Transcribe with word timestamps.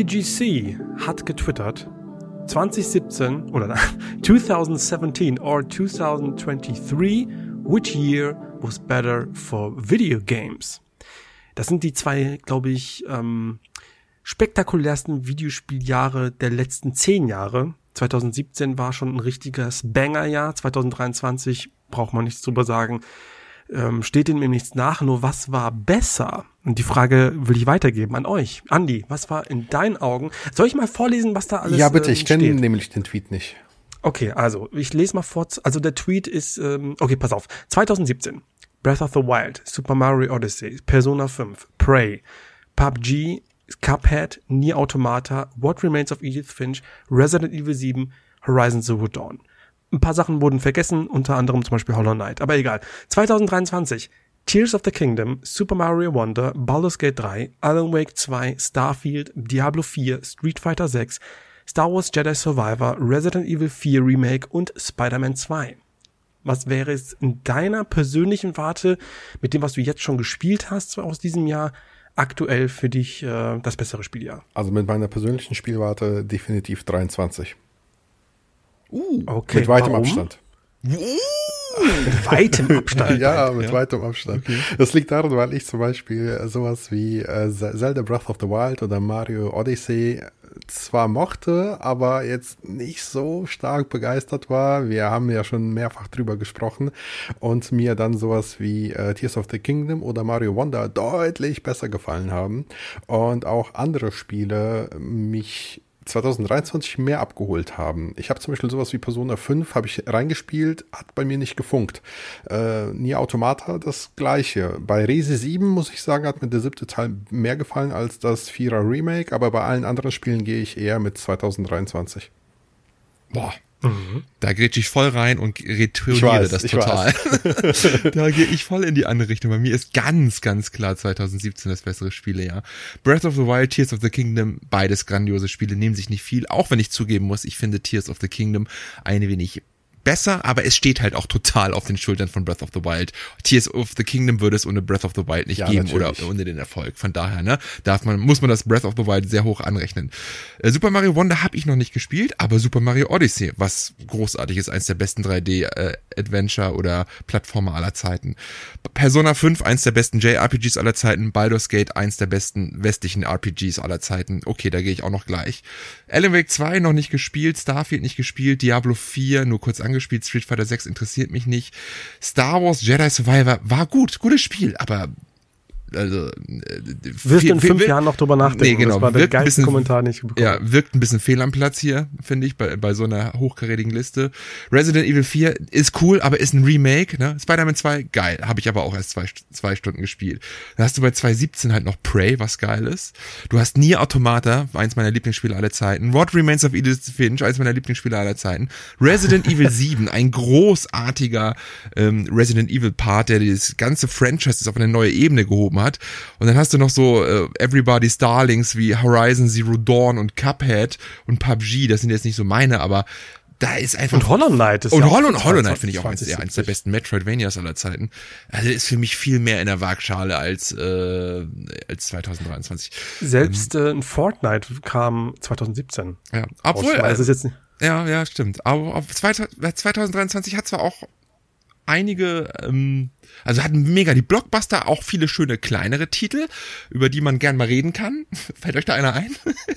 VGC 0.00 0.78
hat 0.96 1.26
getwittert, 1.26 1.86
2017 2.46 3.50
oder 3.50 3.76
2017 4.22 5.38
or 5.38 5.68
2023, 5.68 7.28
which 7.64 7.94
year 7.94 8.34
was 8.62 8.78
better 8.78 9.28
for 9.34 9.74
video 9.76 10.18
games? 10.18 10.80
Das 11.54 11.66
sind 11.66 11.82
die 11.82 11.92
zwei, 11.92 12.38
glaube 12.46 12.70
ich, 12.70 13.04
ähm, 13.08 13.58
spektakulärsten 14.22 15.26
Videospieljahre 15.26 16.30
der 16.30 16.48
letzten 16.48 16.94
zehn 16.94 17.28
Jahre. 17.28 17.74
2017 17.92 18.78
war 18.78 18.94
schon 18.94 19.16
ein 19.16 19.20
richtiges 19.20 19.82
Banger-Jahr. 19.84 20.54
2023 20.54 21.72
braucht 21.90 22.14
man 22.14 22.24
nichts 22.24 22.40
drüber 22.40 22.64
sagen. 22.64 23.00
Ähm, 23.72 24.02
steht 24.02 24.28
dem 24.28 24.38
nichts 24.38 24.74
nach. 24.74 25.00
Nur 25.00 25.22
was 25.22 25.52
war 25.52 25.70
besser? 25.70 26.44
Und 26.64 26.78
die 26.78 26.82
Frage 26.82 27.32
will 27.36 27.56
ich 27.56 27.66
weitergeben 27.66 28.16
an 28.16 28.26
euch. 28.26 28.62
Andi, 28.68 29.04
was 29.08 29.30
war 29.30 29.48
in 29.48 29.68
deinen 29.68 29.96
Augen? 29.96 30.30
Soll 30.52 30.66
ich 30.66 30.74
mal 30.74 30.88
vorlesen, 30.88 31.34
was 31.34 31.46
da 31.46 31.58
alles 31.58 31.78
Ja, 31.78 31.88
bitte, 31.88 32.10
ich 32.10 32.22
ähm, 32.22 32.40
kenne 32.40 32.54
nämlich 32.54 32.90
den 32.90 33.04
Tweet 33.04 33.30
nicht. 33.30 33.56
Okay, 34.02 34.32
also 34.32 34.68
ich 34.72 34.92
lese 34.92 35.14
mal 35.14 35.22
vor. 35.22 35.46
Also 35.62 35.78
der 35.78 35.94
Tweet 35.94 36.26
ist, 36.26 36.58
ähm, 36.58 36.96
okay, 37.00 37.16
pass 37.16 37.32
auf. 37.32 37.46
2017, 37.68 38.42
Breath 38.82 39.02
of 39.02 39.12
the 39.12 39.20
Wild, 39.20 39.62
Super 39.64 39.94
Mario 39.94 40.34
Odyssey, 40.34 40.78
Persona 40.86 41.28
5, 41.28 41.68
Prey, 41.78 42.22
PUBG, 42.76 43.42
Cuphead, 43.82 44.40
Nier 44.48 44.76
Automata, 44.76 45.50
What 45.56 45.82
Remains 45.84 46.10
of 46.12 46.22
Edith 46.22 46.50
Finch, 46.50 46.82
Resident 47.10 47.52
Evil 47.52 47.74
7, 47.74 48.12
Horizon 48.46 48.82
Zero 48.82 49.06
Dawn. 49.06 49.40
Ein 49.92 50.00
paar 50.00 50.14
Sachen 50.14 50.40
wurden 50.40 50.60
vergessen, 50.60 51.06
unter 51.08 51.36
anderem 51.36 51.64
zum 51.64 51.72
Beispiel 51.72 51.96
Hollow 51.96 52.14
Knight. 52.14 52.40
Aber 52.40 52.56
egal. 52.56 52.80
2023, 53.08 54.10
Tears 54.46 54.74
of 54.74 54.82
the 54.84 54.90
Kingdom, 54.90 55.40
Super 55.42 55.74
Mario 55.74 56.14
Wonder, 56.14 56.52
Baldur's 56.56 56.98
Gate 56.98 57.18
3, 57.18 57.50
Alan 57.60 57.92
Wake 57.92 58.16
2, 58.16 58.56
Starfield, 58.58 59.32
Diablo 59.34 59.82
4, 59.82 60.24
Street 60.24 60.58
Fighter 60.58 60.88
6, 60.88 61.18
Star 61.68 61.92
Wars 61.92 62.10
Jedi 62.12 62.34
Survivor, 62.34 62.96
Resident 62.98 63.46
Evil 63.46 63.68
4 63.68 64.04
Remake 64.04 64.48
und 64.48 64.72
Spider-Man 64.76 65.36
2. 65.36 65.76
Was 66.42 66.68
wäre 66.68 66.92
es 66.92 67.12
in 67.12 67.44
deiner 67.44 67.84
persönlichen 67.84 68.56
Warte 68.56 68.96
mit 69.40 69.54
dem, 69.54 69.62
was 69.62 69.74
du 69.74 69.80
jetzt 69.80 70.02
schon 70.02 70.18
gespielt 70.18 70.70
hast 70.70 70.98
aus 70.98 71.18
diesem 71.18 71.46
Jahr, 71.46 71.72
aktuell 72.16 72.68
für 72.68 72.88
dich 72.88 73.22
äh, 73.22 73.58
das 73.60 73.76
bessere 73.76 74.02
Spieljahr? 74.02 74.44
Also 74.54 74.72
mit 74.72 74.86
meiner 74.86 75.08
persönlichen 75.08 75.54
Spielwarte 75.54 76.24
definitiv 76.24 76.84
23. 76.84 77.56
Uh, 78.90 79.22
okay. 79.26 79.60
mit 79.60 79.68
weitem 79.68 79.92
warum? 79.92 80.04
Abstand. 80.04 80.38
Mit 82.04 82.26
weitem 82.30 82.70
Abstand. 82.78 83.20
Ja, 83.20 83.52
mit 83.52 83.66
Ja. 83.68 83.72
weitem 83.72 84.02
Abstand. 84.02 84.44
Das 84.76 84.92
liegt 84.92 85.10
daran, 85.12 85.30
weil 85.36 85.54
ich 85.54 85.66
zum 85.66 85.78
Beispiel 85.78 86.28
äh, 86.28 86.48
sowas 86.48 86.90
wie 86.90 87.20
äh, 87.20 87.48
Zelda 87.50 88.02
Breath 88.02 88.28
of 88.28 88.38
the 88.40 88.48
Wild 88.48 88.82
oder 88.82 88.98
Mario 88.98 89.56
Odyssey 89.56 90.20
zwar 90.66 91.06
mochte, 91.06 91.78
aber 91.80 92.24
jetzt 92.24 92.64
nicht 92.68 93.04
so 93.04 93.46
stark 93.46 93.88
begeistert 93.88 94.50
war. 94.50 94.88
Wir 94.88 95.10
haben 95.10 95.30
ja 95.30 95.44
schon 95.44 95.72
mehrfach 95.72 96.08
drüber 96.08 96.36
gesprochen 96.36 96.90
und 97.38 97.70
mir 97.70 97.94
dann 97.94 98.16
sowas 98.16 98.58
wie 98.58 98.90
äh, 98.92 99.14
Tears 99.14 99.36
of 99.36 99.46
the 99.50 99.60
Kingdom 99.60 100.02
oder 100.02 100.24
Mario 100.24 100.56
Wonder 100.56 100.88
deutlich 100.88 101.62
besser 101.62 101.88
gefallen 101.88 102.32
haben 102.32 102.66
und 103.06 103.46
auch 103.46 103.74
andere 103.74 104.10
Spiele 104.10 104.90
mich 104.98 105.82
2023 106.04 106.98
mehr 106.98 107.20
abgeholt 107.20 107.78
haben. 107.78 108.14
Ich 108.16 108.30
habe 108.30 108.40
zum 108.40 108.52
Beispiel 108.52 108.70
sowas 108.70 108.92
wie 108.92 108.98
Persona 108.98 109.36
5 109.36 109.74
habe 109.74 109.86
ich 109.86 110.02
reingespielt, 110.06 110.84
hat 110.92 111.14
bei 111.14 111.24
mir 111.24 111.38
nicht 111.38 111.56
gefunkt. 111.56 112.02
Äh, 112.48 112.86
Nier 112.92 113.20
Automata 113.20 113.78
das 113.78 114.10
gleiche. 114.16 114.78
Bei 114.80 115.04
Rese 115.04 115.36
7 115.36 115.66
muss 115.66 115.90
ich 115.90 116.02
sagen, 116.02 116.26
hat 116.26 116.42
mir 116.42 116.48
der 116.48 116.60
siebte 116.60 116.86
Teil 116.86 117.16
mehr 117.30 117.56
gefallen 117.56 117.92
als 117.92 118.18
das 118.18 118.48
Vierer 118.48 118.88
Remake, 118.88 119.34
aber 119.34 119.50
bei 119.50 119.62
allen 119.62 119.84
anderen 119.84 120.10
Spielen 120.10 120.44
gehe 120.44 120.62
ich 120.62 120.76
eher 120.76 120.98
mit 120.98 121.18
2023. 121.18 122.30
Boah. 123.32 123.52
Da 124.40 124.52
grätsch 124.52 124.76
ich 124.76 124.88
voll 124.88 125.08
rein 125.08 125.38
und 125.38 125.58
weiß, 125.58 126.50
das 126.50 126.62
total. 126.64 127.12
da 128.14 128.30
gehe 128.30 128.44
ich 128.44 128.64
voll 128.64 128.84
in 128.84 128.94
die 128.94 129.06
andere 129.06 129.30
Richtung. 129.30 129.50
Bei 129.50 129.58
mir 129.58 129.74
ist 129.74 129.94
ganz, 129.94 130.42
ganz 130.42 130.70
klar 130.70 130.96
2017 130.96 131.70
das 131.70 131.82
bessere 131.82 132.10
Spielejahr. 132.10 132.62
Breath 133.04 133.24
of 133.24 133.34
the 133.36 133.46
Wild, 133.46 133.70
Tears 133.70 133.92
of 133.94 134.00
the 134.02 134.10
Kingdom, 134.10 134.60
beides 134.68 135.06
grandiose 135.06 135.48
Spiele, 135.48 135.76
nehmen 135.76 135.94
sich 135.94 136.10
nicht 136.10 136.22
viel. 136.22 136.46
Auch 136.46 136.70
wenn 136.70 136.78
ich 136.78 136.90
zugeben 136.90 137.26
muss, 137.26 137.44
ich 137.44 137.56
finde 137.56 137.80
Tears 137.80 138.10
of 138.10 138.18
the 138.20 138.28
Kingdom 138.28 138.66
ein 139.04 139.22
wenig 139.22 139.62
besser, 140.04 140.44
aber 140.44 140.64
es 140.64 140.76
steht 140.76 141.00
halt 141.00 141.14
auch 141.14 141.26
total 141.26 141.72
auf 141.72 141.86
den 141.86 141.96
Schultern 141.96 142.28
von 142.28 142.44
Breath 142.44 142.62
of 142.62 142.70
the 142.74 142.84
Wild. 142.84 143.12
Tears 143.42 143.72
of 143.72 143.90
the 143.96 144.04
Kingdom 144.04 144.40
würde 144.40 144.56
es 144.56 144.66
ohne 144.66 144.82
Breath 144.82 145.04
of 145.04 145.12
the 145.14 145.26
Wild 145.26 145.46
nicht 145.46 145.58
Ja, 145.58 145.68
geben 145.68 145.86
natürlich. 145.86 146.20
oder 146.20 146.28
ohne 146.28 146.44
den 146.44 146.58
Erfolg. 146.58 146.96
Von 146.96 147.12
daher, 147.12 147.42
ne, 147.42 147.58
darf 147.84 148.04
man, 148.04 148.18
muss 148.18 148.40
man 148.40 148.50
das 148.50 148.64
Breath 148.64 148.84
of 148.84 148.94
the 148.96 149.06
Wild 149.06 149.28
sehr 149.28 149.44
hoch 149.44 149.60
anrechnen. 149.60 150.10
Äh, 150.58 150.70
Super 150.70 150.90
Mario 150.90 151.14
Wonder 151.14 151.42
habe 151.42 151.56
ich 151.56 151.66
noch 151.66 151.76
nicht 151.76 151.92
gespielt, 151.92 152.38
aber 152.38 152.58
Super 152.58 152.80
Mario 152.80 153.08
Odyssey, 153.10 153.52
was 153.56 153.94
großartig 154.06 154.56
ist, 154.56 154.68
eins 154.68 154.86
der 154.86 154.94
besten 154.94 155.22
3D 155.22 155.64
äh, 155.64 156.70
oder 156.70 157.06
Plattformer 157.26 157.74
aller 157.74 157.94
Zeiten. 157.94 158.36
Persona 158.94 159.34
5, 159.34 159.62
eins 159.62 159.82
der 159.82 159.92
besten 159.92 160.20
JRPGs 160.20 160.76
aller 160.76 160.94
Zeiten, 160.94 161.32
Baldur's 161.32 161.68
Gate, 161.68 161.96
eins 161.96 162.16
der 162.16 162.26
besten 162.26 162.82
westlichen 162.82 163.22
RPGs 163.24 163.78
aller 163.78 164.00
Zeiten. 164.00 164.40
Okay, 164.44 164.70
da 164.70 164.80
gehe 164.80 164.92
ich 164.92 165.02
auch 165.02 165.10
noch 165.10 165.26
gleich. 165.26 165.62
Alan 166.08 166.32
Wake 166.32 166.50
2 166.50 166.80
noch 166.80 166.92
nicht 166.92 167.10
gespielt, 167.10 167.58
Starfield 167.58 168.02
nicht 168.02 168.16
gespielt, 168.16 168.62
Diablo 168.62 168.94
4 168.94 169.44
nur 169.44 169.60
kurz 169.60 169.80
angespielt, 169.90 170.24
Street 170.24 170.44
Fighter 170.44 170.64
6 170.64 170.86
interessiert 170.86 171.30
mich 171.30 171.46
nicht. 171.46 171.74
Star 172.22 172.62
Wars 172.62 172.82
Jedi 172.82 173.10
Survivor 173.10 173.60
war 173.62 173.86
gut, 173.86 174.18
gutes 174.18 174.40
Spiel, 174.40 174.76
aber 174.78 175.08
also 175.94 176.26
äh, 176.28 176.32
Wirst 177.24 177.46
du 177.48 177.52
in 177.52 177.60
viel- 177.60 177.68
fünf 177.70 177.80
viel- 177.80 177.88
Jahren 177.88 178.04
noch 178.04 178.16
drüber 178.16 178.36
nachdenken? 178.36 178.64
Nee, 178.64 178.74
genau. 178.76 178.94
Das 178.94 179.02
war 179.02 179.12
der 179.12 179.20
Wirkt 179.22 179.32
geilste 179.32 179.48
bisschen- 179.48 179.64
Kommentar, 179.64 180.02
den 180.02 180.10
ich 180.10 180.20
bekommen 180.22 180.36
Ja, 180.44 180.58
wirkt 180.60 180.94
ein 180.94 181.00
bisschen 181.00 181.20
fehl 181.20 181.40
am 181.42 181.52
Platz 181.52 181.78
hier, 181.78 182.08
finde 182.22 182.46
ich, 182.46 182.56
bei, 182.56 182.76
bei 182.76 182.94
so 182.94 183.04
einer 183.04 183.32
hochkarätigen 183.34 183.92
Liste. 183.92 184.30
Resident 184.72 185.06
Evil 185.06 185.24
4 185.24 185.54
ist 185.70 186.00
cool, 186.02 186.20
aber 186.20 186.40
ist 186.40 186.52
ein 186.54 186.64
Remake. 186.64 187.18
Ne? 187.18 187.36
Spider-Man 187.40 187.74
2, 187.74 188.04
geil. 188.04 188.38
Habe 188.42 188.60
ich 188.60 188.68
aber 188.68 188.82
auch 188.82 188.94
erst 188.94 189.10
zwei, 189.10 189.26
zwei 189.52 189.76
Stunden 189.76 190.00
gespielt. 190.00 190.42
Dann 190.76 190.84
hast 190.84 190.96
du 190.96 191.02
bei 191.02 191.10
2017 191.10 191.72
halt 191.72 191.84
noch 191.84 191.96
Prey, 192.02 192.38
was 192.38 192.58
geil 192.58 192.86
ist. 192.86 193.14
Du 193.48 193.58
hast 193.58 193.76
Nier 193.78 194.00
Automata, 194.00 194.68
eins 194.74 194.96
meiner 194.96 195.10
Lieblingsspiele 195.10 195.54
aller 195.56 195.70
Zeiten. 195.70 196.12
What 196.12 196.34
Remains 196.34 196.64
of 196.64 196.74
Edith 196.74 197.10
Finch, 197.14 197.42
eins 197.44 197.58
meiner 197.58 197.72
Lieblingsspiele 197.72 198.16
aller 198.16 198.36
Zeiten. 198.36 198.68
Resident 199.00 199.46
Evil 199.46 199.70
7, 199.70 200.08
ein 200.08 200.30
großartiger 200.30 201.54
ähm, 201.96 202.28
Resident 202.32 202.70
Evil 202.70 202.92
Part, 202.92 203.28
der 203.28 203.40
das 203.40 203.76
ganze 203.76 204.08
Franchise 204.08 204.68
auf 204.68 204.76
eine 204.76 204.88
neue 204.88 205.10
Ebene 205.10 205.44
gehoben 205.44 205.79
hat. 205.82 205.98
Und 206.38 206.46
dann 206.46 206.56
hast 206.56 206.72
du 206.72 206.78
noch 206.78 206.90
so 206.90 207.24
äh, 207.24 207.48
Everybody's 207.58 208.18
Darlings 208.18 208.76
wie 208.76 208.96
Horizon 208.96 209.48
Zero 209.48 209.76
Dawn 209.76 210.18
und 210.18 210.36
Cuphead 210.36 210.98
und 211.26 211.38
PUBG. 211.38 211.88
Das 211.88 212.00
sind 212.00 212.10
jetzt 212.10 212.24
nicht 212.24 212.36
so 212.36 212.44
meine, 212.44 212.80
aber 212.80 213.04
da 213.60 213.76
ist 213.76 213.96
einfach 213.96 214.16
Und 214.16 214.28
Hollow 214.28 214.48
Knight 214.48 214.86
ist 214.86 214.92
und 214.92 215.02
ja 215.02 215.10
Hollow, 215.10 215.44
Hollow 215.44 215.60
Knight 215.60 215.78
finde 215.78 215.92
ich 215.92 215.98
auch 215.98 216.06
eins, 216.06 216.20
20, 216.20 216.28
der, 216.28 216.42
eins 216.42 216.54
der 216.54 216.62
besten 216.62 216.90
Metroidvanias 216.90 217.58
aller 217.58 217.74
Zeiten. 217.74 218.10
Also 218.48 218.70
ist 218.70 218.86
für 218.86 218.96
mich 218.96 219.16
viel 219.16 219.38
mehr 219.38 219.60
in 219.60 219.66
der 219.66 219.82
Waagschale 219.82 220.36
als 220.36 220.72
äh, 220.72 221.46
als 221.88 222.06
2023. 222.06 222.90
Selbst 223.20 223.74
äh, 223.74 223.90
ein 223.90 224.02
Fortnite 224.02 224.68
kam 224.82 225.34
2017. 225.40 226.16
Ja, 226.32 226.46
obwohl 226.62 226.96
das 226.96 227.20
ist 227.20 227.28
jetzt 227.28 227.46
Ja, 227.82 228.06
ja, 228.08 228.24
stimmt. 228.24 228.64
Aber 228.64 228.94
auf 228.94 229.06
2023 229.14 230.56
hat 230.56 230.66
zwar 230.66 230.80
auch 230.80 231.06
einige, 231.84 232.50
ähm, 232.62 233.10
also 233.44 233.62
hatten 233.62 233.82
mega 233.92 234.14
die 234.14 234.22
Blockbuster, 234.22 234.88
auch 234.88 235.02
viele 235.02 235.28
schöne 235.28 235.58
kleinere 235.58 236.08
Titel, 236.08 236.46
über 236.90 237.08
die 237.08 237.20
man 237.20 237.38
gern 237.38 237.56
mal 237.56 237.66
reden 237.66 237.92
kann. 237.92 238.26
Fällt 238.60 238.76
euch 238.76 238.84
da 238.84 238.94
einer 238.94 239.14
ein? 239.14 239.30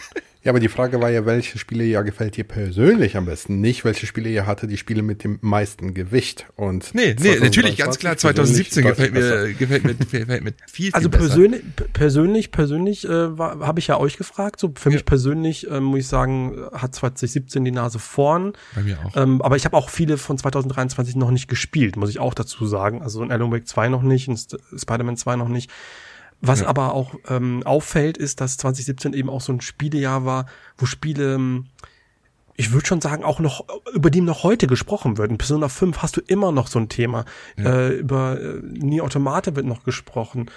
Ja, 0.45 0.51
aber 0.51 0.59
die 0.59 0.67
Frage 0.67 0.99
war 0.99 1.09
ja, 1.09 1.25
welche 1.25 1.57
Spiele 1.57 1.85
ja 1.85 2.01
gefällt 2.01 2.35
dir 2.35 2.43
persönlich 2.43 3.15
am 3.15 3.23
besten? 3.23 3.61
Nicht, 3.61 3.85
welche 3.85 4.05
Spiele 4.05 4.27
ihr 4.27 4.45
hatte 4.45 4.67
die 4.67 4.75
Spiele 4.75 5.01
mit 5.01 5.23
dem 5.23 5.39
meisten 5.39 5.93
Gewicht. 5.93 6.47
Und 6.57 6.93
Nee, 6.93 7.15
nee, 7.17 7.39
natürlich, 7.39 7.77
ganz 7.77 7.97
klar, 7.97 8.17
2017 8.17 8.83
gefällt 8.83 9.13
mir, 9.13 9.53
gefällt 9.53 9.85
mir, 9.85 9.93
gefällt 9.93 10.43
mir 10.43 10.51
viel, 10.69 10.87
viel 10.87 10.93
also 10.95 11.09
besser. 11.09 11.27
persönlich, 11.27 11.61
persönlich, 11.93 12.51
persönlich 12.51 13.05
äh, 13.07 13.09
habe 13.09 13.79
ich 13.79 13.87
ja 13.87 13.97
euch 13.97 14.17
gefragt. 14.17 14.59
So 14.59 14.73
für 14.75 14.89
Ja. 14.89 14.95
mich 14.95 15.05
persönlich 15.05 15.71
äh, 15.71 15.79
muss 15.79 15.99
ich 15.99 16.07
sagen, 16.07 16.57
hat 16.73 16.93
2017 16.93 17.63
die 17.63 17.71
Nase 17.71 17.99
vorn. 17.99 18.51
Bei 18.75 18.81
mir 18.81 18.97
auch. 18.99 19.15
Ähm, 19.15 19.41
aber 19.41 19.55
ich 19.55 19.63
habe 19.63 19.77
auch 19.77 19.89
viele 19.89 20.17
von 20.17 20.37
2023 20.37 21.15
noch 21.15 21.31
nicht 21.31 21.47
gespielt, 21.47 21.95
muss 21.95 22.09
ich 22.09 22.19
auch 22.19 22.33
dazu 22.33 22.65
sagen. 22.67 23.01
Also 23.01 23.23
in 23.23 23.31
Alan 23.43 23.53
Wake 23.53 23.67
2 23.67 23.89
noch 23.89 24.01
nicht, 24.01 24.27
in 24.27 24.37
Spider-Man 24.37 25.17
2 25.17 25.35
noch 25.35 25.47
nicht. 25.49 25.69
Was 26.45 26.59
Ja. 26.61 26.67
aber 26.67 26.93
auch 26.93 27.15
ähm, 27.29 27.63
auffällt, 27.63 28.17
ist, 28.17 28.41
dass 28.41 28.57
2017 28.57 29.13
eben 29.13 29.29
auch 29.29 29.39
so 29.41 29.53
ein 29.53 29.61
Spielejahr 29.61 30.25
war, 30.25 30.45
wo 30.77 30.85
Spiele, 30.85 31.35
ähm, 31.35 31.67
ich 32.57 32.73
würde 32.73 32.85
schon 32.85 32.99
sagen, 32.99 33.23
auch 33.23 33.39
noch, 33.39 33.65
über 33.93 34.09
die 34.09 34.19
noch 34.19 34.43
heute 34.43 34.67
gesprochen 34.67 35.17
wird. 35.17 35.31
In 35.31 35.37
Persona 35.37 35.69
5 35.69 35.99
hast 35.99 36.17
du 36.17 36.21
immer 36.21 36.51
noch 36.51 36.67
so 36.67 36.79
ein 36.79 36.89
Thema. 36.89 37.23
Äh, 37.57 37.93
über 37.97 38.39
äh, 38.41 38.59
Nier 38.61 39.05
Automata 39.05 39.55
wird 39.55 39.65
noch 39.65 39.83
gesprochen. 39.83 40.51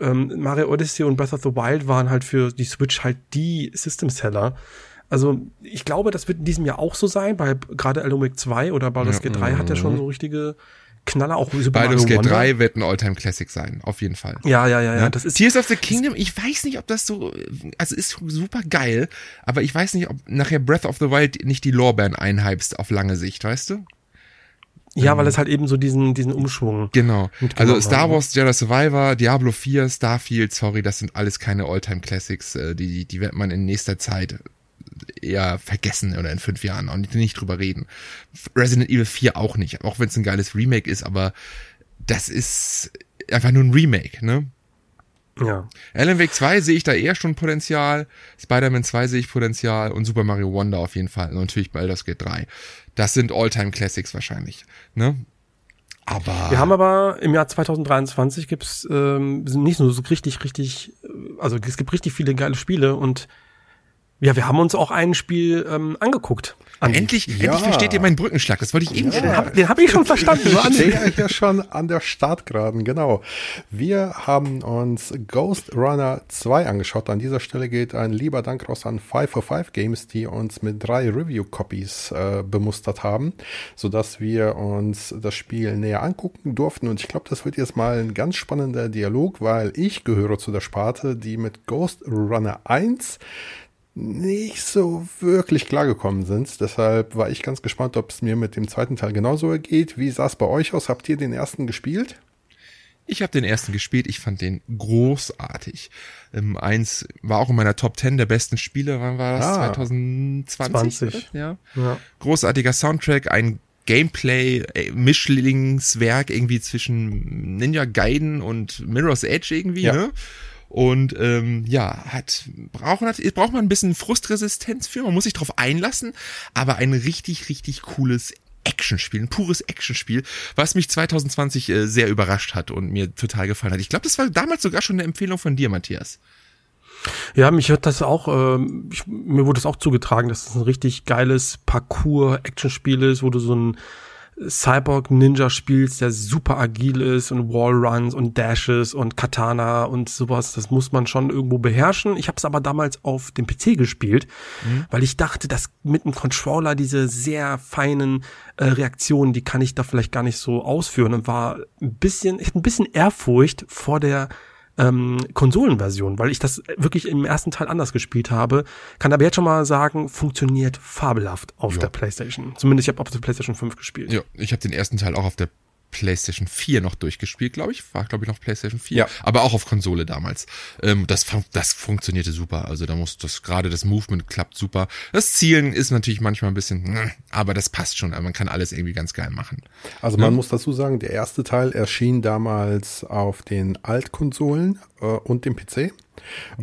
Ähm, 0.00 0.32
Mario 0.36 0.68
Odyssey 0.72 1.04
und 1.04 1.16
Breath 1.16 1.32
of 1.32 1.42
the 1.42 1.54
Wild 1.54 1.86
waren 1.86 2.10
halt 2.10 2.24
für 2.24 2.50
die 2.50 2.64
Switch 2.64 3.04
halt 3.04 3.16
die 3.32 3.70
System-Seller. 3.74 4.56
Also 5.08 5.40
ich 5.62 5.84
glaube, 5.84 6.10
das 6.10 6.28
wird 6.28 6.40
in 6.40 6.44
diesem 6.44 6.66
Jahr 6.66 6.78
auch 6.78 6.94
so 6.94 7.06
sein, 7.06 7.38
weil 7.38 7.54
gerade 7.76 8.02
Alan 8.02 8.20
Wake 8.20 8.38
2 8.38 8.72
oder 8.72 8.90
Baldur's 8.90 9.16
Ja, 9.16 9.22
Gate 9.30 9.40
3 9.40 9.54
hat 9.54 9.70
ja 9.70 9.76
schon 9.76 9.96
so 9.96 10.06
richtige 10.06 10.56
Knaller, 11.08 11.36
auch 11.36 11.52
Super 11.52 11.80
Baldur's 11.80 12.02
Mario 12.02 12.16
Gate 12.16 12.26
Wonder. 12.26 12.30
3 12.30 12.58
wird 12.58 12.76
ein 12.76 12.82
Alltime 12.82 13.14
Classic 13.14 13.50
sein, 13.50 13.80
auf 13.82 14.00
jeden 14.00 14.16
Fall. 14.16 14.36
Ja, 14.44 14.66
ja, 14.66 14.80
ja, 14.80 14.96
ja, 14.96 15.10
das 15.10 15.24
ist 15.24 15.34
Tears 15.34 15.56
of 15.56 15.66
the 15.66 15.76
Kingdom, 15.76 16.14
ich 16.16 16.36
weiß 16.36 16.64
nicht, 16.64 16.78
ob 16.78 16.86
das 16.86 17.06
so, 17.06 17.32
also 17.78 17.94
ist 17.94 18.16
super 18.26 18.60
geil, 18.68 19.08
aber 19.44 19.62
ich 19.62 19.74
weiß 19.74 19.94
nicht, 19.94 20.08
ob 20.08 20.16
nachher 20.26 20.58
Breath 20.58 20.86
of 20.86 20.98
the 20.98 21.10
Wild 21.10 21.44
nicht 21.44 21.64
die 21.64 21.70
Lorbeeren 21.70 22.14
einheibst 22.14 22.78
auf 22.78 22.90
lange 22.90 23.16
Sicht, 23.16 23.44
weißt 23.44 23.70
du? 23.70 23.84
ja, 24.94 25.16
weil 25.16 25.26
es 25.26 25.38
halt 25.38 25.48
eben 25.48 25.68
so 25.68 25.76
diesen 25.76 26.14
diesen 26.14 26.32
Umschwung. 26.32 26.88
Genau. 26.92 27.30
Also 27.56 27.80
Star 27.80 28.00
haben, 28.00 28.12
Wars 28.12 28.34
Jedi 28.34 28.52
Survivor, 28.52 29.16
Diablo 29.16 29.52
4, 29.52 29.88
Starfield, 29.88 30.52
sorry, 30.52 30.82
das 30.82 30.98
sind 30.98 31.14
alles 31.14 31.38
keine 31.38 31.66
Alltime 31.66 32.00
Classics, 32.00 32.56
äh, 32.56 32.74
die, 32.74 33.04
die 33.04 33.20
wird 33.20 33.34
man 33.34 33.50
in 33.50 33.64
nächster 33.64 33.98
Zeit 33.98 34.40
eher 35.20 35.58
vergessen 35.58 36.16
oder 36.16 36.30
in 36.30 36.38
fünf 36.38 36.64
Jahren 36.64 36.88
und 36.88 37.14
nicht 37.14 37.34
drüber 37.34 37.58
reden. 37.58 37.86
Resident 38.56 38.90
Evil 38.90 39.04
4 39.04 39.36
auch 39.36 39.56
nicht, 39.56 39.84
auch 39.84 39.98
wenn 39.98 40.08
es 40.08 40.16
ein 40.16 40.22
geiles 40.22 40.54
Remake 40.54 40.90
ist, 40.90 41.02
aber 41.02 41.32
das 41.98 42.28
ist 42.28 42.92
einfach 43.30 43.50
nur 43.50 43.64
ein 43.64 43.72
Remake, 43.72 44.24
ne? 44.24 44.46
Ja. 45.40 45.68
Alan 45.94 46.18
Wake 46.18 46.34
2 46.34 46.60
sehe 46.60 46.76
ich 46.76 46.82
da 46.82 46.92
eher 46.92 47.14
schon 47.14 47.34
Potenzial, 47.34 48.06
Spider-Man 48.38 48.82
2 48.82 49.06
sehe 49.06 49.20
ich 49.20 49.30
Potenzial 49.30 49.92
und 49.92 50.04
Super 50.04 50.24
Mario 50.24 50.52
Wonder 50.52 50.78
auf 50.78 50.96
jeden 50.96 51.08
Fall 51.08 51.30
und 51.30 51.36
natürlich 51.40 51.70
Baldur's 51.70 52.04
Gate 52.04 52.22
3. 52.22 52.46
Das 52.94 53.14
sind 53.14 53.32
Alltime 53.32 53.70
Classics 53.70 54.14
wahrscheinlich, 54.14 54.64
ne? 54.94 55.16
Aber 56.06 56.50
Wir 56.50 56.58
haben 56.58 56.72
aber 56.72 57.18
im 57.20 57.34
Jahr 57.34 57.46
2023 57.48 58.48
gibt's 58.48 58.88
ähm, 58.90 59.44
nicht 59.44 59.78
nur 59.78 59.92
so 59.92 60.02
richtig, 60.08 60.42
richtig, 60.42 60.92
äh, 61.04 61.08
also 61.38 61.58
es 61.64 61.76
gibt 61.76 61.92
richtig 61.92 62.14
viele 62.14 62.34
geile 62.34 62.54
Spiele 62.54 62.96
und 62.96 63.28
ja, 64.20 64.34
wir 64.36 64.46
haben 64.48 64.58
uns 64.58 64.74
auch 64.74 64.90
ein 64.90 65.14
Spiel 65.14 65.66
ähm, 65.70 65.96
angeguckt. 66.00 66.56
Andi. 66.80 66.98
endlich, 66.98 67.26
Ja. 67.26 67.34
endlich 67.46 67.62
versteht 67.62 67.92
ihr 67.92 68.00
meinen 68.00 68.14
Brückenschlag, 68.14 68.60
das 68.60 68.72
wollte 68.72 68.86
ich 68.92 68.96
eben 68.98 69.10
Den 69.10 69.20
schon. 69.24 69.36
hab, 69.36 69.52
den 69.52 69.68
hab 69.68 69.78
ich 69.80 69.90
schon 69.90 70.04
verstanden. 70.04 70.48
Ich 70.48 70.74
stehe 70.74 70.90
ja 70.92 71.04
hier 71.06 71.28
schon 71.28 71.60
an 71.70 71.88
der 71.88 72.00
Startgeraden, 72.00 72.84
genau. 72.84 73.22
Wir 73.70 74.14
haben 74.26 74.62
uns 74.62 75.12
Ghost 75.26 75.74
Runner 75.74 76.20
2 76.28 76.66
angeschaut. 76.66 77.10
An 77.10 77.18
dieser 77.18 77.40
Stelle 77.40 77.68
geht 77.68 77.94
ein 77.96 78.12
lieber 78.12 78.42
Dank 78.42 78.68
raus 78.68 78.86
an 78.86 79.00
545 79.00 79.72
Games, 79.72 80.06
die 80.06 80.26
uns 80.26 80.62
mit 80.62 80.76
drei 80.86 81.10
Review-Copies 81.10 82.12
äh, 82.12 82.44
bemustert 82.44 83.02
haben, 83.02 83.32
sodass 83.74 84.20
wir 84.20 84.54
uns 84.56 85.14
das 85.20 85.34
Spiel 85.34 85.76
näher 85.76 86.02
angucken 86.04 86.54
durften. 86.54 86.86
Und 86.86 87.00
ich 87.00 87.08
glaube, 87.08 87.26
das 87.28 87.44
wird 87.44 87.56
jetzt 87.56 87.76
mal 87.76 87.98
ein 87.98 88.14
ganz 88.14 88.36
spannender 88.36 88.88
Dialog, 88.88 89.40
weil 89.40 89.72
ich 89.74 90.04
gehöre 90.04 90.38
zu 90.38 90.52
der 90.52 90.60
Sparte, 90.60 91.16
die 91.16 91.36
mit 91.36 91.66
Ghost 91.66 92.02
Runner 92.06 92.60
1 92.64 93.18
nicht 93.98 94.62
so 94.62 95.06
wirklich 95.20 95.66
klargekommen 95.66 96.24
sind. 96.24 96.60
Deshalb 96.60 97.16
war 97.16 97.30
ich 97.30 97.42
ganz 97.42 97.62
gespannt, 97.62 97.96
ob 97.96 98.10
es 98.10 98.22
mir 98.22 98.36
mit 98.36 98.54
dem 98.56 98.68
zweiten 98.68 98.96
Teil 98.96 99.12
genauso 99.12 99.50
ergeht. 99.50 99.98
Wie 99.98 100.10
sah 100.10 100.26
es 100.26 100.36
bei 100.36 100.46
euch 100.46 100.72
aus? 100.72 100.88
Habt 100.88 101.08
ihr 101.08 101.16
den 101.16 101.32
ersten 101.32 101.66
gespielt? 101.66 102.16
Ich 103.10 103.22
habe 103.22 103.32
den 103.32 103.42
ersten 103.44 103.72
gespielt, 103.72 104.06
ich 104.06 104.20
fand 104.20 104.42
den 104.42 104.60
großartig. 104.76 105.90
Ähm, 106.34 106.56
eins 106.58 107.06
war 107.22 107.38
auch 107.38 107.48
in 107.48 107.56
meiner 107.56 107.74
Top 107.74 107.96
10 107.98 108.18
der 108.18 108.26
besten 108.26 108.58
Spiele, 108.58 109.00
wann 109.00 109.16
war 109.16 109.38
das? 109.38 109.46
Ah. 109.46 109.72
2020? 109.72 110.98
20. 110.98 111.14
oder? 111.14 111.38
Ja. 111.38 111.56
Ja. 111.74 111.98
Großartiger 112.20 112.72
Soundtrack, 112.74 113.32
ein 113.32 113.60
Gameplay, 113.86 114.58
äh, 114.74 114.92
Mischlingswerk 114.92 116.28
irgendwie 116.28 116.60
zwischen 116.60 117.56
Ninja 117.56 117.86
Gaiden 117.86 118.42
und 118.42 118.86
Mirror's 118.86 119.24
Edge 119.24 119.54
irgendwie, 119.56 119.82
Ja. 119.82 119.94
ne? 119.94 120.10
Und 120.68 121.14
ähm, 121.18 121.64
ja, 121.66 122.04
hat 122.06 122.44
braucht, 122.72 123.00
hat, 123.00 123.16
braucht 123.34 123.52
man 123.52 123.64
ein 123.64 123.68
bisschen 123.68 123.94
Frustresistenz 123.94 124.86
für, 124.86 125.02
man 125.02 125.14
muss 125.14 125.24
sich 125.24 125.32
drauf 125.32 125.56
einlassen, 125.56 126.12
aber 126.52 126.76
ein 126.76 126.92
richtig, 126.92 127.48
richtig 127.48 127.82
cooles 127.82 128.34
Actionspiel, 128.64 129.22
ein 129.22 129.28
pures 129.28 129.62
Actionspiel, 129.62 130.22
was 130.56 130.74
mich 130.74 130.90
2020 130.90 131.70
äh, 131.70 131.86
sehr 131.86 132.08
überrascht 132.08 132.54
hat 132.54 132.70
und 132.70 132.90
mir 132.90 133.14
total 133.14 133.46
gefallen 133.46 133.72
hat. 133.72 133.80
Ich 133.80 133.88
glaube, 133.88 134.02
das 134.02 134.18
war 134.18 134.28
damals 134.28 134.60
sogar 134.60 134.82
schon 134.82 134.96
eine 134.96 135.04
Empfehlung 135.04 135.38
von 135.38 135.56
dir, 135.56 135.70
Matthias. 135.70 136.18
Ja, 137.34 137.50
mich 137.50 137.70
hat 137.70 137.86
das 137.86 138.02
auch, 138.02 138.28
ähm, 138.28 138.90
ich, 138.92 139.06
mir 139.06 139.46
wurde 139.46 139.58
es 139.58 139.66
auch 139.66 139.76
zugetragen, 139.76 140.28
dass 140.28 140.48
es 140.48 140.54
ein 140.56 140.62
richtig 140.62 141.04
geiles 141.04 141.58
Parcours-Action-Spiel 141.64 143.02
ist, 143.04 143.22
wo 143.22 143.30
du 143.30 143.38
so 143.38 143.54
ein 143.54 143.76
Cyborg-Ninja 144.46 145.50
spielst, 145.50 146.00
der 146.00 146.10
super 146.10 146.58
agil 146.58 147.00
ist 147.00 147.32
und 147.32 147.52
Wallruns 147.52 148.14
und 148.14 148.38
Dashes 148.38 148.94
und 148.94 149.16
Katana 149.16 149.84
und 149.84 150.08
sowas. 150.08 150.52
Das 150.52 150.70
muss 150.70 150.92
man 150.92 151.06
schon 151.06 151.30
irgendwo 151.30 151.58
beherrschen. 151.58 152.16
Ich 152.16 152.28
habe 152.28 152.36
es 152.36 152.44
aber 152.44 152.60
damals 152.60 153.04
auf 153.04 153.30
dem 153.32 153.46
PC 153.46 153.76
gespielt, 153.76 154.28
weil 154.90 155.02
ich 155.02 155.16
dachte, 155.16 155.48
dass 155.48 155.70
mit 155.82 156.04
dem 156.04 156.14
Controller 156.14 156.74
diese 156.74 157.08
sehr 157.08 157.58
feinen 157.58 158.24
äh, 158.56 158.64
Reaktionen, 158.64 159.32
die 159.32 159.42
kann 159.42 159.60
ich 159.60 159.74
da 159.74 159.82
vielleicht 159.82 160.12
gar 160.12 160.22
nicht 160.22 160.38
so 160.38 160.62
ausführen 160.62 161.14
und 161.14 161.26
war 161.26 161.58
ein 161.80 161.94
bisschen, 161.94 162.38
ich 162.38 162.48
hatte 162.48 162.58
ein 162.58 162.62
bisschen 162.62 162.86
Ehrfurcht 162.86 163.64
vor 163.68 164.00
der 164.00 164.28
ähm, 164.78 165.18
Konsolenversion, 165.34 166.18
weil 166.18 166.30
ich 166.30 166.38
das 166.38 166.62
wirklich 166.76 167.08
im 167.08 167.24
ersten 167.24 167.50
Teil 167.50 167.68
anders 167.68 167.92
gespielt 167.92 168.30
habe. 168.30 168.64
Kann 168.98 169.12
aber 169.12 169.24
jetzt 169.24 169.34
schon 169.34 169.44
mal 169.44 169.64
sagen, 169.64 170.08
funktioniert 170.08 170.76
fabelhaft 170.76 171.52
auf 171.58 171.74
Ja. 171.74 171.80
der 171.80 171.88
PlayStation. 171.88 172.54
Zumindest 172.56 172.88
ich 172.88 172.94
habe 172.94 173.00
auf 173.02 173.10
der 173.10 173.18
PlayStation 173.18 173.54
5 173.56 173.76
gespielt. 173.76 174.12
Ja, 174.12 174.20
ich 174.34 174.52
habe 174.52 174.60
den 174.62 174.72
ersten 174.72 174.96
Teil 174.96 175.14
auch 175.14 175.24
auf 175.24 175.36
der 175.36 175.48
PlayStation 175.90 176.46
4 176.46 176.80
noch 176.80 176.94
durchgespielt, 176.94 177.54
glaube 177.54 177.72
ich. 177.72 177.82
War, 177.94 178.04
glaube 178.04 178.24
ich, 178.24 178.28
noch 178.28 178.40
PlayStation 178.40 178.80
4. 178.80 178.96
Ja. 178.96 179.08
Aber 179.22 179.42
auch 179.42 179.54
auf 179.54 179.66
Konsole 179.66 180.06
damals. 180.06 180.46
Ähm, 180.82 181.06
das, 181.06 181.26
das 181.52 181.72
funktionierte 181.72 182.32
super. 182.32 182.66
Also 182.66 182.86
da 182.86 182.94
muss 182.94 183.18
das, 183.18 183.42
gerade 183.42 183.70
das 183.70 183.84
Movement 183.84 184.26
klappt 184.26 184.56
super. 184.56 184.88
Das 185.12 185.32
Zielen 185.32 185.72
ist 185.72 185.90
natürlich 185.90 186.20
manchmal 186.20 186.50
ein 186.50 186.54
bisschen, 186.54 186.84
hm, 186.84 187.10
aber 187.30 187.54
das 187.54 187.68
passt 187.68 187.98
schon. 187.98 188.12
Aber 188.12 188.22
man 188.22 188.32
kann 188.32 188.48
alles 188.48 188.72
irgendwie 188.72 188.92
ganz 188.92 189.12
geil 189.12 189.30
machen. 189.30 189.62
Also 190.00 190.18
man 190.18 190.34
muss 190.34 190.48
dazu 190.48 190.72
sagen, 190.72 190.98
der 190.98 191.10
erste 191.10 191.44
Teil 191.44 191.72
erschien 191.72 192.22
damals 192.22 193.04
auf 193.04 193.42
den 193.42 193.82
Altkonsolen 193.84 194.78
äh, 195.00 195.04
und 195.04 195.44
dem 195.44 195.56
PC. 195.56 195.92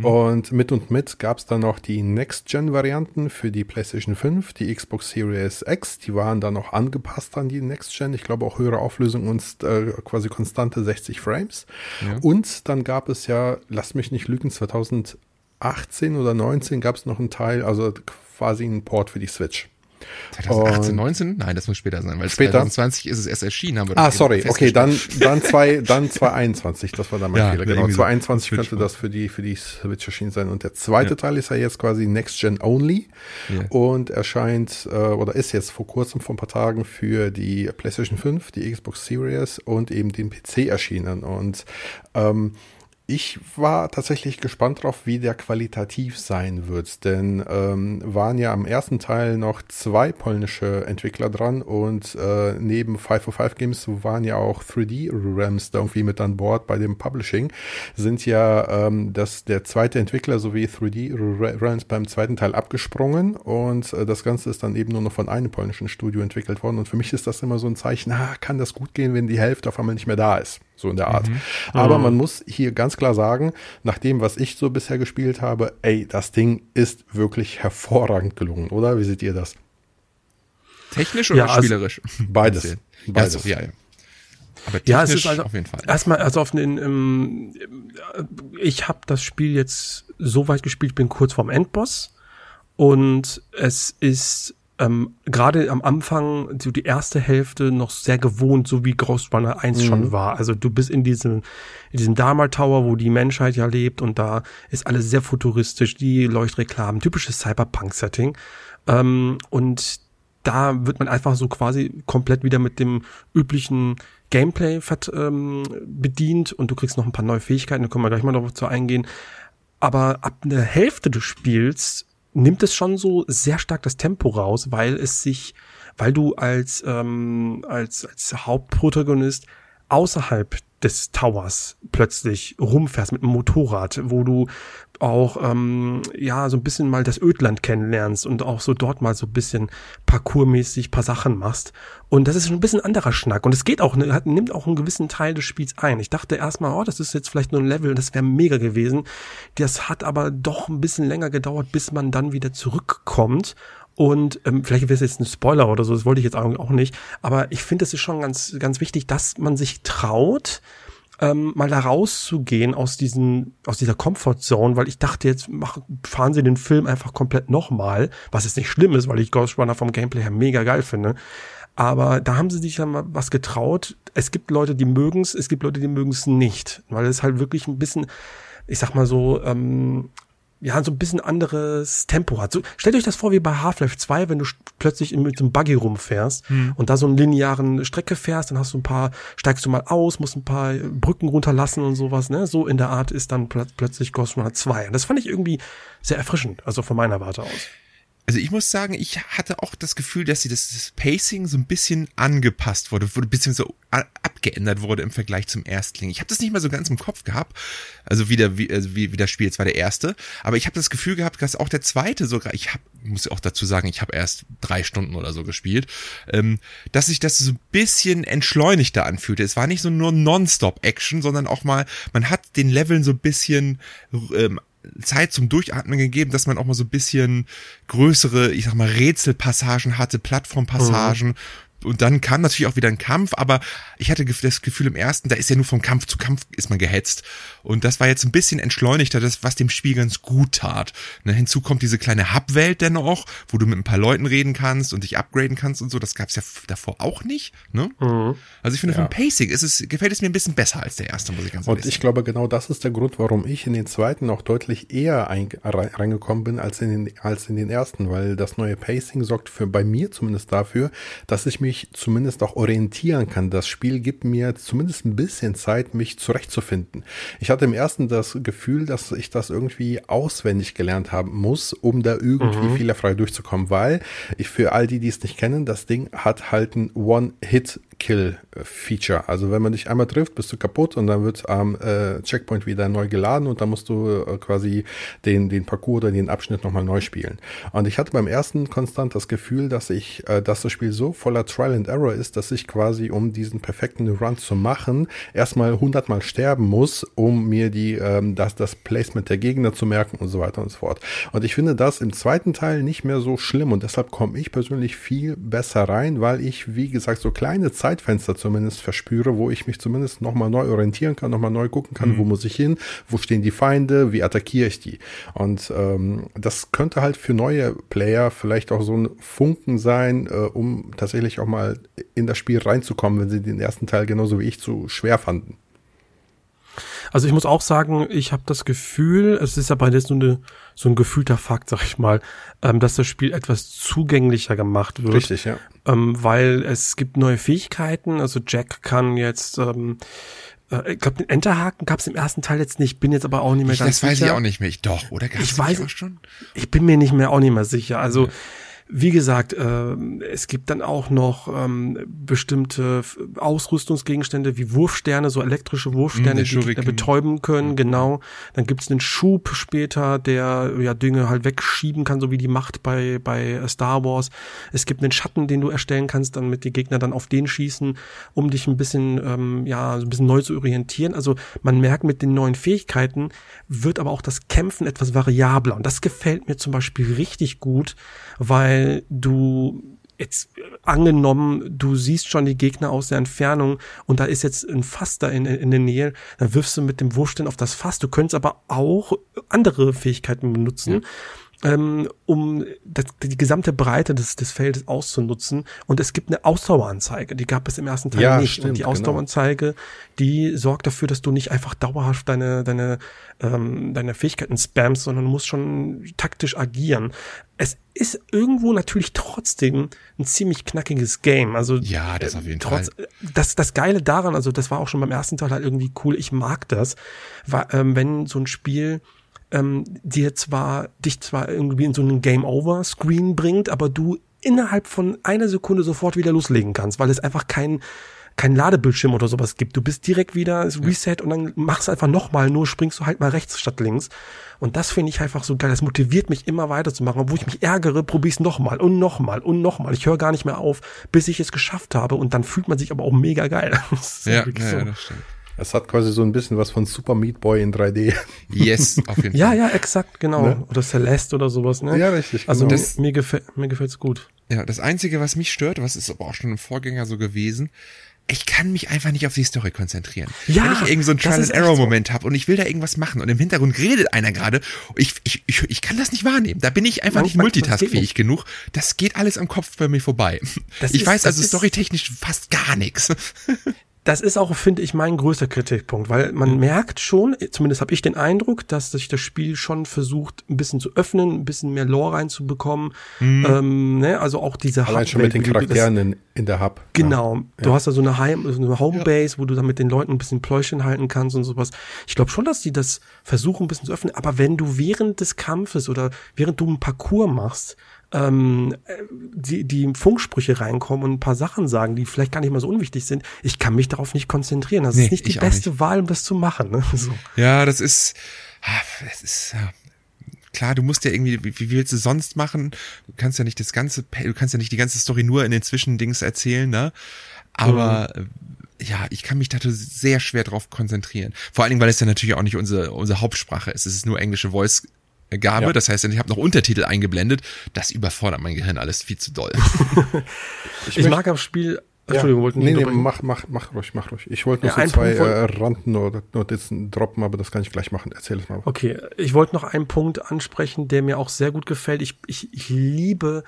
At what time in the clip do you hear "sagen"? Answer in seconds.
73.14-73.54, 198.72-198.96, 213.66-213.88, 327.62-328.08, 501.68-501.96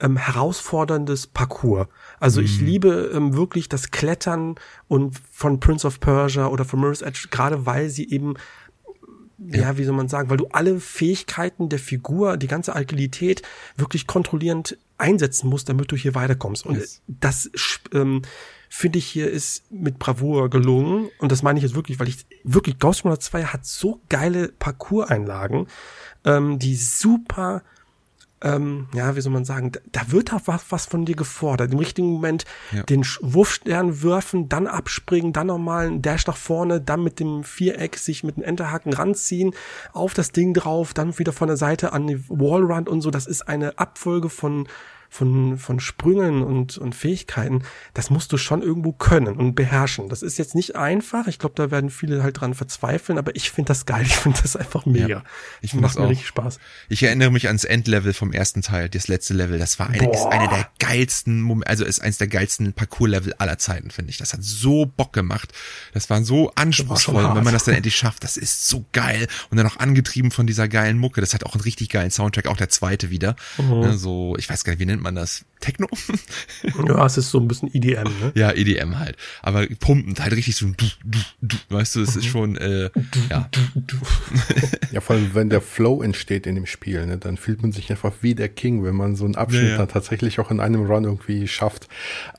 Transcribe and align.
ähm, 0.00 0.18
herausforderndes 0.18 1.28
Parcours. 1.28 1.88
Also 2.20 2.42
ich 2.42 2.60
liebe 2.60 3.10
ähm, 3.14 3.34
wirklich 3.34 3.70
das 3.70 3.90
Klettern 3.90 4.56
und 4.88 5.18
von 5.32 5.58
Prince 5.60 5.86
of 5.86 5.98
Persia 6.00 6.48
oder 6.48 6.66
von 6.66 6.80
Mirror's 6.80 7.00
Edge, 7.00 7.28
gerade 7.30 7.64
weil 7.64 7.88
sie 7.88 8.10
eben 8.10 8.34
ja. 9.38 9.76
wie 9.76 9.84
soll 9.84 9.94
man 9.94 10.08
sagen, 10.08 10.30
weil 10.30 10.36
du 10.36 10.48
alle 10.48 10.80
Fähigkeiten 10.80 11.68
der 11.68 11.78
Figur, 11.78 12.36
die 12.36 12.46
ganze 12.46 12.74
Agilität 12.74 13.42
wirklich 13.76 14.06
kontrollierend 14.06 14.78
einsetzen 14.98 15.48
musst, 15.48 15.68
damit 15.68 15.92
du 15.92 15.96
hier 15.96 16.14
weiterkommst. 16.14 16.64
Und 16.66 16.76
Yes. 16.76 17.02
das 17.06 17.50
ähm, 17.92 18.22
finde 18.68 18.98
ich 18.98 19.06
hier 19.06 19.30
ist 19.30 19.70
mit 19.70 19.98
Bravour 19.98 20.50
gelungen. 20.50 21.10
Und 21.18 21.32
das 21.32 21.42
meine 21.42 21.58
ich 21.58 21.62
jetzt 21.62 21.74
wirklich, 21.74 22.00
weil 22.00 22.08
ich 22.08 22.26
wirklich 22.44 22.78
Ghost 22.78 23.04
Runner 23.04 23.20
2 23.20 23.44
hat 23.44 23.66
so 23.66 24.00
geile 24.08 24.48
Parcours-Einlagen, 24.48 25.66
ähm, 26.24 26.58
die 26.58 26.76
super 26.76 27.62
ähm, 28.42 28.88
ja, 28.92 29.16
wie 29.16 29.20
soll 29.20 29.32
man 29.32 29.44
sagen, 29.44 29.72
da, 29.72 29.80
da 29.92 30.12
wird 30.12 30.32
auch 30.32 30.42
was, 30.44 30.64
was 30.70 30.86
von 30.86 31.04
dir 31.06 31.16
gefordert. 31.16 31.72
Im 31.72 31.78
richtigen 31.78 32.08
Moment 32.08 32.44
Ja. 32.72 32.82
den 32.82 33.04
Wurfstern 33.22 34.02
werfen, 34.02 34.48
dann 34.48 34.66
abspringen, 34.66 35.32
dann 35.32 35.46
nochmal 35.46 35.86
einen 35.86 36.02
Dash 36.02 36.26
nach 36.26 36.36
vorne, 36.36 36.80
dann 36.80 37.02
mit 37.02 37.18
dem 37.18 37.44
Viereck 37.44 37.96
sich 37.96 38.24
mit 38.24 38.36
dem 38.36 38.42
Enterhaken 38.44 38.92
ranziehen, 38.92 39.54
auf 39.92 40.12
das 40.12 40.32
Ding 40.32 40.52
drauf, 40.52 40.92
dann 40.92 41.18
wieder 41.18 41.32
von 41.32 41.48
der 41.48 41.56
Seite 41.56 41.92
an 41.92 42.06
die 42.06 42.22
Wallrun 42.28 42.86
und 42.88 43.00
so. 43.00 43.10
Das 43.10 43.26
ist 43.26 43.48
eine 43.48 43.78
Abfolge 43.78 44.28
von 44.28 44.68
von, 45.16 45.56
von 45.56 45.80
Sprüngen 45.80 46.42
und, 46.42 46.76
und 46.76 46.94
Fähigkeiten, 46.94 47.62
das 47.94 48.10
musst 48.10 48.32
du 48.32 48.36
schon 48.36 48.62
irgendwo 48.62 48.92
können 48.92 49.36
und 49.36 49.54
beherrschen. 49.54 50.08
Das 50.08 50.22
ist 50.22 50.36
jetzt 50.36 50.54
nicht 50.54 50.76
einfach. 50.76 51.26
Ich 51.26 51.38
glaube, 51.38 51.54
da 51.56 51.70
werden 51.70 51.88
viele 51.88 52.22
halt 52.22 52.40
dran 52.40 52.52
verzweifeln, 52.54 53.18
aber 53.18 53.34
ich 53.34 53.50
finde 53.50 53.68
das 53.68 53.86
geil. 53.86 54.04
Ich 54.06 54.16
finde 54.16 54.38
das 54.42 54.56
einfach 54.56 54.84
mega. 54.86 55.06
Ja, 55.06 55.22
ich 55.62 55.74
Macht 55.74 55.84
das 55.84 55.94
mir 55.96 56.04
auch. 56.04 56.10
richtig 56.10 56.26
Spaß. 56.26 56.58
Ich 56.88 57.02
erinnere 57.02 57.30
mich 57.30 57.46
ans 57.46 57.64
Endlevel 57.64 58.12
vom 58.12 58.32
ersten 58.32 58.62
Teil, 58.62 58.88
das 58.88 59.08
letzte 59.08 59.34
Level. 59.34 59.58
Das 59.58 59.78
war 59.78 59.88
eine, 59.88 60.10
ist 60.10 60.26
eine 60.26 60.48
der 60.48 60.68
geilsten, 60.86 61.40
Mom- 61.40 61.62
also 61.66 61.84
ist 61.84 62.00
eins 62.00 62.18
der 62.18 62.28
geilsten 62.28 62.72
Parcours-Level 62.72 63.34
aller 63.38 63.58
Zeiten, 63.58 63.90
finde 63.90 64.10
ich. 64.10 64.18
Das 64.18 64.32
hat 64.32 64.42
so 64.42 64.86
Bock 64.86 65.12
gemacht. 65.12 65.52
Das 65.92 66.08
war 66.10 66.22
so 66.24 66.52
anspruchsvoll, 66.54 67.24
Und 67.24 67.34
wenn 67.36 67.44
man 67.44 67.52
das 67.52 67.64
dann 67.64 67.74
endlich 67.74 67.96
schafft. 67.96 68.24
Das 68.24 68.36
ist 68.36 68.68
so 68.68 68.84
geil. 68.92 69.26
Und 69.50 69.56
dann 69.56 69.66
auch 69.66 69.76
angetrieben 69.78 70.30
von 70.30 70.46
dieser 70.46 70.68
geilen 70.68 70.98
Mucke. 70.98 71.20
Das 71.20 71.34
hat 71.34 71.44
auch 71.44 71.54
einen 71.54 71.62
richtig 71.62 71.88
geilen 71.88 72.10
Soundtrack, 72.10 72.46
auch 72.46 72.56
der 72.56 72.68
zweite 72.68 73.10
wieder. 73.10 73.36
Mhm. 73.58 73.80
Ne, 73.80 73.98
So, 73.98 74.36
ich 74.38 74.48
weiß 74.48 74.64
gar 74.64 74.72
nicht, 74.72 74.80
wie 74.80 74.86
nennt 74.86 75.02
man 75.02 75.14
das? 75.14 75.44
Techno? 75.66 75.88
Ja, 76.86 77.04
es 77.06 77.18
ist 77.18 77.30
so 77.30 77.40
ein 77.40 77.48
bisschen 77.48 77.68
EDM, 77.74 78.04
ne? 78.20 78.32
ja, 78.34 78.52
EDM 78.52 78.98
halt. 78.98 79.16
Aber 79.42 79.66
pumpend, 79.80 80.20
halt 80.20 80.32
richtig 80.34 80.56
so, 80.56 80.66
du, 80.66 80.86
du, 81.04 81.18
du, 81.42 81.56
weißt 81.70 81.96
du, 81.96 82.00
es 82.02 82.14
Mhm. 82.14 82.20
ist 82.20 82.26
schon, 82.26 82.56
äh, 82.56 82.90
ja. 83.30 83.50
Ja, 84.92 85.00
vor 85.00 85.16
allem, 85.16 85.34
wenn 85.34 85.50
der 85.50 85.60
Flow 85.60 86.02
entsteht 86.02 86.46
in 86.46 86.54
dem 86.54 86.66
Spiel, 86.66 87.04
ne, 87.06 87.18
dann 87.18 87.36
fühlt 87.36 87.62
man 87.62 87.72
sich 87.72 87.90
einfach 87.90 88.12
wie 88.20 88.34
der 88.34 88.48
King, 88.48 88.84
wenn 88.84 88.94
man 88.94 89.16
so 89.16 89.24
einen 89.24 89.34
Abschnitt 89.36 89.62
Ja, 89.64 89.68
ja. 89.70 89.76
dann 89.78 89.88
tatsächlich 89.88 90.38
auch 90.38 90.50
in 90.50 90.60
einem 90.60 90.86
Run 90.86 91.04
irgendwie 91.04 91.48
schafft. 91.48 91.88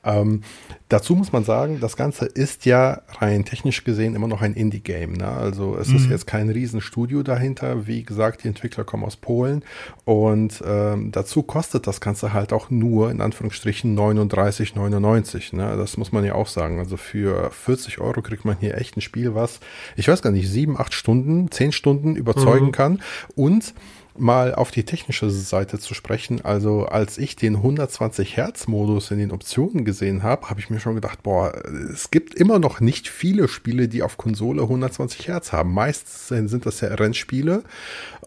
Ähm, 0.04 0.42
dazu 0.88 1.14
muss 1.14 1.32
man 1.32 1.44
sagen, 1.44 1.80
das 1.80 1.96
Ganze 1.96 2.24
ist 2.24 2.64
ja 2.64 3.02
rein 3.18 3.44
technisch 3.44 3.84
gesehen 3.84 4.14
immer 4.14 4.28
noch 4.28 4.42
ein 4.42 4.54
Indie-Game. 4.54 5.12
Ne? 5.12 5.28
Also 5.28 5.76
es 5.76 5.90
ist 5.90 6.08
jetzt 6.08 6.26
kein 6.26 6.48
Riesenstudio 6.48 7.22
dahinter. 7.22 7.86
Wie 7.86 8.02
gesagt, 8.02 8.44
die 8.44 8.48
Entwickler 8.48 8.84
kommen 8.84 9.04
aus 9.04 9.16
Polen 9.16 9.64
und 10.04 10.62
ähm, 10.66 11.12
dazu 11.12 11.42
kostet 11.42 11.86
das 11.86 12.00
Ganze 12.00 12.32
halt 12.32 12.52
auch 12.52 12.70
nur 12.70 13.10
in 13.10 13.20
Anführungsstrichen 13.20 13.96
39,99. 13.98 15.54
Ne? 15.54 15.76
Das 15.76 15.96
muss 15.96 16.12
man 16.12 16.24
ja 16.24 16.34
auch 16.34 16.48
sagen. 16.48 16.78
Also 16.78 16.96
für 16.96 17.50
40 17.50 18.00
Euro 18.00 18.22
kriegt 18.22 18.44
man 18.44 18.56
hier 18.58 18.76
echt 18.78 18.96
ein 18.96 19.00
Spiel, 19.02 19.34
was, 19.34 19.60
ich 19.96 20.08
weiß 20.08 20.22
gar 20.22 20.30
nicht, 20.30 20.48
sieben, 20.48 20.78
acht 20.78 20.94
Stunden, 20.94 21.50
zehn 21.50 21.72
Stunden 21.72 22.16
überzeugen 22.16 22.72
kann 22.72 23.02
und 23.34 23.74
mal 24.18 24.54
auf 24.54 24.70
die 24.70 24.84
technische 24.84 25.30
Seite 25.30 25.78
zu 25.78 25.94
sprechen. 25.94 26.44
Also 26.44 26.86
als 26.86 27.18
ich 27.18 27.36
den 27.36 27.56
120 27.56 28.36
Hertz 28.36 28.66
Modus 28.66 29.10
in 29.10 29.18
den 29.18 29.30
Optionen 29.30 29.84
gesehen 29.84 30.22
habe, 30.22 30.50
habe 30.50 30.60
ich 30.60 30.70
mir 30.70 30.80
schon 30.80 30.94
gedacht, 30.94 31.22
boah, 31.22 31.52
es 31.92 32.10
gibt 32.10 32.34
immer 32.34 32.58
noch 32.58 32.80
nicht 32.80 33.08
viele 33.08 33.48
Spiele, 33.48 33.88
die 33.88 34.02
auf 34.02 34.16
Konsole 34.16 34.62
120 34.62 35.28
Hertz 35.28 35.52
haben. 35.52 35.72
Meist 35.72 36.28
sind 36.28 36.66
das 36.66 36.80
ja 36.80 36.88
Rennspiele. 36.88 37.62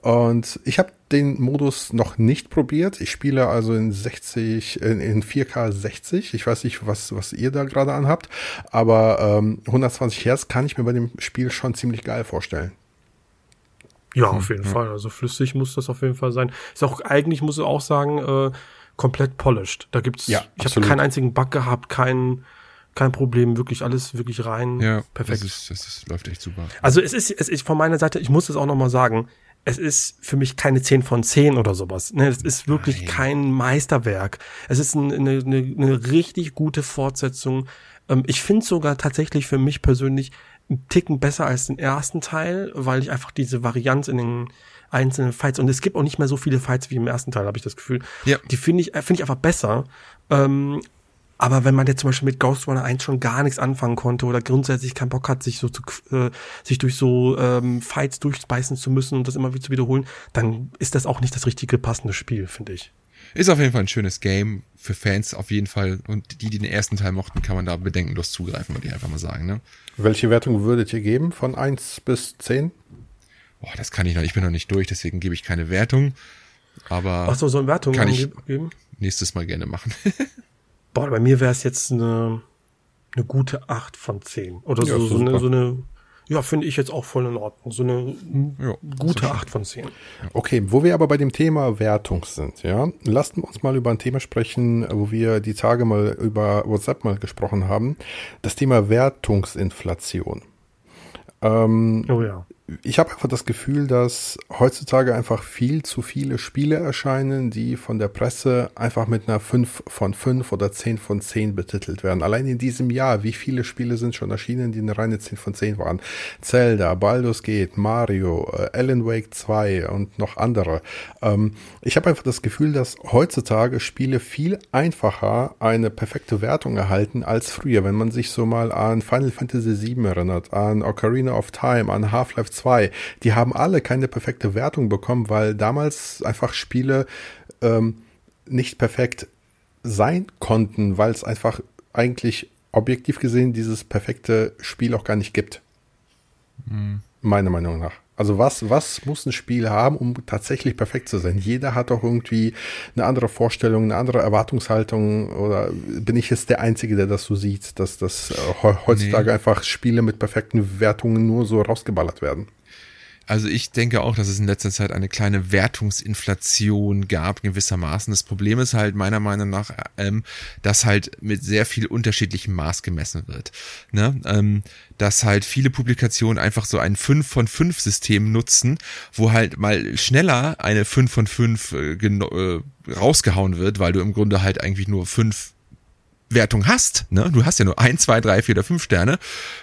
Und 0.01 0.59
ich 0.65 0.79
habe 0.79 0.91
den 1.11 1.39
Modus 1.39 1.93
noch 1.93 2.17
nicht 2.17 2.49
probiert. 2.49 3.01
Ich 3.01 3.11
spiele 3.11 3.47
also 3.47 3.75
in 3.75 3.91
60, 3.91 4.81
in, 4.81 4.99
in 4.99 5.23
4K 5.23 5.71
60. 5.71 6.33
Ich 6.33 6.47
weiß 6.47 6.63
nicht, 6.63 6.87
was, 6.87 7.13
was 7.13 7.33
ihr 7.33 7.51
da 7.51 7.65
gerade 7.65 7.93
anhabt, 7.93 8.29
aber 8.71 9.37
ähm, 9.39 9.59
120 9.67 10.25
Hertz 10.25 10.47
kann 10.47 10.65
ich 10.65 10.77
mir 10.77 10.83
bei 10.83 10.93
dem 10.93 11.11
Spiel 11.19 11.51
schon 11.51 11.75
ziemlich 11.75 12.03
geil 12.03 12.23
vorstellen. 12.23 12.71
Ja, 14.13 14.27
auf 14.27 14.49
jeden 14.49 14.63
Fall. 14.63 14.89
Also 14.89 15.09
flüssig 15.09 15.55
muss 15.55 15.75
das 15.75 15.89
auf 15.89 16.01
jeden 16.01 16.15
Fall 16.15 16.31
sein. 16.31 16.51
Ist 16.73 16.83
auch, 16.83 17.01
eigentlich 17.01 17.41
muss 17.41 17.57
ich 17.57 17.63
auch 17.63 17.81
sagen, 17.81 18.17
äh, 18.17 18.51
komplett 18.97 19.37
polished. 19.37 19.87
Da 19.91 20.01
gibt's, 20.01 20.27
Ja, 20.27 20.43
ich 20.55 20.65
habe 20.65 20.85
keinen 20.85 20.99
einzigen 20.99 21.33
Bug 21.33 21.49
gehabt, 21.51 21.89
kein, 21.89 22.43
kein 22.93 23.11
Problem, 23.11 23.57
wirklich 23.57 23.83
alles 23.83 24.15
wirklich 24.15 24.45
rein. 24.45 24.79
Ja, 24.79 25.03
perfekt. 25.13 25.43
Das, 25.43 25.47
ist, 25.47 25.69
das 25.71 25.87
ist, 25.87 26.09
läuft 26.09 26.27
echt 26.27 26.41
super. 26.41 26.63
Also 26.81 27.01
es 27.01 27.13
ist, 27.13 27.31
es 27.31 27.47
ist 27.49 27.65
von 27.65 27.77
meiner 27.77 27.97
Seite, 27.97 28.19
ich 28.19 28.29
muss 28.29 28.49
es 28.49 28.55
auch 28.55 28.65
nochmal 28.65 28.89
sagen, 28.89 29.27
es 29.63 29.77
ist 29.77 30.17
für 30.21 30.37
mich 30.37 30.55
keine 30.55 30.81
10 30.81 31.03
von 31.03 31.23
10 31.23 31.57
oder 31.57 31.75
sowas. 31.75 32.13
Ne, 32.13 32.27
es 32.27 32.41
ist 32.41 32.67
wirklich 32.67 32.97
Nein. 32.97 33.07
kein 33.07 33.51
Meisterwerk. 33.51 34.39
Es 34.67 34.79
ist 34.79 34.95
ein, 34.95 35.11
eine, 35.11 35.39
eine, 35.39 35.57
eine 35.57 36.11
richtig 36.11 36.55
gute 36.55 36.83
Fortsetzung. 36.83 37.67
Ähm, 38.09 38.23
ich 38.25 38.41
finde 38.41 38.65
sogar 38.65 38.97
tatsächlich 38.97 39.45
für 39.45 39.59
mich 39.59 39.81
persönlich 39.81 40.31
einen 40.71 40.87
Ticken 40.89 41.19
besser 41.19 41.45
als 41.45 41.67
den 41.67 41.77
ersten 41.77 42.21
Teil, 42.21 42.71
weil 42.73 43.01
ich 43.01 43.11
einfach 43.11 43.31
diese 43.31 43.63
Varianz 43.63 44.07
in 44.07 44.17
den 44.17 44.47
einzelnen 44.89 45.33
Fights 45.33 45.59
und 45.59 45.69
es 45.69 45.81
gibt 45.81 45.95
auch 45.95 46.03
nicht 46.03 46.19
mehr 46.19 46.27
so 46.27 46.37
viele 46.37 46.59
Fights 46.59 46.89
wie 46.89 46.95
im 46.95 47.07
ersten 47.07 47.31
Teil, 47.31 47.45
habe 47.45 47.57
ich 47.57 47.63
das 47.63 47.75
Gefühl. 47.75 47.99
Ja. 48.25 48.37
Die 48.49 48.57
finde 48.57 48.81
ich, 48.81 48.95
äh, 48.95 49.01
finde 49.01 49.19
ich 49.19 49.23
einfach 49.23 49.41
besser. 49.41 49.85
Ähm, 50.29 50.81
aber 51.37 51.63
wenn 51.63 51.73
man 51.73 51.87
jetzt 51.87 52.01
zum 52.01 52.09
Beispiel 52.09 52.27
mit 52.27 52.39
Ghost 52.39 52.67
Runner 52.67 52.83
1 52.83 53.01
schon 53.01 53.19
gar 53.19 53.41
nichts 53.41 53.57
anfangen 53.57 53.95
konnte 53.95 54.27
oder 54.27 54.41
grundsätzlich 54.41 54.93
keinen 54.93 55.09
Bock 55.09 55.27
hat, 55.27 55.41
sich 55.41 55.57
so 55.57 55.69
zu, 55.69 55.81
äh, 56.11 56.29
sich 56.63 56.77
durch 56.77 56.95
so 56.95 57.35
ähm, 57.37 57.81
Fights 57.81 58.19
durchbeißen 58.19 58.77
zu 58.77 58.91
müssen 58.91 59.15
und 59.17 59.27
das 59.27 59.35
immer 59.35 59.51
wieder 59.51 59.63
zu 59.63 59.71
wiederholen, 59.71 60.05
dann 60.33 60.71
ist 60.77 60.93
das 60.93 61.07
auch 61.07 61.19
nicht 61.19 61.35
das 61.35 61.47
richtige 61.47 61.79
passende 61.79 62.13
Spiel, 62.13 62.45
finde 62.45 62.73
ich. 62.73 62.93
Ist 63.33 63.49
auf 63.49 63.59
jeden 63.59 63.71
Fall 63.71 63.81
ein 63.81 63.87
schönes 63.87 64.19
Game 64.19 64.63
für 64.75 64.93
Fans 64.93 65.33
auf 65.33 65.51
jeden 65.51 65.67
Fall. 65.67 65.99
Und 66.07 66.41
die, 66.41 66.49
die 66.49 66.59
den 66.59 66.63
ersten 66.69 66.97
Teil 66.97 67.11
mochten, 67.11 67.41
kann 67.41 67.55
man 67.55 67.65
da 67.65 67.75
bedenkenlos 67.77 68.31
zugreifen, 68.31 68.75
würde 68.75 68.87
ich 68.87 68.93
einfach 68.93 69.07
mal 69.07 69.19
sagen. 69.19 69.45
Ne? 69.45 69.61
Welche 69.97 70.29
Wertung 70.29 70.63
würdet 70.63 70.91
ihr 70.93 71.01
geben 71.01 71.31
von 71.31 71.55
1 71.55 72.01
bis 72.01 72.35
10? 72.37 72.71
Boah, 73.61 73.71
das 73.77 73.91
kann 73.91 74.05
ich 74.05 74.15
noch. 74.15 74.23
Ich 74.23 74.33
bin 74.33 74.43
noch 74.43 74.49
nicht 74.49 74.71
durch, 74.71 74.87
deswegen 74.87 75.19
gebe 75.19 75.33
ich 75.35 75.43
keine 75.43 75.69
Wertung. 75.69 76.13
Aber 76.89 77.27
Ach 77.29 77.35
so, 77.35 77.47
so 77.47 77.59
eine 77.59 77.67
Wertung 77.67 77.93
Kann 77.93 78.07
ich- 78.07 78.29
geben? 78.47 78.69
nächstes 78.99 79.35
Mal 79.35 79.45
gerne 79.45 79.65
machen. 79.65 79.93
Boah, 80.93 81.09
bei 81.09 81.19
mir 81.19 81.39
wäre 81.39 81.51
es 81.51 81.63
jetzt 81.63 81.91
eine, 81.91 82.41
eine 83.15 83.25
gute 83.25 83.69
8 83.69 83.95
von 83.97 84.21
10. 84.21 84.55
Oder 84.63 84.83
Ja, 84.85 84.97
so, 84.97 85.03
ist 85.05 85.09
so, 85.11 85.19
eine, 85.19 85.39
so 85.39 85.47
eine, 85.47 85.83
ja, 86.31 86.41
finde 86.41 86.65
ich 86.65 86.77
jetzt 86.77 86.91
auch 86.93 87.03
voll 87.03 87.25
in 87.25 87.35
Ordnung. 87.35 87.71
So 87.73 87.83
eine 87.83 88.15
Ja, 88.57 88.75
gute 88.99 89.19
so 89.23 89.27
schön. 89.27 89.29
8 89.29 89.49
von 89.49 89.65
10. 89.65 89.87
Okay, 90.33 90.63
wo 90.67 90.81
wir 90.83 90.93
aber 90.93 91.07
bei 91.07 91.17
dem 91.17 91.33
Thema 91.33 91.77
Wertung 91.79 92.23
sind, 92.23 92.63
ja, 92.63 92.87
lasst 93.03 93.37
uns 93.37 93.63
mal 93.63 93.75
über 93.75 93.91
ein 93.91 93.97
Thema 93.99 94.21
sprechen, 94.21 94.87
wo 94.89 95.11
wir 95.11 95.41
die 95.41 95.53
Tage 95.53 95.83
mal 95.83 96.15
über 96.19 96.63
WhatsApp 96.65 97.03
mal 97.03 97.17
gesprochen 97.17 97.67
haben. 97.67 97.97
Das 98.41 98.55
Thema 98.55 98.87
Wertungsinflation. 98.87 100.43
Ähm, 101.41 102.05
Oh 102.09 102.21
ja. 102.21 102.45
Ich 102.83 102.99
habe 102.99 103.11
einfach 103.11 103.27
das 103.27 103.45
Gefühl, 103.45 103.87
dass 103.87 104.37
heutzutage 104.49 105.13
einfach 105.13 105.43
viel 105.43 105.83
zu 105.83 106.01
viele 106.01 106.37
Spiele 106.37 106.77
erscheinen, 106.77 107.49
die 107.51 107.75
von 107.75 107.99
der 107.99 108.07
Presse 108.07 108.71
einfach 108.75 109.07
mit 109.07 109.27
einer 109.27 109.39
5 109.39 109.83
von 109.87 110.13
5 110.13 110.51
oder 110.51 110.71
10 110.71 110.97
von 110.97 111.21
10 111.21 111.55
betitelt 111.55 112.03
werden. 112.03 112.23
Allein 112.23 112.47
in 112.47 112.57
diesem 112.57 112.89
Jahr, 112.89 113.23
wie 113.23 113.33
viele 113.33 113.63
Spiele 113.63 113.97
sind 113.97 114.15
schon 114.15 114.31
erschienen, 114.31 114.71
die 114.71 114.79
eine 114.79 114.97
reine 114.97 115.19
10 115.19 115.37
von 115.37 115.53
10 115.53 115.77
waren? 115.79 116.01
Zelda, 116.39 116.93
Baldur's 116.95 117.43
Gate, 117.43 117.77
Mario, 117.77 118.49
äh, 118.53 118.69
Alan 118.77 119.05
Wake 119.05 119.33
2 119.33 119.89
und 119.89 120.17
noch 120.17 120.37
andere. 120.37 120.81
Ähm, 121.21 121.55
ich 121.81 121.97
habe 121.97 122.09
einfach 122.09 122.23
das 122.23 122.41
Gefühl, 122.41 122.73
dass 122.73 122.95
heutzutage 123.11 123.79
Spiele 123.79 124.19
viel 124.19 124.59
einfacher 124.71 125.55
eine 125.59 125.89
perfekte 125.89 126.41
Wertung 126.41 126.77
erhalten 126.77 127.23
als 127.23 127.51
früher. 127.51 127.83
Wenn 127.83 127.95
man 127.95 128.11
sich 128.11 128.29
so 128.29 128.45
mal 128.45 128.71
an 128.71 129.01
Final 129.01 129.31
Fantasy 129.31 129.95
VII 129.95 130.05
erinnert, 130.05 130.53
an 130.53 130.83
Ocarina 130.83 131.33
of 131.33 131.51
Time, 131.51 131.91
an 131.91 132.11
Half-Life 132.11 132.50
2, 132.51 132.91
die 133.23 133.33
haben 133.33 133.53
alle 133.53 133.81
keine 133.81 134.07
perfekte 134.07 134.53
Wertung 134.53 134.89
bekommen, 134.89 135.29
weil 135.29 135.55
damals 135.55 136.21
einfach 136.23 136.53
Spiele 136.53 137.05
ähm, 137.61 138.03
nicht 138.47 138.77
perfekt 138.77 139.27
sein 139.83 140.27
konnten, 140.39 140.97
weil 140.97 141.11
es 141.11 141.23
einfach 141.23 141.61
eigentlich 141.93 142.49
objektiv 142.71 143.19
gesehen 143.19 143.53
dieses 143.53 143.83
perfekte 143.83 144.53
Spiel 144.59 144.93
auch 144.93 145.03
gar 145.03 145.15
nicht 145.15 145.33
gibt. 145.33 145.61
Meiner 147.21 147.49
Meinung 147.49 147.79
nach. 147.79 147.93
Also 148.21 148.37
was, 148.37 148.69
was 148.69 149.03
muss 149.07 149.25
ein 149.25 149.31
Spiel 149.31 149.67
haben, 149.67 149.97
um 149.97 150.13
tatsächlich 150.27 150.77
perfekt 150.77 151.09
zu 151.09 151.17
sein? 151.17 151.39
Jeder 151.39 151.73
hat 151.73 151.89
doch 151.89 152.03
irgendwie 152.03 152.53
eine 152.95 153.05
andere 153.05 153.27
Vorstellung, 153.29 153.85
eine 153.85 153.95
andere 153.95 154.19
Erwartungshaltung. 154.19 155.31
Oder 155.35 155.71
bin 155.71 156.15
ich 156.17 156.29
jetzt 156.29 156.51
der 156.51 156.59
Einzige, 156.59 156.95
der 156.95 157.07
das 157.07 157.23
so 157.23 157.33
sieht, 157.35 157.79
dass 157.79 157.97
das 157.97 158.29
äh, 158.29 158.35
heu- 158.61 158.75
heutzutage 158.85 159.33
einfach 159.33 159.63
Spiele 159.63 160.03
mit 160.03 160.19
perfekten 160.19 160.79
Wertungen 160.79 161.25
nur 161.25 161.47
so 161.47 161.63
rausgeballert 161.63 162.21
werden? 162.21 162.45
Also 163.31 163.47
ich 163.47 163.71
denke 163.71 164.01
auch, 164.01 164.17
dass 164.17 164.27
es 164.27 164.39
in 164.39 164.45
letzter 164.45 164.71
Zeit 164.71 164.91
eine 164.91 165.07
kleine 165.07 165.53
Wertungsinflation 165.53 167.07
gab, 167.07 167.41
gewissermaßen. 167.41 168.11
Das 168.11 168.23
Problem 168.23 168.59
ist 168.59 168.73
halt 168.73 168.93
meiner 168.93 169.21
Meinung 169.21 169.49
nach, 169.49 169.71
ähm, 169.95 170.23
dass 170.63 170.83
halt 170.83 171.11
mit 171.21 171.41
sehr 171.41 171.65
viel 171.65 171.85
unterschiedlichem 171.85 172.53
Maß 172.53 172.83
gemessen 172.83 173.23
wird. 173.27 173.53
Ne? 173.93 174.19
Ähm, 174.25 174.63
dass 174.97 175.23
halt 175.23 175.45
viele 175.45 175.69
Publikationen 175.69 176.43
einfach 176.43 176.65
so 176.65 176.77
ein 176.77 176.97
5 176.97 177.25
von 177.25 177.47
5 177.47 177.79
System 177.79 178.33
nutzen, 178.33 178.77
wo 179.13 179.31
halt 179.31 179.57
mal 179.57 179.97
schneller 179.97 180.57
eine 180.59 180.83
5 180.83 181.09
von 181.09 181.25
5 181.25 181.71
äh, 181.71 181.91
äh, 181.93 182.61
rausgehauen 182.93 183.57
wird, 183.57 183.79
weil 183.79 183.93
du 183.93 184.01
im 184.01 184.11
Grunde 184.11 184.41
halt 184.41 184.61
eigentlich 184.61 184.89
nur 184.89 185.05
5 185.05 185.53
Wertung 186.33 186.65
hast, 186.65 187.05
ne? 187.09 187.29
Du 187.31 187.45
hast 187.45 187.59
ja 187.59 187.65
nur 187.65 187.79
ein, 187.79 187.97
zwei, 187.97 188.21
drei, 188.21 188.41
vier 188.41 188.55
oder 188.55 188.63
fünf 188.63 188.83
Sterne, 188.83 189.19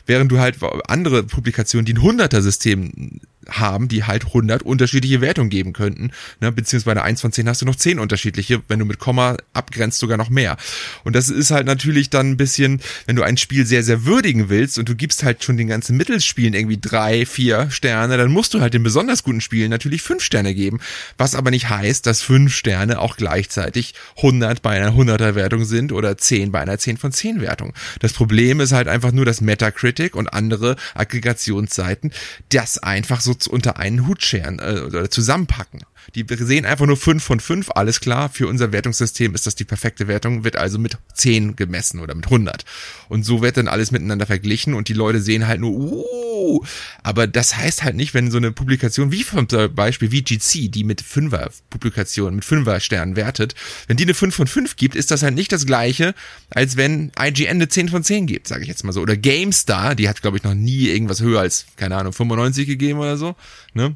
während 0.06 0.30
du 0.30 0.38
halt 0.38 0.56
andere 0.86 1.22
Publikationen, 1.22 1.86
die 1.86 1.94
ein 1.94 1.98
100er 1.98 2.40
System 2.40 3.20
haben, 3.48 3.88
die 3.88 4.04
halt 4.04 4.26
100 4.26 4.62
unterschiedliche 4.62 5.20
Wertungen 5.20 5.50
geben 5.50 5.72
könnten, 5.72 6.10
ne? 6.40 6.52
Beziehungsweise 6.52 6.84
bei 6.84 6.92
einer 6.92 7.04
1 7.04 7.20
von 7.20 7.32
10 7.32 7.48
hast 7.48 7.62
du 7.62 7.66
noch 7.66 7.76
10 7.76 7.98
unterschiedliche, 7.98 8.62
wenn 8.68 8.78
du 8.78 8.84
mit 8.84 8.98
Komma 8.98 9.36
abgrenzt 9.52 9.98
sogar 9.98 10.16
noch 10.16 10.30
mehr. 10.30 10.56
Und 11.04 11.16
das 11.16 11.28
ist 11.28 11.50
halt 11.50 11.66
natürlich 11.66 12.10
dann 12.10 12.30
ein 12.30 12.36
bisschen, 12.36 12.80
wenn 13.06 13.16
du 13.16 13.22
ein 13.22 13.36
Spiel 13.36 13.66
sehr, 13.66 13.82
sehr 13.82 14.04
würdigen 14.04 14.48
willst 14.48 14.78
und 14.78 14.88
du 14.88 14.94
gibst 14.94 15.22
halt 15.22 15.44
schon 15.44 15.56
den 15.56 15.68
ganzen 15.68 15.96
Mittelspielen 15.96 16.54
irgendwie 16.54 16.78
drei, 16.80 17.26
vier 17.26 17.70
Sterne, 17.70 18.16
dann 18.16 18.30
musst 18.30 18.54
du 18.54 18.60
halt 18.60 18.74
den 18.74 18.82
besonders 18.82 19.22
guten 19.22 19.40
Spielen 19.40 19.70
natürlich 19.70 20.02
fünf 20.02 20.22
Sterne 20.22 20.54
geben, 20.54 20.80
was 21.16 21.34
aber 21.34 21.50
nicht 21.50 21.68
heißt, 21.68 22.06
dass 22.06 22.22
fünf 22.22 22.54
Sterne 22.54 22.98
auch 23.00 23.16
gleichzeitig 23.16 23.94
100 24.18 24.62
bei 24.62 24.76
einer 24.76 24.92
100er 24.92 25.34
Wertung 25.34 25.64
sind 25.64 25.92
oder 25.92 26.18
10 26.18 26.52
bei 26.52 26.60
einer 26.60 26.78
10 26.78 26.96
von 26.96 27.12
10 27.12 27.40
Wertung. 27.40 27.72
Das 28.00 28.12
Problem 28.12 28.60
ist 28.60 28.72
halt 28.72 28.88
einfach 28.88 29.12
nur, 29.12 29.24
dass 29.24 29.40
Metacritic 29.40 30.14
und 30.14 30.32
andere 30.32 30.76
Aggregationsseiten 30.94 32.12
das 32.50 32.78
einfach 32.78 33.20
so 33.20 33.34
unter 33.46 33.78
einen 33.78 34.06
Hut 34.06 34.22
scheren 34.22 34.58
äh, 34.58 34.82
oder 34.86 35.10
zusammenpacken. 35.10 35.82
Die 36.14 36.24
sehen 36.28 36.64
einfach 36.64 36.86
nur 36.86 36.96
5 36.96 37.22
von 37.22 37.40
5, 37.40 37.70
alles 37.74 38.00
klar, 38.00 38.28
für 38.30 38.46
unser 38.46 38.72
Wertungssystem 38.72 39.34
ist 39.34 39.46
das 39.46 39.54
die 39.54 39.64
perfekte 39.64 40.08
Wertung, 40.08 40.42
wird 40.42 40.56
also 40.56 40.78
mit 40.78 40.96
10 41.14 41.56
gemessen 41.56 42.00
oder 42.00 42.14
mit 42.14 42.26
100. 42.26 42.64
Und 43.08 43.24
so 43.24 43.42
wird 43.42 43.56
dann 43.56 43.68
alles 43.68 43.90
miteinander 43.90 44.26
verglichen 44.26 44.74
und 44.74 44.88
die 44.88 44.94
Leute 44.94 45.20
sehen 45.20 45.46
halt 45.46 45.60
nur, 45.60 45.72
uh, 45.72 46.64
aber 47.02 47.26
das 47.26 47.56
heißt 47.56 47.84
halt 47.84 47.96
nicht, 47.96 48.14
wenn 48.14 48.30
so 48.30 48.38
eine 48.38 48.52
Publikation 48.52 49.12
wie 49.12 49.24
zum 49.24 49.46
Beispiel 49.74 50.10
VGC, 50.10 50.68
die 50.70 50.84
mit 50.84 51.02
5er 51.02 51.50
Publikation, 51.68 52.36
mit 52.36 52.44
5er 52.44 52.80
Sternen 52.80 53.16
wertet, 53.16 53.54
wenn 53.86 53.96
die 53.96 54.04
eine 54.04 54.14
5 54.14 54.34
von 54.34 54.46
5 54.46 54.76
gibt, 54.76 54.96
ist 54.96 55.10
das 55.10 55.22
halt 55.22 55.34
nicht 55.34 55.52
das 55.52 55.66
gleiche, 55.66 56.14
als 56.50 56.76
wenn 56.76 57.12
IGN 57.20 57.48
eine 57.48 57.68
10 57.68 57.90
von 57.90 58.02
10 58.02 58.26
gibt, 58.26 58.48
sage 58.48 58.62
ich 58.62 58.68
jetzt 58.68 58.84
mal 58.84 58.92
so. 58.92 59.02
Oder 59.02 59.16
GameStar, 59.16 59.94
die 59.94 60.08
hat 60.08 60.22
glaube 60.22 60.38
ich 60.38 60.44
noch 60.44 60.54
nie 60.54 60.88
irgendwas 60.88 61.20
höher 61.20 61.40
als, 61.40 61.66
keine 61.76 61.96
Ahnung, 61.96 62.12
95 62.12 62.66
gegeben 62.66 62.98
oder 62.98 63.16
so, 63.18 63.36
ne? 63.74 63.94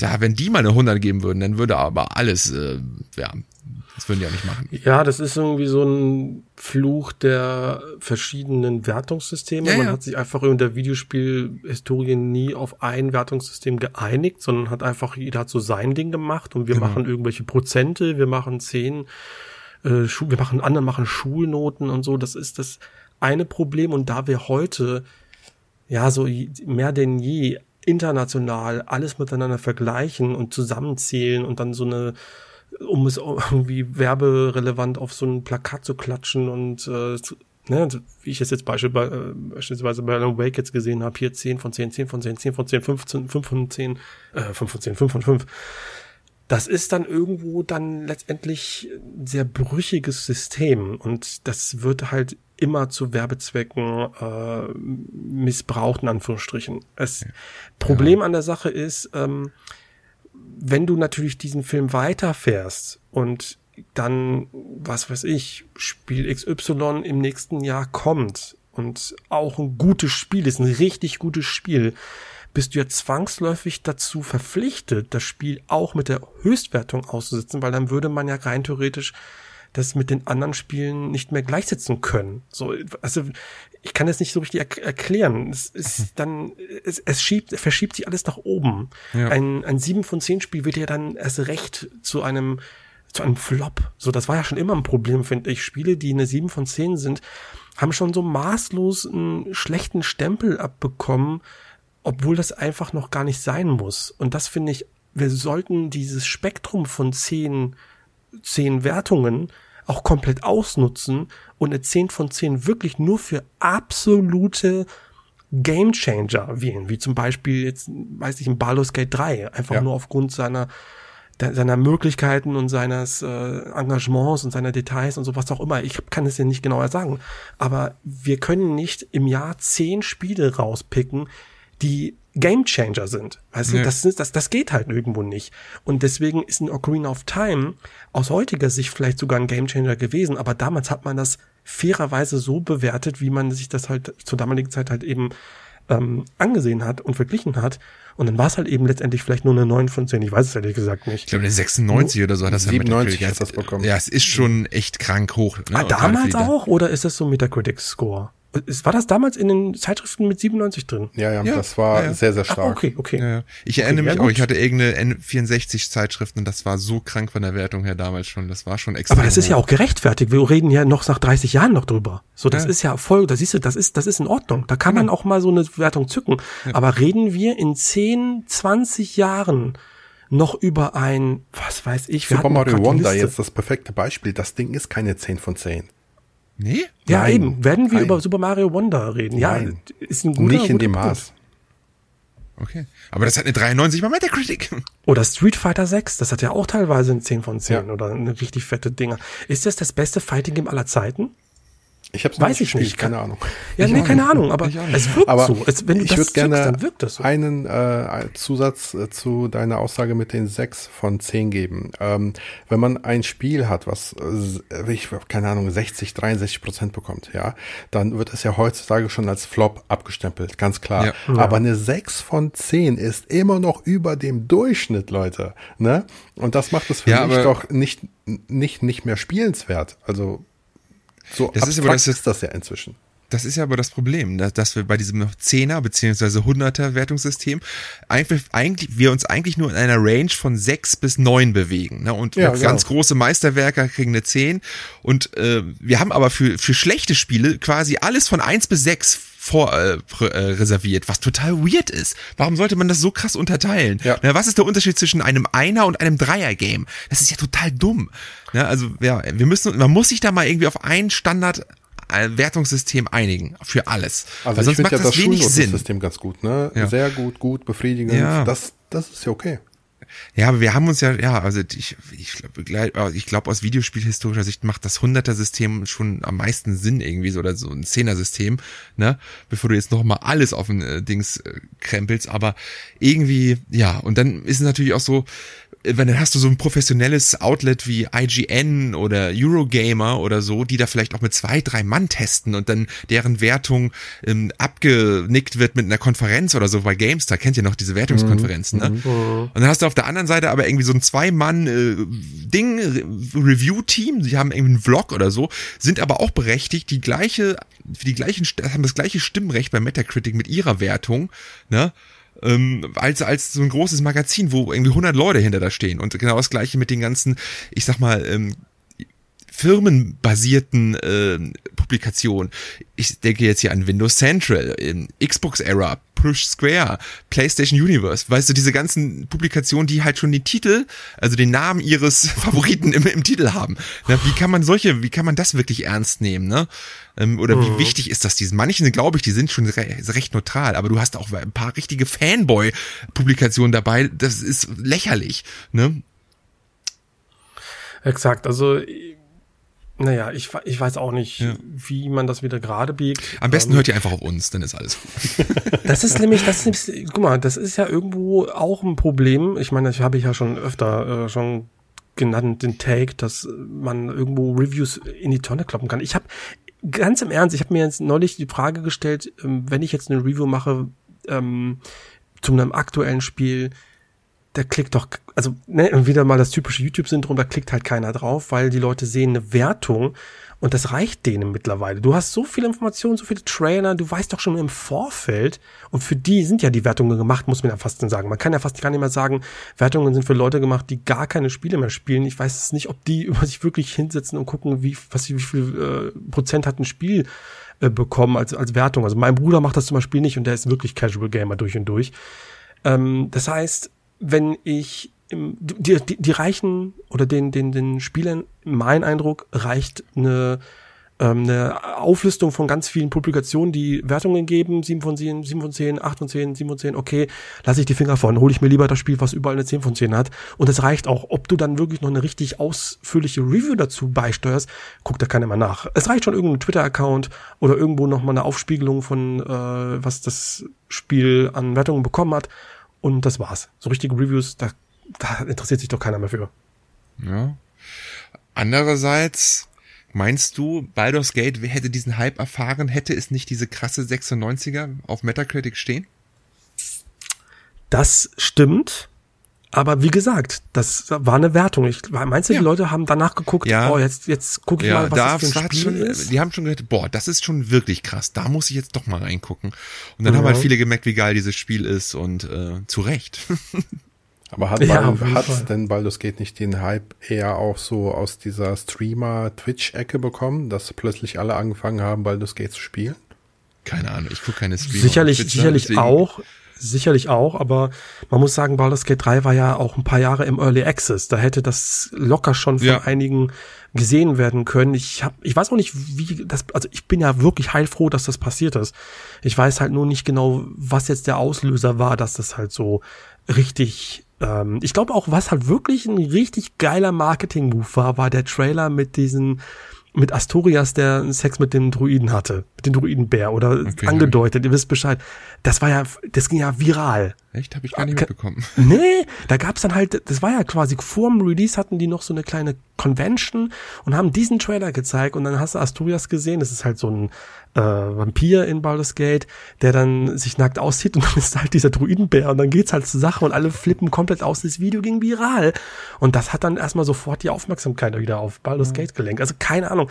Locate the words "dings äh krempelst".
281.02-282.28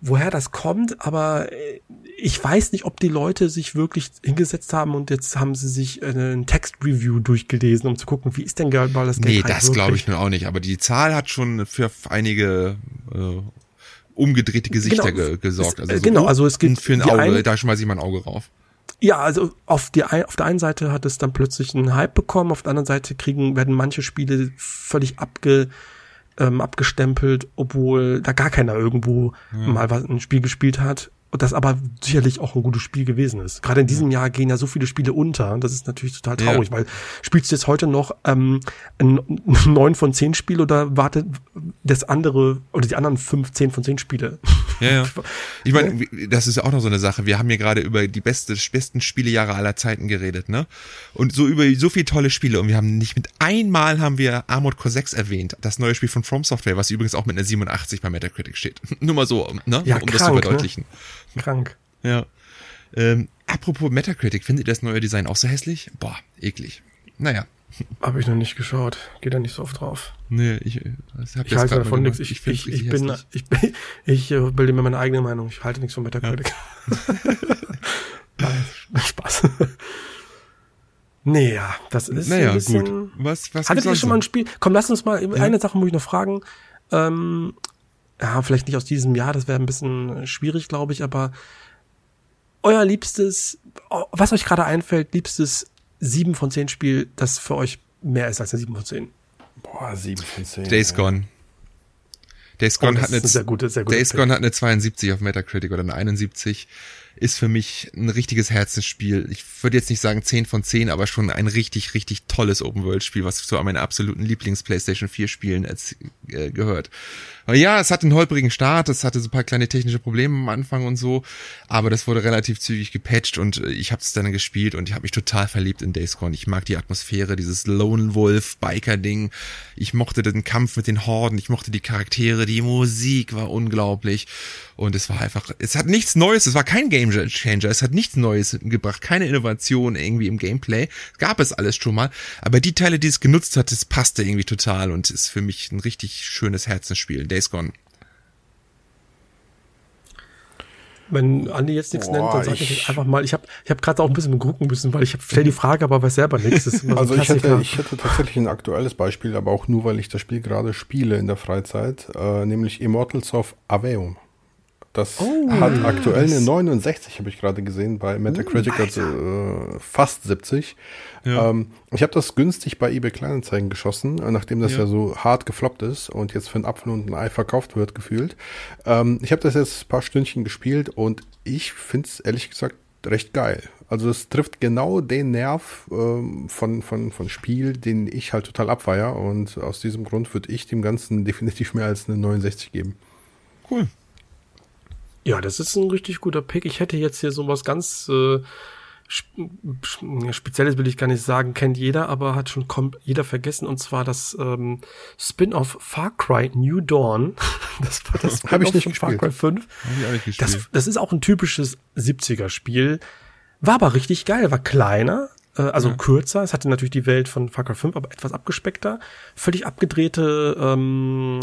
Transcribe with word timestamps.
woher 0.00 0.30
das 0.30 0.50
kommt, 0.50 1.04
aber 1.04 1.52
äh, 1.52 1.80
ich 2.18 2.42
weiß 2.42 2.72
nicht, 2.72 2.84
ob 2.84 2.98
die 3.00 3.08
Leute 3.08 3.48
sich 3.48 3.74
wirklich 3.74 4.10
hingesetzt 4.24 4.72
haben 4.72 4.94
und 4.94 5.10
jetzt 5.10 5.36
haben 5.38 5.54
sie 5.54 5.68
sich 5.68 6.02
ein 6.02 6.46
Text-Review 6.46 7.20
durchgelesen, 7.20 7.88
um 7.88 7.96
zu 7.96 8.06
gucken, 8.06 8.36
wie 8.36 8.42
ist 8.42 8.58
denn 8.58 8.70
Girl 8.70 8.88
Baldur's 8.88 9.20
Gate 9.20 9.26
Nee, 9.26 9.42
das 9.46 9.72
glaube 9.72 9.96
ich 9.96 10.06
nun 10.06 10.16
auch 10.16 10.28
nicht, 10.28 10.46
aber 10.46 10.60
die 10.60 10.78
Zahl 10.78 11.14
hat 11.14 11.28
schon 11.28 11.66
für 11.66 11.90
einige 12.08 12.76
äh, 13.14 13.42
umgedrehte 14.16 14.70
Gesichter 14.70 15.12
genau, 15.12 15.28
ge 15.28 15.38
gesorgt. 15.38 15.80
Also 15.80 15.94
so 15.94 16.02
genau, 16.02 16.26
also 16.26 16.46
es 16.46 16.58
gibt 16.58 16.80
für 16.80 16.94
ein 16.94 17.02
Auge, 17.02 17.20
eine, 17.20 17.42
da 17.42 17.56
schmeiße 17.56 17.82
ich 17.82 17.88
mein 17.88 17.98
Auge 18.00 18.24
rauf. 18.24 18.50
Ja, 19.00 19.18
also 19.18 19.52
auf, 19.66 19.90
die, 19.90 20.04
auf 20.04 20.36
der 20.36 20.46
einen 20.46 20.58
Seite 20.58 20.90
hat 20.90 21.04
es 21.04 21.18
dann 21.18 21.32
plötzlich 21.32 21.74
einen 21.74 21.94
Hype 21.94 22.14
bekommen, 22.14 22.50
auf 22.50 22.62
der 22.62 22.70
anderen 22.70 22.86
Seite 22.86 23.14
kriegen, 23.14 23.56
werden 23.56 23.74
manche 23.74 24.02
Spiele 24.02 24.50
völlig 24.56 25.18
abge, 25.18 25.68
ähm, 26.38 26.60
abgestempelt, 26.60 27.46
obwohl 27.56 28.22
da 28.22 28.32
gar 28.32 28.50
keiner 28.50 28.74
irgendwo 28.74 29.32
ja. 29.52 29.58
mal 29.68 29.90
was, 29.90 30.04
ein 30.04 30.20
Spiel 30.20 30.40
gespielt 30.40 30.80
hat 30.80 31.10
das 31.36 31.52
aber 31.52 31.78
sicherlich 32.02 32.40
auch 32.40 32.54
ein 32.54 32.62
gutes 32.62 32.82
Spiel 32.82 33.04
gewesen 33.04 33.40
ist. 33.40 33.62
Gerade 33.62 33.80
in 33.80 33.86
diesem 33.86 34.10
ja. 34.10 34.20
Jahr 34.20 34.30
gehen 34.30 34.48
ja 34.48 34.56
so 34.56 34.66
viele 34.66 34.86
Spiele 34.86 35.12
unter. 35.12 35.56
Das 35.58 35.72
ist 35.72 35.86
natürlich 35.86 36.20
total 36.20 36.36
traurig, 36.36 36.68
ja. 36.68 36.76
weil 36.76 36.86
spielst 37.22 37.50
du 37.50 37.56
jetzt 37.56 37.66
heute 37.66 37.86
noch 37.86 38.14
ähm, 38.24 38.60
ein 38.98 39.20
neun 39.66 39.94
von 39.94 40.12
zehn 40.12 40.34
Spiel 40.34 40.60
oder 40.60 40.96
wartet 40.96 41.26
das 41.84 42.04
andere 42.04 42.60
oder 42.72 42.86
die 42.86 42.96
anderen 42.96 43.16
fünf, 43.16 43.52
zehn 43.52 43.70
von 43.70 43.84
zehn 43.84 43.98
Spiele? 43.98 44.38
Ja, 44.80 44.90
ja. 44.90 45.06
Ich 45.64 45.72
meine, 45.72 46.06
das 46.28 46.46
ist 46.46 46.56
ja 46.56 46.64
auch 46.64 46.72
noch 46.72 46.80
so 46.80 46.86
eine 46.86 46.98
Sache. 46.98 47.26
Wir 47.26 47.38
haben 47.38 47.48
hier 47.48 47.58
gerade 47.58 47.80
über 47.80 48.06
die 48.06 48.20
beste, 48.20 48.54
besten 48.70 49.00
Spielejahre 49.00 49.54
aller 49.54 49.74
Zeiten 49.74 50.06
geredet, 50.06 50.48
ne? 50.48 50.66
Und 51.14 51.32
so 51.32 51.46
über 51.46 51.64
so 51.74 51.88
viele 51.88 52.04
tolle 52.04 52.30
Spiele 52.30 52.60
und 52.60 52.68
wir 52.68 52.76
haben 52.76 52.98
nicht 52.98 53.16
mit 53.16 53.28
einmal 53.38 54.00
haben 54.00 54.18
wir 54.18 54.44
Armored 54.48 54.76
Core 54.76 54.90
6 54.90 55.14
erwähnt, 55.14 55.56
das 55.60 55.78
neue 55.78 55.94
Spiel 55.94 56.08
von 56.08 56.22
From 56.22 56.44
Software, 56.44 56.76
was 56.76 56.90
übrigens 56.90 57.14
auch 57.14 57.26
mit 57.26 57.36
einer 57.36 57.44
87 57.44 58.00
bei 58.00 58.10
Metacritic 58.10 58.56
steht. 58.56 58.80
Nur 59.00 59.14
mal 59.14 59.26
so, 59.26 59.52
ne? 59.66 59.82
Ja, 59.84 59.96
um 59.96 60.00
krank, 60.06 60.12
das 60.12 60.26
zu 60.26 60.34
ne? 60.34 60.42
verdeutlichen. 60.42 60.84
Ne? 60.84 60.96
Krank. 61.36 61.76
Ja. 62.02 62.26
Ähm, 62.94 63.28
apropos 63.46 63.90
Metacritic, 63.90 64.44
findet 64.44 64.66
ihr 64.66 64.72
das 64.72 64.82
neue 64.82 65.00
Design 65.00 65.26
auch 65.26 65.36
so 65.36 65.48
hässlich? 65.48 65.90
Boah, 65.98 66.16
eklig. 66.40 66.82
Naja. 67.18 67.46
Habe 68.00 68.20
ich 68.20 68.26
noch 68.26 68.34
nicht 68.34 68.56
geschaut. 68.56 68.96
Geht 69.20 69.34
da 69.34 69.38
nicht 69.38 69.52
so 69.52 69.62
oft 69.62 69.80
drauf. 69.80 70.12
Nee, 70.28 70.56
ich, 70.62 70.76
ich, 70.76 71.36
hab 71.36 71.46
ich 71.46 71.56
halte 71.56 71.74
davon 71.74 72.02
nichts. 72.02 72.20
Ich, 72.20 72.30
ich, 72.30 72.46
ich, 72.46 72.68
ich 72.68 72.88
bin, 72.88 73.12
ich, 73.32 73.44
ich, 73.50 73.74
ich 74.04 74.30
äh, 74.30 74.50
bilde 74.50 74.72
mir 74.72 74.82
meine 74.82 74.98
eigene 74.98 75.20
Meinung. 75.20 75.48
Ich 75.48 75.62
halte 75.62 75.80
nichts 75.80 75.94
von 75.94 76.04
Metacritic. 76.04 76.52
Ja. 78.40 78.48
Spaß. 79.04 79.42
Nee, 81.24 81.54
ja, 81.54 81.74
das 81.90 82.08
ist 82.08 82.28
naja, 82.28 82.50
ein 82.50 82.54
bisschen, 82.54 82.84
gut. 82.84 83.12
Was, 83.18 83.52
was 83.52 83.68
Hattet 83.68 83.84
ihr 83.84 83.96
schon 83.96 84.10
mal 84.10 84.14
ein 84.14 84.22
Spiel? 84.22 84.44
Komm, 84.60 84.72
lass 84.72 84.90
uns 84.90 85.04
mal, 85.04 85.20
ja. 85.22 85.42
eine 85.42 85.58
Sache 85.58 85.76
muss 85.76 85.88
ich 85.88 85.92
noch 85.92 86.00
fragen. 86.00 86.42
Ähm, 86.92 87.54
ja, 88.20 88.40
vielleicht 88.42 88.66
nicht 88.66 88.76
aus 88.76 88.84
diesem 88.84 89.14
Jahr, 89.14 89.32
das 89.32 89.48
wäre 89.48 89.58
ein 89.58 89.66
bisschen 89.66 90.26
schwierig, 90.26 90.68
glaube 90.68 90.92
ich, 90.92 91.02
aber 91.02 91.32
euer 92.62 92.84
liebstes, 92.84 93.58
was 94.10 94.32
euch 94.32 94.44
gerade 94.44 94.64
einfällt, 94.64 95.14
liebstes 95.14 95.66
7 96.00 96.34
von 96.34 96.50
10 96.50 96.68
Spiel, 96.68 97.08
das 97.16 97.38
für 97.38 97.54
euch 97.54 97.78
mehr 98.02 98.28
ist 98.28 98.40
als 98.40 98.52
eine 98.52 98.60
7 98.60 98.74
von 98.74 98.84
10? 98.84 99.08
Boah, 99.62 99.96
7 99.96 100.22
von 100.22 100.44
10. 100.44 100.64
Days 100.64 100.90
ja. 100.90 100.96
Gone. 100.96 101.24
Days 102.60 102.78
Gone, 102.78 102.98
oh, 102.98 103.02
hat, 103.02 103.12
eine, 103.12 103.20
sehr 103.20 103.44
gute, 103.44 103.68
sehr 103.68 103.84
gute 103.84 103.96
Days 103.96 104.10
Gone 104.14 104.32
hat 104.32 104.38
eine 104.38 104.50
72 104.50 105.12
auf 105.12 105.20
Metacritic 105.20 105.70
oder 105.72 105.82
eine 105.82 105.94
71. 105.94 106.68
ist 107.16 107.38
für 107.38 107.48
mich 107.48 107.90
ein 107.94 108.08
richtiges 108.08 108.50
Herzensspiel. 108.50 109.28
Ich 109.30 109.44
würde 109.62 109.76
jetzt 109.76 109.90
nicht 109.90 110.00
sagen 110.00 110.22
10 110.22 110.46
von 110.46 110.62
10, 110.62 110.88
aber 110.90 111.06
schon 111.06 111.30
ein 111.30 111.48
richtig, 111.48 111.94
richtig 111.94 112.24
tolles 112.24 112.62
Open-World-Spiel, 112.62 113.24
was 113.24 113.46
zu 113.46 113.56
meinen 113.56 113.76
absoluten 113.76 114.22
Lieblings-PlayStation 114.22 115.08
4-Spielen 115.08 115.66
äh, 116.28 116.50
gehört. 116.50 116.90
Ja, 117.48 117.78
es 117.78 117.92
hat 117.92 118.02
einen 118.02 118.12
holprigen 118.12 118.50
Start, 118.50 118.88
es 118.88 119.04
hatte 119.04 119.20
so 119.20 119.28
ein 119.28 119.30
paar 119.30 119.44
kleine 119.44 119.68
technische 119.68 120.00
Probleme 120.00 120.34
am 120.36 120.48
Anfang 120.48 120.84
und 120.84 120.96
so, 120.96 121.22
aber 121.68 121.90
das 121.90 122.08
wurde 122.08 122.24
relativ 122.24 122.58
zügig 122.58 122.90
gepatcht 122.90 123.38
und 123.38 123.58
äh, 123.58 123.68
ich 123.70 123.92
habe 123.92 124.02
es 124.02 124.12
dann 124.12 124.32
gespielt 124.32 124.74
und 124.74 124.88
ich 124.88 124.94
habe 124.96 125.02
mich 125.02 125.12
total 125.12 125.46
verliebt 125.46 125.80
in 125.80 125.92
Days 125.92 126.18
Gone. 126.18 126.34
Ich 126.34 126.48
mag 126.48 126.64
die 126.64 126.76
Atmosphäre, 126.76 127.36
dieses 127.36 127.68
Lone 127.68 128.16
Wolf 128.16 128.56
Biker 128.56 128.96
Ding. 128.96 129.30
Ich 129.76 129.94
mochte 129.94 130.22
den 130.22 130.42
Kampf 130.42 130.76
mit 130.76 130.88
den 130.88 131.06
Horden, 131.06 131.38
ich 131.38 131.48
mochte 131.48 131.70
die 131.70 131.78
Charaktere, 131.78 132.46
die 132.46 132.62
Musik 132.62 133.32
war 133.32 133.48
unglaublich 133.48 134.26
und 134.74 134.96
es 134.96 135.08
war 135.08 135.20
einfach, 135.20 135.48
es 135.60 135.76
hat 135.76 135.86
nichts 135.86 136.16
Neues, 136.16 136.46
es 136.46 136.54
war 136.54 136.64
kein 136.64 136.90
Game 136.90 137.12
Changer, 137.28 137.70
es 137.70 137.80
hat 137.80 137.92
nichts 137.92 138.16
Neues 138.16 138.58
gebracht, 138.60 139.00
keine 139.00 139.28
Innovation 139.28 139.94
irgendwie 139.94 140.26
im 140.26 140.38
Gameplay. 140.38 140.88
Gab 141.18 141.38
es 141.38 141.52
alles 141.52 141.76
schon 141.76 141.94
mal, 141.94 142.10
aber 142.42 142.60
die 142.60 142.74
Teile, 142.74 142.98
die 142.98 143.06
es 143.06 143.20
genutzt 143.20 143.56
hat, 143.56 143.70
es 143.70 143.84
passte 143.84 144.24
irgendwie 144.24 144.44
total 144.44 144.90
und 144.90 145.10
ist 145.10 145.28
für 145.28 145.42
mich 145.42 145.70
ein 145.70 145.78
richtig 145.78 146.26
schönes 146.26 146.66
Herzensspiel. 146.66 147.28
Days 147.36 147.50
Gone. 147.50 147.72
Wenn 151.08 151.48
Andi 151.50 151.74
jetzt 151.74 151.92
nichts 151.92 152.08
Boah, 152.08 152.16
nennt, 152.16 152.34
dann 152.34 152.44
sage 152.44 152.56
ich, 152.56 152.70
ich 152.70 152.88
einfach 152.88 153.04
mal, 153.04 153.24
ich 153.24 153.32
habe 153.32 153.44
ich 153.64 153.70
hab 153.70 153.80
gerade 153.80 154.02
auch 154.02 154.08
ein 154.08 154.12
bisschen 154.12 154.38
gucken 154.40 154.66
müssen, 154.66 154.92
weil 154.92 155.04
ich 155.04 155.16
stelle 155.20 155.44
die 155.44 155.52
Frage, 155.52 155.84
aber 155.84 156.02
weiß 156.02 156.16
selber 156.16 156.38
nichts. 156.38 156.84
also 156.96 157.14
ich 157.14 157.28
hätte, 157.28 157.58
ich 157.62 157.78
hätte 157.78 157.96
tatsächlich 157.96 158.36
ein 158.36 158.48
aktuelles 158.48 158.94
Beispiel, 158.94 159.36
aber 159.36 159.52
auch 159.52 159.68
nur, 159.68 159.84
weil 159.84 160.00
ich 160.00 160.08
das 160.08 160.20
Spiel 160.20 160.40
gerade 160.40 160.74
spiele 160.74 161.16
in 161.16 161.28
der 161.28 161.36
Freizeit, 161.36 162.08
äh, 162.16 162.44
nämlich 162.44 162.80
Immortals 162.80 163.32
of 163.34 163.54
Aveum. 163.68 164.16
Das 164.96 165.20
oh, 165.20 165.50
hat 165.50 165.84
aktuell 165.84 166.24
eine 166.24 166.40
69, 166.40 167.18
habe 167.18 167.28
ich 167.28 167.38
gerade 167.38 167.62
gesehen, 167.62 167.98
bei 167.98 168.18
Metacritic, 168.18 168.72
oh, 168.78 168.82
also 168.82 169.02
äh, 169.02 169.78
fast 169.78 170.22
70. 170.22 170.74
Ja. 171.26 171.50
Ähm, 171.50 171.66
ich 171.92 172.02
habe 172.02 172.14
das 172.14 172.34
günstig 172.34 172.78
bei 172.78 172.90
eBay 172.90 173.10
Kleinanzeigen 173.10 173.68
geschossen, 173.68 174.22
äh, 174.22 174.30
nachdem 174.30 174.60
das 174.60 174.72
ja. 174.72 174.78
ja. 174.78 174.86
so 174.86 175.14
hart 175.14 175.44
gefloppt 175.44 175.82
ist 175.82 176.08
und 176.08 176.32
jetzt 176.32 176.48
für 176.48 176.54
einen 176.54 176.64
Apfel 176.64 176.92
und 176.92 177.10
ein 177.10 177.14
Ei 177.14 177.28
verkauft 177.28 177.76
wird, 177.76 177.94
gefühlt. 177.94 178.36
Ähm, 178.86 179.18
ich 179.20 179.32
habe 179.32 179.42
das 179.42 179.52
jetzt 179.52 179.84
ein 179.84 179.88
paar 179.88 180.00
Stündchen 180.00 180.44
gespielt 180.44 180.88
und 180.88 181.20
ich 181.44 181.74
finde 181.74 182.08
es 182.08 182.20
ehrlich 182.20 182.48
gesagt 182.48 182.76
recht 183.04 183.34
geil. 183.34 183.64
Also 183.90 184.08
es 184.08 184.30
trifft 184.30 184.62
genau 184.62 185.02
den 185.02 185.30
Nerv 185.30 185.88
ähm, 185.90 186.48
von, 186.48 186.80
von, 186.80 187.12
von 187.12 187.28
Spiel, 187.28 187.74
den 187.74 188.06
ich 188.06 188.32
halt 188.32 188.46
total 188.46 188.70
abfeier 188.70 189.14
und 189.14 189.58
aus 189.58 189.80
diesem 189.80 190.04
Grund 190.04 190.32
würde 190.32 190.50
ich 190.50 190.66
dem 190.66 190.80
Ganzen 190.80 191.24
definitiv 191.26 191.74
mehr 191.74 191.84
als 191.84 192.08
eine 192.08 192.16
69 192.16 192.72
geben. 192.72 192.94
Cool. 193.70 193.88
Ja, 195.26 195.40
das 195.40 195.58
ist 195.58 195.74
ein 195.74 195.90
richtig 195.90 196.20
guter 196.20 196.40
Pick. 196.40 196.64
Ich 196.66 196.78
hätte 196.78 196.96
jetzt 196.96 197.20
hier 197.20 197.32
so 197.32 197.48
was 197.48 197.64
ganz 197.64 198.08
äh, 198.08 198.38
Spezielles 200.30 200.78
will 200.78 200.86
ich 200.86 200.96
gar 200.96 201.08
nicht 201.08 201.22
sagen, 201.22 201.52
kennt 201.52 201.76
jeder, 201.76 202.08
aber 202.08 202.36
hat 202.36 202.48
schon 202.48 202.66
jeder 203.02 203.24
vergessen, 203.24 203.66
und 203.66 203.78
zwar 203.78 204.04
das 204.04 204.36
ähm, 204.38 204.80
Spin-off 205.18 205.78
Far 205.80 206.16
Cry 206.16 206.52
New 206.54 206.80
Dawn. 206.80 207.34
Das 207.80 208.02
war 208.10 208.18
das 208.22 208.38
Spin-off 208.38 208.68
ich 208.68 208.74
nicht 208.74 208.84
von 208.84 208.94
Far 208.94 209.14
Cry 209.14 209.30
5. 209.30 209.66
Das, 210.38 210.68
das 210.72 210.86
ist 210.86 210.96
auch 210.96 211.12
ein 211.12 211.20
typisches 211.20 211.76
70er-Spiel. 211.96 213.00
War 213.60 213.74
aber 213.74 213.92
richtig 213.94 214.24
geil, 214.24 214.50
war 214.50 214.60
kleiner, 214.60 215.28
also 215.62 215.90
ja. 215.90 215.94
kürzer. 215.96 216.42
Es 216.42 216.52
hatte 216.52 216.68
natürlich 216.68 216.90
die 216.90 217.06
Welt 217.06 217.28
von 217.28 217.48
Far 217.48 217.64
Cry 217.64 217.74
5, 217.74 217.96
aber 217.96 218.12
etwas 218.12 218.32
abgespeckter. 218.32 219.00
Völlig 219.34 219.66
abgedrehte, 219.66 220.56
ähm, 220.60 221.40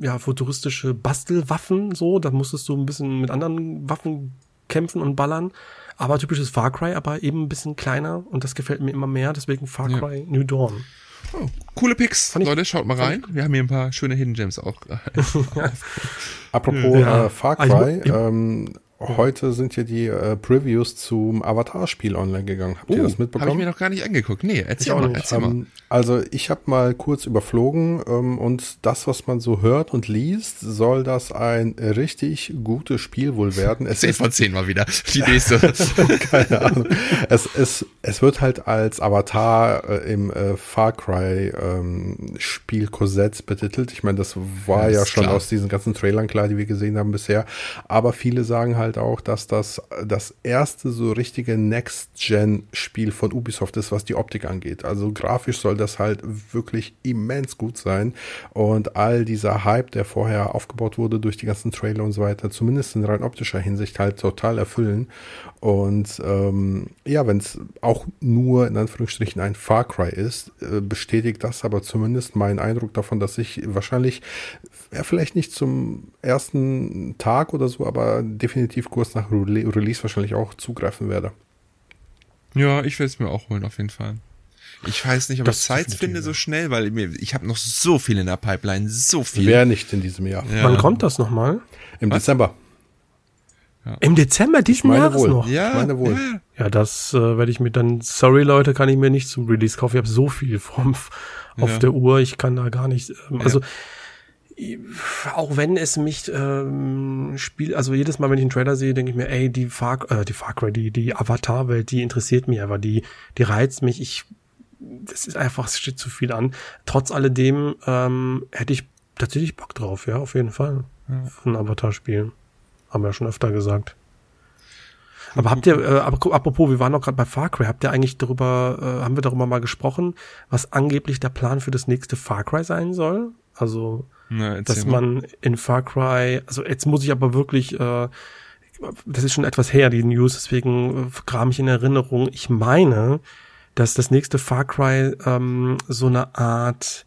ja, 0.00 0.18
futuristische 0.18 0.94
Bastelwaffen, 0.94 1.94
so. 1.94 2.18
Da 2.18 2.30
musstest 2.30 2.68
du 2.68 2.76
ein 2.76 2.86
bisschen 2.86 3.20
mit 3.20 3.30
anderen 3.30 3.88
Waffen 3.88 4.34
kämpfen 4.68 5.02
und 5.02 5.16
ballern. 5.16 5.52
Aber 5.96 6.18
typisches 6.18 6.48
Far 6.50 6.70
Cry, 6.70 6.94
aber 6.94 7.22
eben 7.22 7.42
ein 7.42 7.48
bisschen 7.48 7.74
kleiner 7.74 8.24
und 8.30 8.44
das 8.44 8.54
gefällt 8.54 8.80
mir 8.80 8.92
immer 8.92 9.08
mehr, 9.08 9.32
deswegen 9.32 9.66
Far 9.66 9.88
Cry 9.88 10.20
ja. 10.20 10.24
New 10.26 10.44
Dawn. 10.44 10.84
Oh, 11.32 11.46
coole 11.74 11.94
Picks, 11.94 12.34
Leute, 12.36 12.64
schaut 12.64 12.86
mal 12.86 12.96
rein. 12.96 13.24
Wir 13.28 13.42
haben 13.42 13.52
hier 13.52 13.64
ein 13.64 13.68
paar 13.68 13.92
schöne 13.92 14.14
Hidden 14.14 14.34
Gems 14.34 14.58
auch. 14.58 14.80
Apropos 16.52 16.98
ja. 17.00 17.26
äh, 17.26 17.30
Far 17.30 17.58
also, 17.58 17.76
Cry, 17.76 18.00
also, 18.00 18.14
ähm, 18.14 18.74
Heute 19.00 19.52
sind 19.52 19.76
ja 19.76 19.84
die 19.84 20.06
äh, 20.06 20.34
Previews 20.34 20.96
zum 20.96 21.44
Avatar-Spiel 21.44 22.16
online 22.16 22.44
gegangen. 22.44 22.76
Habt 22.80 22.90
ihr 22.90 22.98
uh, 22.98 23.02
das 23.04 23.16
mitbekommen? 23.16 23.42
Habe 23.42 23.52
ich 23.52 23.64
mir 23.64 23.70
noch 23.70 23.78
gar 23.78 23.90
nicht 23.90 24.04
angeguckt. 24.04 24.42
Nee, 24.42 24.64
erzähl 24.66 24.92
mal. 24.96 25.12
Erzähl 25.14 25.38
ähm, 25.38 25.58
mal. 25.60 25.66
Also 25.88 26.20
ich 26.32 26.50
habe 26.50 26.62
mal 26.66 26.94
kurz 26.94 27.24
überflogen 27.24 28.02
ähm, 28.08 28.38
und 28.38 28.84
das, 28.84 29.06
was 29.06 29.28
man 29.28 29.38
so 29.38 29.62
hört 29.62 29.94
und 29.94 30.08
liest, 30.08 30.58
soll 30.60 31.04
das 31.04 31.30
ein 31.30 31.76
richtig 31.78 32.54
gutes 32.64 33.00
Spiel 33.00 33.36
wohl 33.36 33.56
werden. 33.56 33.86
Es 33.86 34.00
10 34.00 34.14
von 34.14 34.32
10 34.32 34.52
mal 34.52 34.66
wieder. 34.66 34.84
Die 35.14 35.22
nächste. 35.22 35.58
Keine 36.30 36.60
Ahnung. 36.60 36.88
Es, 37.28 37.48
es, 37.54 37.86
es 38.02 38.20
wird 38.20 38.40
halt 38.40 38.66
als 38.66 39.00
Avatar 39.00 39.88
äh, 39.88 40.12
im 40.12 40.32
äh, 40.32 40.56
Far 40.56 40.90
Cry 40.92 41.52
ähm, 41.58 42.34
Spiel 42.38 42.88
Cosette 42.88 43.44
betitelt. 43.44 43.92
Ich 43.92 44.02
meine, 44.02 44.18
das 44.18 44.34
war 44.66 44.90
ja, 44.90 44.98
ja 44.98 45.06
schon 45.06 45.22
klar. 45.22 45.36
aus 45.36 45.48
diesen 45.48 45.68
ganzen 45.68 45.94
Trailern 45.94 46.26
klar, 46.26 46.48
die 46.48 46.56
wir 46.56 46.66
gesehen 46.66 46.98
haben 46.98 47.12
bisher. 47.12 47.46
Aber 47.86 48.12
viele 48.12 48.42
sagen 48.42 48.76
halt, 48.76 48.87
halt 48.88 48.98
auch, 48.98 49.20
dass 49.20 49.46
das 49.46 49.82
das 50.04 50.34
erste 50.42 50.90
so 50.90 51.12
richtige 51.12 51.58
Next-Gen-Spiel 51.58 53.12
von 53.12 53.32
Ubisoft 53.32 53.76
ist, 53.76 53.92
was 53.92 54.04
die 54.04 54.14
Optik 54.14 54.46
angeht. 54.46 54.84
Also 54.84 55.12
grafisch 55.12 55.58
soll 55.58 55.76
das 55.76 55.98
halt 55.98 56.20
wirklich 56.52 56.94
immens 57.02 57.58
gut 57.58 57.76
sein. 57.76 58.14
Und 58.52 58.96
all 58.96 59.24
dieser 59.24 59.64
Hype, 59.64 59.90
der 59.90 60.04
vorher 60.04 60.54
aufgebaut 60.54 60.98
wurde 60.98 61.20
durch 61.20 61.36
die 61.36 61.46
ganzen 61.46 61.70
Trailer 61.70 62.02
und 62.02 62.12
so 62.12 62.22
weiter, 62.22 62.50
zumindest 62.50 62.96
in 62.96 63.04
rein 63.04 63.22
optischer 63.22 63.58
Hinsicht 63.58 63.98
halt 63.98 64.18
total 64.18 64.58
erfüllen. 64.58 65.08
Und 65.60 66.20
ähm, 66.24 66.88
ja, 67.04 67.26
wenn 67.26 67.38
es 67.38 67.58
auch 67.80 68.06
nur 68.20 68.68
in 68.68 68.76
Anführungsstrichen 68.76 69.42
ein 69.42 69.56
Far 69.56 69.84
Cry 69.86 70.10
ist, 70.10 70.52
äh, 70.60 70.80
bestätigt 70.80 71.42
das 71.42 71.64
aber 71.64 71.82
zumindest 71.82 72.36
meinen 72.36 72.60
Eindruck 72.60 72.94
davon, 72.94 73.18
dass 73.18 73.38
ich 73.38 73.60
wahrscheinlich, 73.64 74.22
ja, 74.92 75.02
vielleicht 75.02 75.34
nicht 75.34 75.52
zum 75.52 76.12
ersten 76.22 77.16
Tag 77.18 77.54
oder 77.54 77.68
so, 77.68 77.86
aber 77.86 78.22
definitiv 78.22 78.88
kurz 78.88 79.14
nach 79.14 79.32
Re 79.32 79.46
Release 79.74 80.02
wahrscheinlich 80.02 80.34
auch 80.34 80.54
zugreifen 80.54 81.08
werde. 81.08 81.32
Ja, 82.54 82.84
ich 82.84 82.98
werde 82.98 83.08
es 83.08 83.18
mir 83.18 83.28
auch 83.28 83.48
holen, 83.48 83.64
auf 83.64 83.78
jeden 83.78 83.90
Fall. 83.90 84.14
Ich 84.86 85.04
weiß 85.04 85.28
nicht, 85.30 85.40
ob 85.40 85.46
das 85.46 85.60
ich 85.60 85.66
Zeit 85.66 85.92
finde 85.92 86.22
so 86.22 86.32
schnell, 86.32 86.70
weil 86.70 86.90
mir, 86.92 87.10
ich 87.18 87.34
habe 87.34 87.46
noch 87.46 87.56
so 87.56 87.98
viel 87.98 88.16
in 88.16 88.26
der 88.26 88.36
Pipeline, 88.36 88.88
so 88.88 89.24
viel. 89.24 89.46
Wer 89.46 89.64
nicht 89.64 89.92
in 89.92 90.02
diesem 90.02 90.26
Jahr. 90.26 90.44
Ja. 90.46 90.62
Wann 90.62 90.78
kommt 90.78 91.02
das 91.02 91.18
nochmal? 91.18 91.60
Im 92.00 92.10
Was? 92.10 92.22
Dezember. 92.22 92.54
Ja. 93.88 93.96
Im 94.00 94.14
Dezember 94.14 94.60
diesen 94.60 94.92
Jahres 94.92 95.22
wohl. 95.22 95.30
noch? 95.30 95.48
Ja, 95.48 95.70
ich 95.70 95.74
meine 95.74 95.98
wohl. 95.98 96.12
Ja, 96.12 96.64
ja 96.64 96.70
das 96.70 97.14
äh, 97.14 97.38
werde 97.38 97.50
ich 97.50 97.58
mir 97.58 97.70
dann, 97.70 98.02
sorry 98.02 98.42
Leute, 98.42 98.74
kann 98.74 98.88
ich 98.90 98.98
mir 98.98 99.08
nicht 99.08 99.28
zum 99.28 99.46
Release 99.46 99.78
kaufen. 99.78 99.96
Ich 99.96 99.98
habe 99.98 100.08
so 100.08 100.28
viel 100.28 100.58
vom, 100.58 100.94
auf 101.58 101.70
ja. 101.70 101.78
der 101.78 101.94
Uhr, 101.94 102.18
ich 102.18 102.36
kann 102.36 102.54
da 102.56 102.68
gar 102.68 102.86
nicht, 102.86 103.12
ähm, 103.30 103.40
also 103.40 103.60
auch 105.36 105.56
wenn 105.56 105.76
es 105.76 105.96
mich 105.96 106.30
ähm, 106.34 107.34
spielt, 107.36 107.74
also 107.74 107.94
jedes 107.94 108.18
Mal, 108.18 108.28
wenn 108.28 108.38
ich 108.38 108.42
einen 108.42 108.50
Trailer 108.50 108.74
sehe, 108.74 108.92
denke 108.92 109.10
ich 109.10 109.16
mir, 109.16 109.28
ey, 109.28 109.50
die 109.50 109.66
Far, 109.66 110.10
äh, 110.10 110.24
die 110.24 110.32
Far 110.32 110.52
Cry, 110.52 110.72
die, 110.72 110.90
die 110.90 111.14
Avatar-Welt, 111.14 111.90
die 111.92 112.02
interessiert 112.02 112.48
mich 112.48 112.60
aber, 112.60 112.76
die, 112.76 113.04
die 113.38 113.44
reizt 113.44 113.82
mich. 113.82 114.00
Ich, 114.00 114.24
das 114.80 115.28
ist 115.28 115.36
einfach, 115.36 115.66
es 115.66 115.78
steht 115.78 115.98
zu 115.98 116.10
viel 116.10 116.32
an. 116.32 116.54
Trotz 116.86 117.12
alledem 117.12 117.76
ähm, 117.86 118.46
hätte 118.50 118.72
ich 118.72 118.88
tatsächlich 119.14 119.56
Bock 119.56 119.74
drauf, 119.74 120.08
ja, 120.08 120.16
auf 120.16 120.34
jeden 120.34 120.50
Fall. 120.50 120.84
Ja. 121.08 121.22
Ein 121.44 121.54
Avatar-Spiel. 121.56 122.32
Haben 122.90 123.02
wir 123.02 123.08
ja 123.08 123.12
schon 123.12 123.26
öfter 123.26 123.52
gesagt. 123.52 123.96
Aber 125.34 125.50
habt 125.50 125.66
ihr, 125.66 125.78
äh, 125.78 125.98
apropos, 125.98 126.70
wir 126.70 126.80
waren 126.80 126.92
noch 126.92 127.02
gerade 127.02 127.16
bei 127.16 127.24
Far 127.24 127.50
Cry, 127.50 127.66
habt 127.66 127.84
ihr 127.84 127.90
eigentlich 127.90 128.18
darüber, 128.18 128.78
äh, 128.80 129.04
haben 129.04 129.16
wir 129.16 129.22
darüber 129.22 129.46
mal 129.46 129.60
gesprochen, 129.60 130.14
was 130.48 130.72
angeblich 130.72 131.20
der 131.20 131.28
Plan 131.28 131.60
für 131.60 131.70
das 131.70 131.86
nächste 131.86 132.16
Far 132.16 132.44
Cry 132.44 132.64
sein 132.64 132.94
soll? 132.94 133.32
Also, 133.54 134.06
Na, 134.30 134.60
dass 134.62 134.86
man 134.86 135.24
in 135.40 135.56
Far 135.56 135.82
Cry, 135.82 136.40
also 136.46 136.64
jetzt 136.64 136.86
muss 136.86 137.04
ich 137.04 137.10
aber 137.10 137.34
wirklich, 137.34 137.78
äh, 137.78 138.08
das 139.06 139.24
ist 139.24 139.32
schon 139.32 139.44
etwas 139.44 139.72
her, 139.72 139.90
die 139.90 140.04
News, 140.04 140.34
deswegen 140.34 141.08
äh, 141.08 141.20
kram 141.26 141.50
ich 141.50 141.58
in 141.58 141.68
Erinnerung. 141.68 142.28
Ich 142.32 142.48
meine, 142.48 143.20
dass 143.74 143.94
das 143.94 144.10
nächste 144.10 144.38
Far 144.38 144.64
Cry 144.64 145.14
ähm, 145.26 145.78
so 145.88 146.06
eine 146.06 146.34
Art 146.36 147.06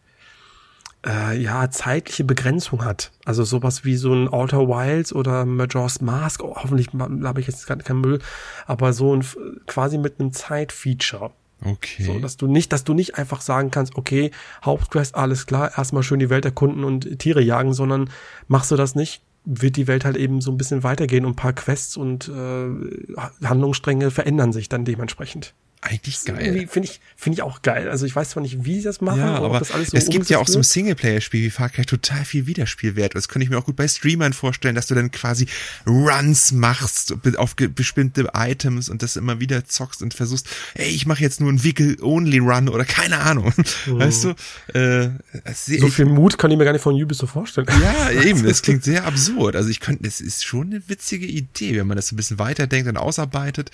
äh, 1.06 1.38
ja, 1.38 1.70
zeitliche 1.70 2.24
Begrenzung 2.24 2.86
hat. 2.86 3.12
Also 3.26 3.44
sowas 3.44 3.84
wie 3.86 3.96
so 3.96 4.14
ein 4.14 4.28
Outer 4.28 4.68
Wilds 4.68 5.14
oder 5.14 5.46
Majora's 5.46 6.02
Mask, 6.02 6.44
oh, 6.44 6.56
hoffentlich 6.56 6.90
habe 6.94 7.40
ich 7.40 7.48
jetzt 7.48 7.66
gerade 7.66 7.84
keinen 7.84 8.02
Müll, 8.02 8.20
aber 8.68 8.94
so 8.94 9.16
ein 9.16 9.26
quasi 9.66 9.98
mit 9.98 10.20
einem 10.20 10.34
Zeitfeature. 10.34 11.32
Okay. 11.64 12.04
So, 12.04 12.20
dass 12.20 12.38
du 12.38 12.48
nicht, 12.48 12.74
dass 12.74 12.84
du 12.84 12.94
nicht 12.94 13.18
einfach 13.18 13.42
sagen 13.42 13.70
kannst, 13.70 13.96
okay, 13.96 14.32
Hauptquest, 14.66 15.16
alles 15.16 15.46
klar, 15.46 15.78
erstmal 15.78 16.04
schön 16.04 16.20
die 16.20 16.30
Welt 16.30 16.46
erkunden 16.46 16.84
und 16.84 17.20
Tiere 17.20 17.42
jagen, 17.42 17.74
sondern 17.74 18.10
machst 18.48 18.72
du 18.72 18.76
das 18.76 18.96
nicht, 18.96 19.22
wird 19.46 19.76
die 19.76 19.88
Welt 19.88 20.06
halt 20.06 20.18
eben 20.18 20.42
so 20.42 20.52
ein 20.52 20.58
bisschen 20.58 20.84
weitergehen 20.84 21.26
und 21.26 21.34
ein 21.34 21.36
paar 21.36 21.54
Quests 21.54 21.98
und 21.98 22.30
äh, 22.30 23.46
Handlungsstränge 23.46 24.12
verändern 24.12 24.54
sich 24.54 24.70
dann 24.70 24.86
dementsprechend. 24.86 25.54
Eigentlich 25.84 26.24
geil. 26.26 26.68
Finde 26.70 26.88
ich, 26.88 27.02
finde 27.18 27.38
ich 27.38 27.42
auch 27.42 27.64
geil. 27.64 27.90
Also 27.90 28.06
ich 28.06 28.16
weiß 28.16 28.30
zwar 28.30 28.44
nicht, 28.44 28.66
wie 28.66 28.76
sie 28.76 28.84
das 28.84 29.02
machen, 29.02 29.20
Ja, 29.20 29.38
aber 29.38 29.58
das 29.58 29.72
alles 29.72 29.90
so 29.90 29.98
es 29.98 30.10
gibt 30.10 30.30
ja 30.30 30.38
auch 30.38 30.48
so 30.48 30.60
ein 30.60 30.64
Singleplayer-Spiel 30.64 31.44
wie 31.44 31.50
Far 31.50 31.70
Cry 31.70 31.86
total 31.86 32.24
viel 32.24 32.46
Wiederspielwert. 32.46 33.16
Das 33.16 33.28
könnte 33.28 33.46
ich 33.46 33.50
mir 33.50 33.58
auch 33.58 33.66
gut 33.66 33.76
bei 33.76 33.88
Streamern 33.88 34.34
vorstellen, 34.34 34.76
dass 34.76 34.86
du 34.86 34.94
dann 34.94 35.10
quasi 35.10 35.48
Runs 35.88 36.52
machst 36.52 37.16
auf 37.38 37.56
bestimmte 37.56 38.30
Items 38.36 38.90
und 38.90 39.02
das 39.02 39.16
immer 39.16 39.40
wieder 39.40 39.66
zockst 39.66 40.04
und 40.04 40.14
versuchst, 40.14 40.48
ey, 40.76 40.88
ich 40.88 41.08
mache 41.08 41.24
jetzt 41.24 41.42
nur 41.42 41.50
einen 41.50 41.64
Wickel-Only-Run 41.64 42.70
oder 42.70 42.86
keine 42.86 43.18
Ahnung. 43.18 43.52
Weißt 43.88 44.26
du? 44.26 44.78
Äh. 44.78 45.10
So 45.56 45.88
viel 45.88 46.06
Mut 46.06 46.38
kann 46.38 46.52
ich 46.52 46.58
mir 46.58 46.66
gar 46.66 46.74
nicht 46.74 46.84
von 46.84 46.94
Ubisoft 46.94 47.34
vorstellen. 47.34 47.68
ja, 47.82 48.12
eben, 48.24 48.44
das 48.44 48.62
klingt 48.62 48.84
sehr 48.84 49.06
absurd. 49.06 49.56
Also 49.56 49.70
ich 49.70 49.80
könnte, 49.80 50.04
das 50.04 50.22
ist 50.22 50.46
schon 50.46 50.68
eine 50.68 50.84
witzige 50.88 51.26
Idee, 51.26 51.78
wenn 51.78 51.88
man 51.88 51.96
das 51.98 52.10
so 52.10 52.14
ein 52.14 52.18
bisschen 52.18 52.38
weiterdenkt 52.38 52.88
und 52.88 52.98
ausarbeitet, 52.98 53.72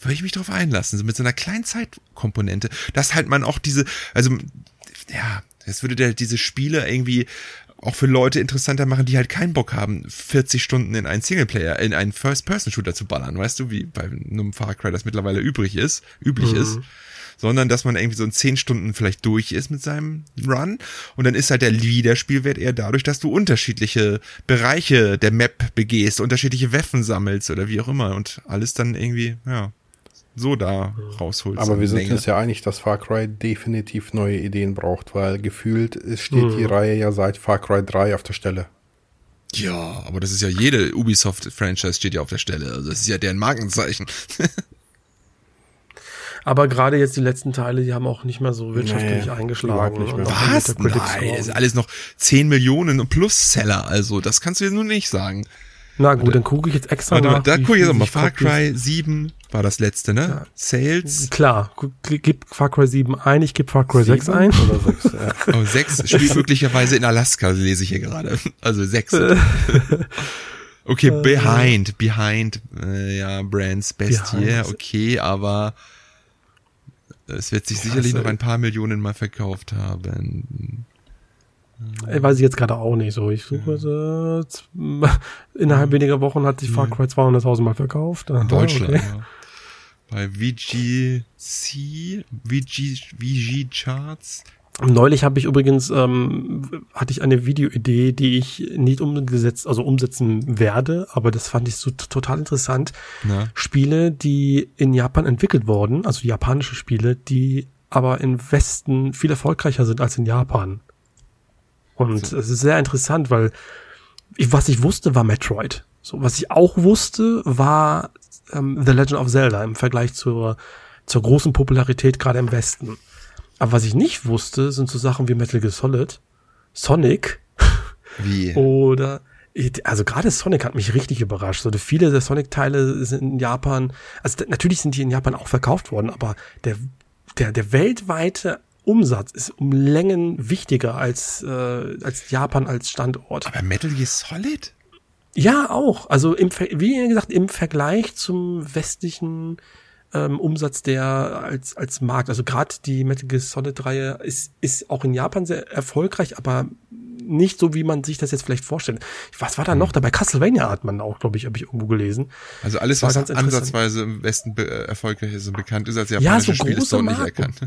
würde 0.00 0.14
ich 0.14 0.22
mich 0.22 0.32
drauf 0.32 0.50
einlassen, 0.50 0.98
so 0.98 1.04
mit 1.04 1.16
so 1.16 1.22
einer 1.22 1.32
kleinen 1.32 1.64
Zeitkomponente, 1.64 2.68
dass 2.92 3.14
halt 3.14 3.28
man 3.28 3.44
auch 3.44 3.58
diese, 3.58 3.84
also 4.14 4.36
ja, 5.10 5.42
das 5.64 5.82
würde 5.82 5.96
der, 5.96 6.14
diese 6.14 6.38
Spiele 6.38 6.88
irgendwie 6.88 7.26
auch 7.78 7.94
für 7.94 8.06
Leute 8.06 8.40
interessanter 8.40 8.86
machen, 8.86 9.04
die 9.04 9.16
halt 9.16 9.28
keinen 9.28 9.52
Bock 9.52 9.74
haben, 9.74 10.04
40 10.08 10.62
Stunden 10.62 10.94
in 10.94 11.06
einen 11.06 11.22
Singleplayer, 11.22 11.78
in 11.78 11.92
einen 11.92 12.12
First-Person-Shooter 12.12 12.94
zu 12.94 13.04
ballern, 13.04 13.36
weißt 13.36 13.60
du, 13.60 13.70
wie 13.70 13.84
bei 13.84 14.04
einem 14.04 14.52
Far 14.52 14.74
Cry 14.74 14.90
das 14.90 15.04
mittlerweile 15.04 15.40
übrig 15.40 15.76
ist, 15.76 16.02
üblich 16.24 16.52
ist 16.52 16.78
sondern 17.36 17.68
dass 17.68 17.84
man 17.84 17.96
irgendwie 17.96 18.16
so 18.16 18.24
in 18.24 18.32
zehn 18.32 18.56
Stunden 18.56 18.94
vielleicht 18.94 19.24
durch 19.24 19.52
ist 19.52 19.70
mit 19.70 19.82
seinem 19.82 20.24
Run 20.46 20.78
und 21.16 21.24
dann 21.24 21.34
ist 21.34 21.50
halt 21.50 21.62
der 21.62 21.82
Wiederspielwert 21.82 22.58
eher 22.58 22.72
dadurch, 22.72 23.02
dass 23.02 23.18
du 23.18 23.30
unterschiedliche 23.30 24.20
Bereiche 24.46 25.18
der 25.18 25.32
Map 25.32 25.74
begehst, 25.74 26.20
unterschiedliche 26.20 26.72
Waffen 26.72 27.02
sammelst 27.02 27.50
oder 27.50 27.68
wie 27.68 27.80
auch 27.80 27.88
immer 27.88 28.14
und 28.14 28.40
alles 28.46 28.74
dann 28.74 28.94
irgendwie, 28.94 29.36
ja, 29.46 29.72
so 30.36 30.54
da 30.54 30.94
rausholst. 31.18 31.58
Aber 31.58 31.80
wir 31.80 31.88
sind 31.88 31.98
Länge. 31.98 32.12
uns 32.12 32.26
ja 32.26 32.36
einig, 32.38 32.60
dass 32.62 32.78
Far 32.78 32.98
Cry 32.98 33.26
definitiv 33.26 34.12
neue 34.12 34.38
Ideen 34.38 34.74
braucht, 34.74 35.14
weil 35.14 35.38
gefühlt 35.38 35.96
es 35.96 36.20
steht 36.20 36.58
die 36.58 36.64
Reihe 36.64 36.94
ja 36.94 37.10
seit 37.10 37.36
Far 37.38 37.58
Cry 37.58 37.82
3 37.82 38.14
auf 38.14 38.22
der 38.22 38.34
Stelle. 38.34 38.66
Ja, 39.54 40.02
aber 40.06 40.20
das 40.20 40.32
ist 40.32 40.42
ja 40.42 40.48
jede 40.48 40.94
Ubisoft-Franchise 40.94 41.94
steht 41.94 42.14
ja 42.14 42.20
auf 42.20 42.28
der 42.28 42.38
Stelle. 42.38 42.66
Also 42.66 42.90
das 42.90 43.00
ist 43.00 43.06
ja 43.08 43.16
deren 43.16 43.38
Markenzeichen. 43.38 44.06
Aber 46.44 46.68
gerade 46.68 46.96
jetzt 46.96 47.16
die 47.16 47.20
letzten 47.22 47.52
Teile, 47.52 47.82
die 47.82 47.92
haben 47.92 48.06
auch 48.06 48.22
nicht 48.22 48.40
mehr 48.40 48.52
so 48.52 48.76
wirtschaftlich 48.76 49.24
Nee, 49.26 49.30
eingeschlagen. 49.32 50.00
nicht 50.00 50.12
Und 50.12 50.18
mehr. 50.22 50.26
Was? 50.28 50.78
Nein, 50.78 51.34
ist 51.34 51.50
alles 51.50 51.74
noch 51.74 51.88
10 52.18 52.46
Millionen 52.46 53.04
plus 53.08 53.50
Seller. 53.52 53.88
Also 53.88 54.20
das 54.20 54.40
kannst 54.40 54.60
du 54.60 54.64
jetzt 54.64 54.72
nur 54.74 54.84
nicht 54.84 55.08
sagen. 55.08 55.44
Na 55.98 56.14
gut, 56.14 56.34
dann 56.34 56.44
gucke 56.44 56.68
ich 56.68 56.74
jetzt 56.74 56.92
extra 56.92 57.16
Warte 57.16 57.28
mal, 57.28 57.34
nach. 57.38 57.42
da 57.42 57.58
wie 57.58 57.62
guck 57.62 57.76
ich 57.76 57.82
jetzt 57.82 57.92
mal. 57.94 58.04
sich 58.04 58.10
Far 58.10 58.30
Cry 58.30 58.72
7 58.76 59.32
war 59.50 59.62
das 59.62 59.78
letzte, 59.78 60.12
ne? 60.12 60.46
Sales. 60.54 61.30
Klar, 61.30 61.72
gib 62.02 62.44
Far 62.48 62.68
Cry 62.70 62.86
7 62.86 63.14
ein, 63.18 63.42
ich 63.42 63.54
gebe 63.54 63.70
Far 63.70 63.86
Cry 63.86 64.04
6 64.04 64.26
Sieben 64.26 64.36
ein. 64.38 64.50
Oder 64.50 64.80
sechs, 64.80 65.04
ja. 65.04 65.54
Oh, 65.54 65.64
6 65.64 66.08
spielt 66.10 66.34
möglicherweise 66.34 66.96
in 66.96 67.04
Alaska, 67.04 67.48
lese 67.50 67.82
ich 67.84 67.88
hier 67.90 68.00
gerade. 68.00 68.38
Also 68.60 68.84
6. 68.84 69.16
Okay, 70.88 71.10
Behind, 71.10 71.98
Behind, 71.98 72.60
äh, 72.80 73.18
ja, 73.18 73.42
Brands 73.42 73.92
Best 73.92 74.30
Behind. 74.30 74.46
Year, 74.46 74.68
okay, 74.68 75.18
aber 75.18 75.74
es 77.26 77.50
wird 77.50 77.66
sich 77.66 77.80
sicherlich 77.80 78.14
also- 78.14 78.18
noch 78.18 78.30
ein 78.30 78.38
paar 78.38 78.56
Millionen 78.58 79.00
mal 79.00 79.12
verkauft 79.14 79.72
haben. 79.72 80.84
Äh, 82.06 82.22
Weiß 82.22 82.36
ich 82.36 82.42
jetzt 82.42 82.56
gerade 82.56 82.74
auch 82.74 82.96
nicht 82.96 83.14
so. 83.14 83.30
Ich 83.30 83.44
suche 83.44 83.72
jetzt, 83.72 84.64
äh, 84.74 85.08
innerhalb 85.62 85.92
weniger 85.92 86.20
Wochen 86.20 86.46
hat 86.46 86.60
sich 86.60 86.70
Far 86.70 86.88
Cry 86.88 87.04
200.000 87.04 87.62
Mal 87.62 87.74
verkauft. 87.74 88.30
In 88.30 88.48
Deutschland, 88.48 88.94
okay. 88.94 89.02
ja. 89.04 89.26
Bei 90.10 90.28
VGC, 90.28 91.24
VG, 92.44 92.96
VG 93.18 93.68
Charts. 93.70 94.44
Neulich 94.84 95.24
habe 95.24 95.38
ich 95.38 95.46
übrigens, 95.46 95.88
ähm, 95.88 96.84
hatte 96.92 97.10
ich 97.10 97.22
eine 97.22 97.46
Videoidee, 97.46 98.12
die 98.12 98.36
ich 98.36 98.72
nicht 98.76 99.00
umgesetzt, 99.00 99.66
also 99.66 99.82
umsetzen 99.82 100.58
werde, 100.58 101.06
aber 101.12 101.30
das 101.30 101.48
fand 101.48 101.66
ich 101.66 101.76
so 101.76 101.90
total 101.90 102.38
interessant. 102.38 102.92
Na? 103.24 103.48
Spiele, 103.54 104.12
die 104.12 104.68
in 104.76 104.92
Japan 104.92 105.24
entwickelt 105.24 105.66
wurden, 105.66 106.04
also 106.04 106.28
japanische 106.28 106.74
Spiele, 106.74 107.16
die 107.16 107.68
aber 107.88 108.20
im 108.20 108.38
Westen 108.52 109.14
viel 109.14 109.30
erfolgreicher 109.30 109.86
sind 109.86 110.02
als 110.02 110.18
in 110.18 110.26
Japan. 110.26 110.80
Und 111.96 112.32
es 112.32 112.48
ist 112.48 112.60
sehr 112.60 112.78
interessant, 112.78 113.30
weil 113.30 113.50
ich, 114.36 114.52
was 114.52 114.68
ich 114.68 114.82
wusste, 114.82 115.14
war 115.14 115.24
Metroid. 115.24 115.84
So, 116.02 116.22
was 116.22 116.38
ich 116.38 116.50
auch 116.50 116.76
wusste, 116.76 117.42
war 117.44 118.10
ähm, 118.52 118.82
The 118.84 118.92
Legend 118.92 119.20
of 119.20 119.28
Zelda 119.28 119.64
im 119.64 119.74
Vergleich 119.74 120.14
zur, 120.14 120.56
zur 121.06 121.22
großen 121.22 121.52
Popularität 121.52 122.18
gerade 122.18 122.38
im 122.38 122.52
Westen. 122.52 122.96
Aber 123.58 123.72
was 123.72 123.84
ich 123.84 123.94
nicht 123.94 124.26
wusste, 124.26 124.72
sind 124.72 124.90
so 124.90 124.98
Sachen 124.98 125.28
wie 125.28 125.34
Metal 125.34 125.60
Gear 125.60 125.72
Solid, 125.72 126.20
Sonic 126.72 127.40
Wie? 128.18 128.54
oder 128.54 129.20
also 129.84 130.04
gerade 130.04 130.30
Sonic 130.30 130.66
hat 130.66 130.74
mich 130.74 130.92
richtig 130.92 131.22
überrascht. 131.22 131.62
So 131.62 131.70
viele 131.72 132.10
der 132.10 132.20
Sonic-Teile 132.20 133.04
sind 133.06 133.22
in 133.22 133.38
Japan, 133.38 133.92
also 134.22 134.44
natürlich 134.48 134.80
sind 134.80 134.96
die 134.96 135.02
in 135.02 135.10
Japan 135.10 135.34
auch 135.34 135.48
verkauft 135.48 135.92
worden, 135.92 136.10
aber 136.10 136.36
der 136.64 136.76
der 137.38 137.52
der 137.52 137.72
weltweite 137.72 138.60
Umsatz 138.86 139.32
ist 139.32 139.50
um 139.50 139.72
Längen 139.72 140.48
wichtiger 140.50 140.94
als 140.94 141.42
äh, 141.42 141.48
als 142.02 142.30
Japan 142.30 142.66
als 142.66 142.88
Standort. 142.88 143.46
Aber 143.46 143.62
Metal 143.62 143.90
Gear 143.90 144.06
Solid? 144.06 144.72
Ja, 145.34 145.70
auch. 145.70 146.08
Also 146.08 146.34
im, 146.34 146.50
wie 146.70 147.08
gesagt, 147.08 147.30
im 147.30 147.48
Vergleich 147.48 148.14
zum 148.14 148.74
westlichen 148.74 149.58
ähm, 150.14 150.40
Umsatz 150.40 150.82
der 150.82 151.04
als, 151.04 151.76
als 151.76 152.00
Markt. 152.00 152.28
Also 152.28 152.44
gerade 152.44 152.76
die 152.84 153.04
Metal 153.04 153.26
Gear 153.28 153.40
Solid 153.40 153.84
Reihe 153.84 154.18
ist, 154.22 154.52
ist 154.60 154.88
auch 154.88 155.04
in 155.04 155.14
Japan 155.14 155.44
sehr 155.46 155.70
erfolgreich, 155.70 156.38
aber 156.38 156.66
nicht 156.90 157.58
so, 157.58 157.74
wie 157.74 157.84
man 157.84 158.04
sich 158.04 158.18
das 158.18 158.30
jetzt 158.30 158.44
vielleicht 158.44 158.64
vorstellt. 158.64 159.04
Was 159.38 159.58
war 159.58 159.64
da 159.64 159.74
noch? 159.74 159.90
Dabei 159.90 160.10
Castlevania 160.10 160.70
hat 160.70 160.84
man 160.84 161.00
auch, 161.00 161.18
glaube 161.18 161.36
ich, 161.36 161.44
habe 161.44 161.56
ich 161.56 161.64
irgendwo 161.64 161.86
gelesen. 161.86 162.30
Also 162.62 162.78
alles, 162.78 163.02
was 163.02 163.16
ansatzweise 163.16 164.02
im 164.02 164.22
Westen 164.22 164.54
äh, 164.56 164.62
erfolgreich 164.84 165.34
ist 165.34 165.48
und 165.48 165.56
bekannt 165.56 165.88
ist 165.88 165.96
als 165.98 166.10
Ja, 166.10 166.20
japanische 166.20 166.54
so 166.54 166.64
Spiel, 166.64 166.78
ist 166.78 166.92
dort 166.92 167.04
nicht 167.04 167.18
erkannt. 167.18 167.58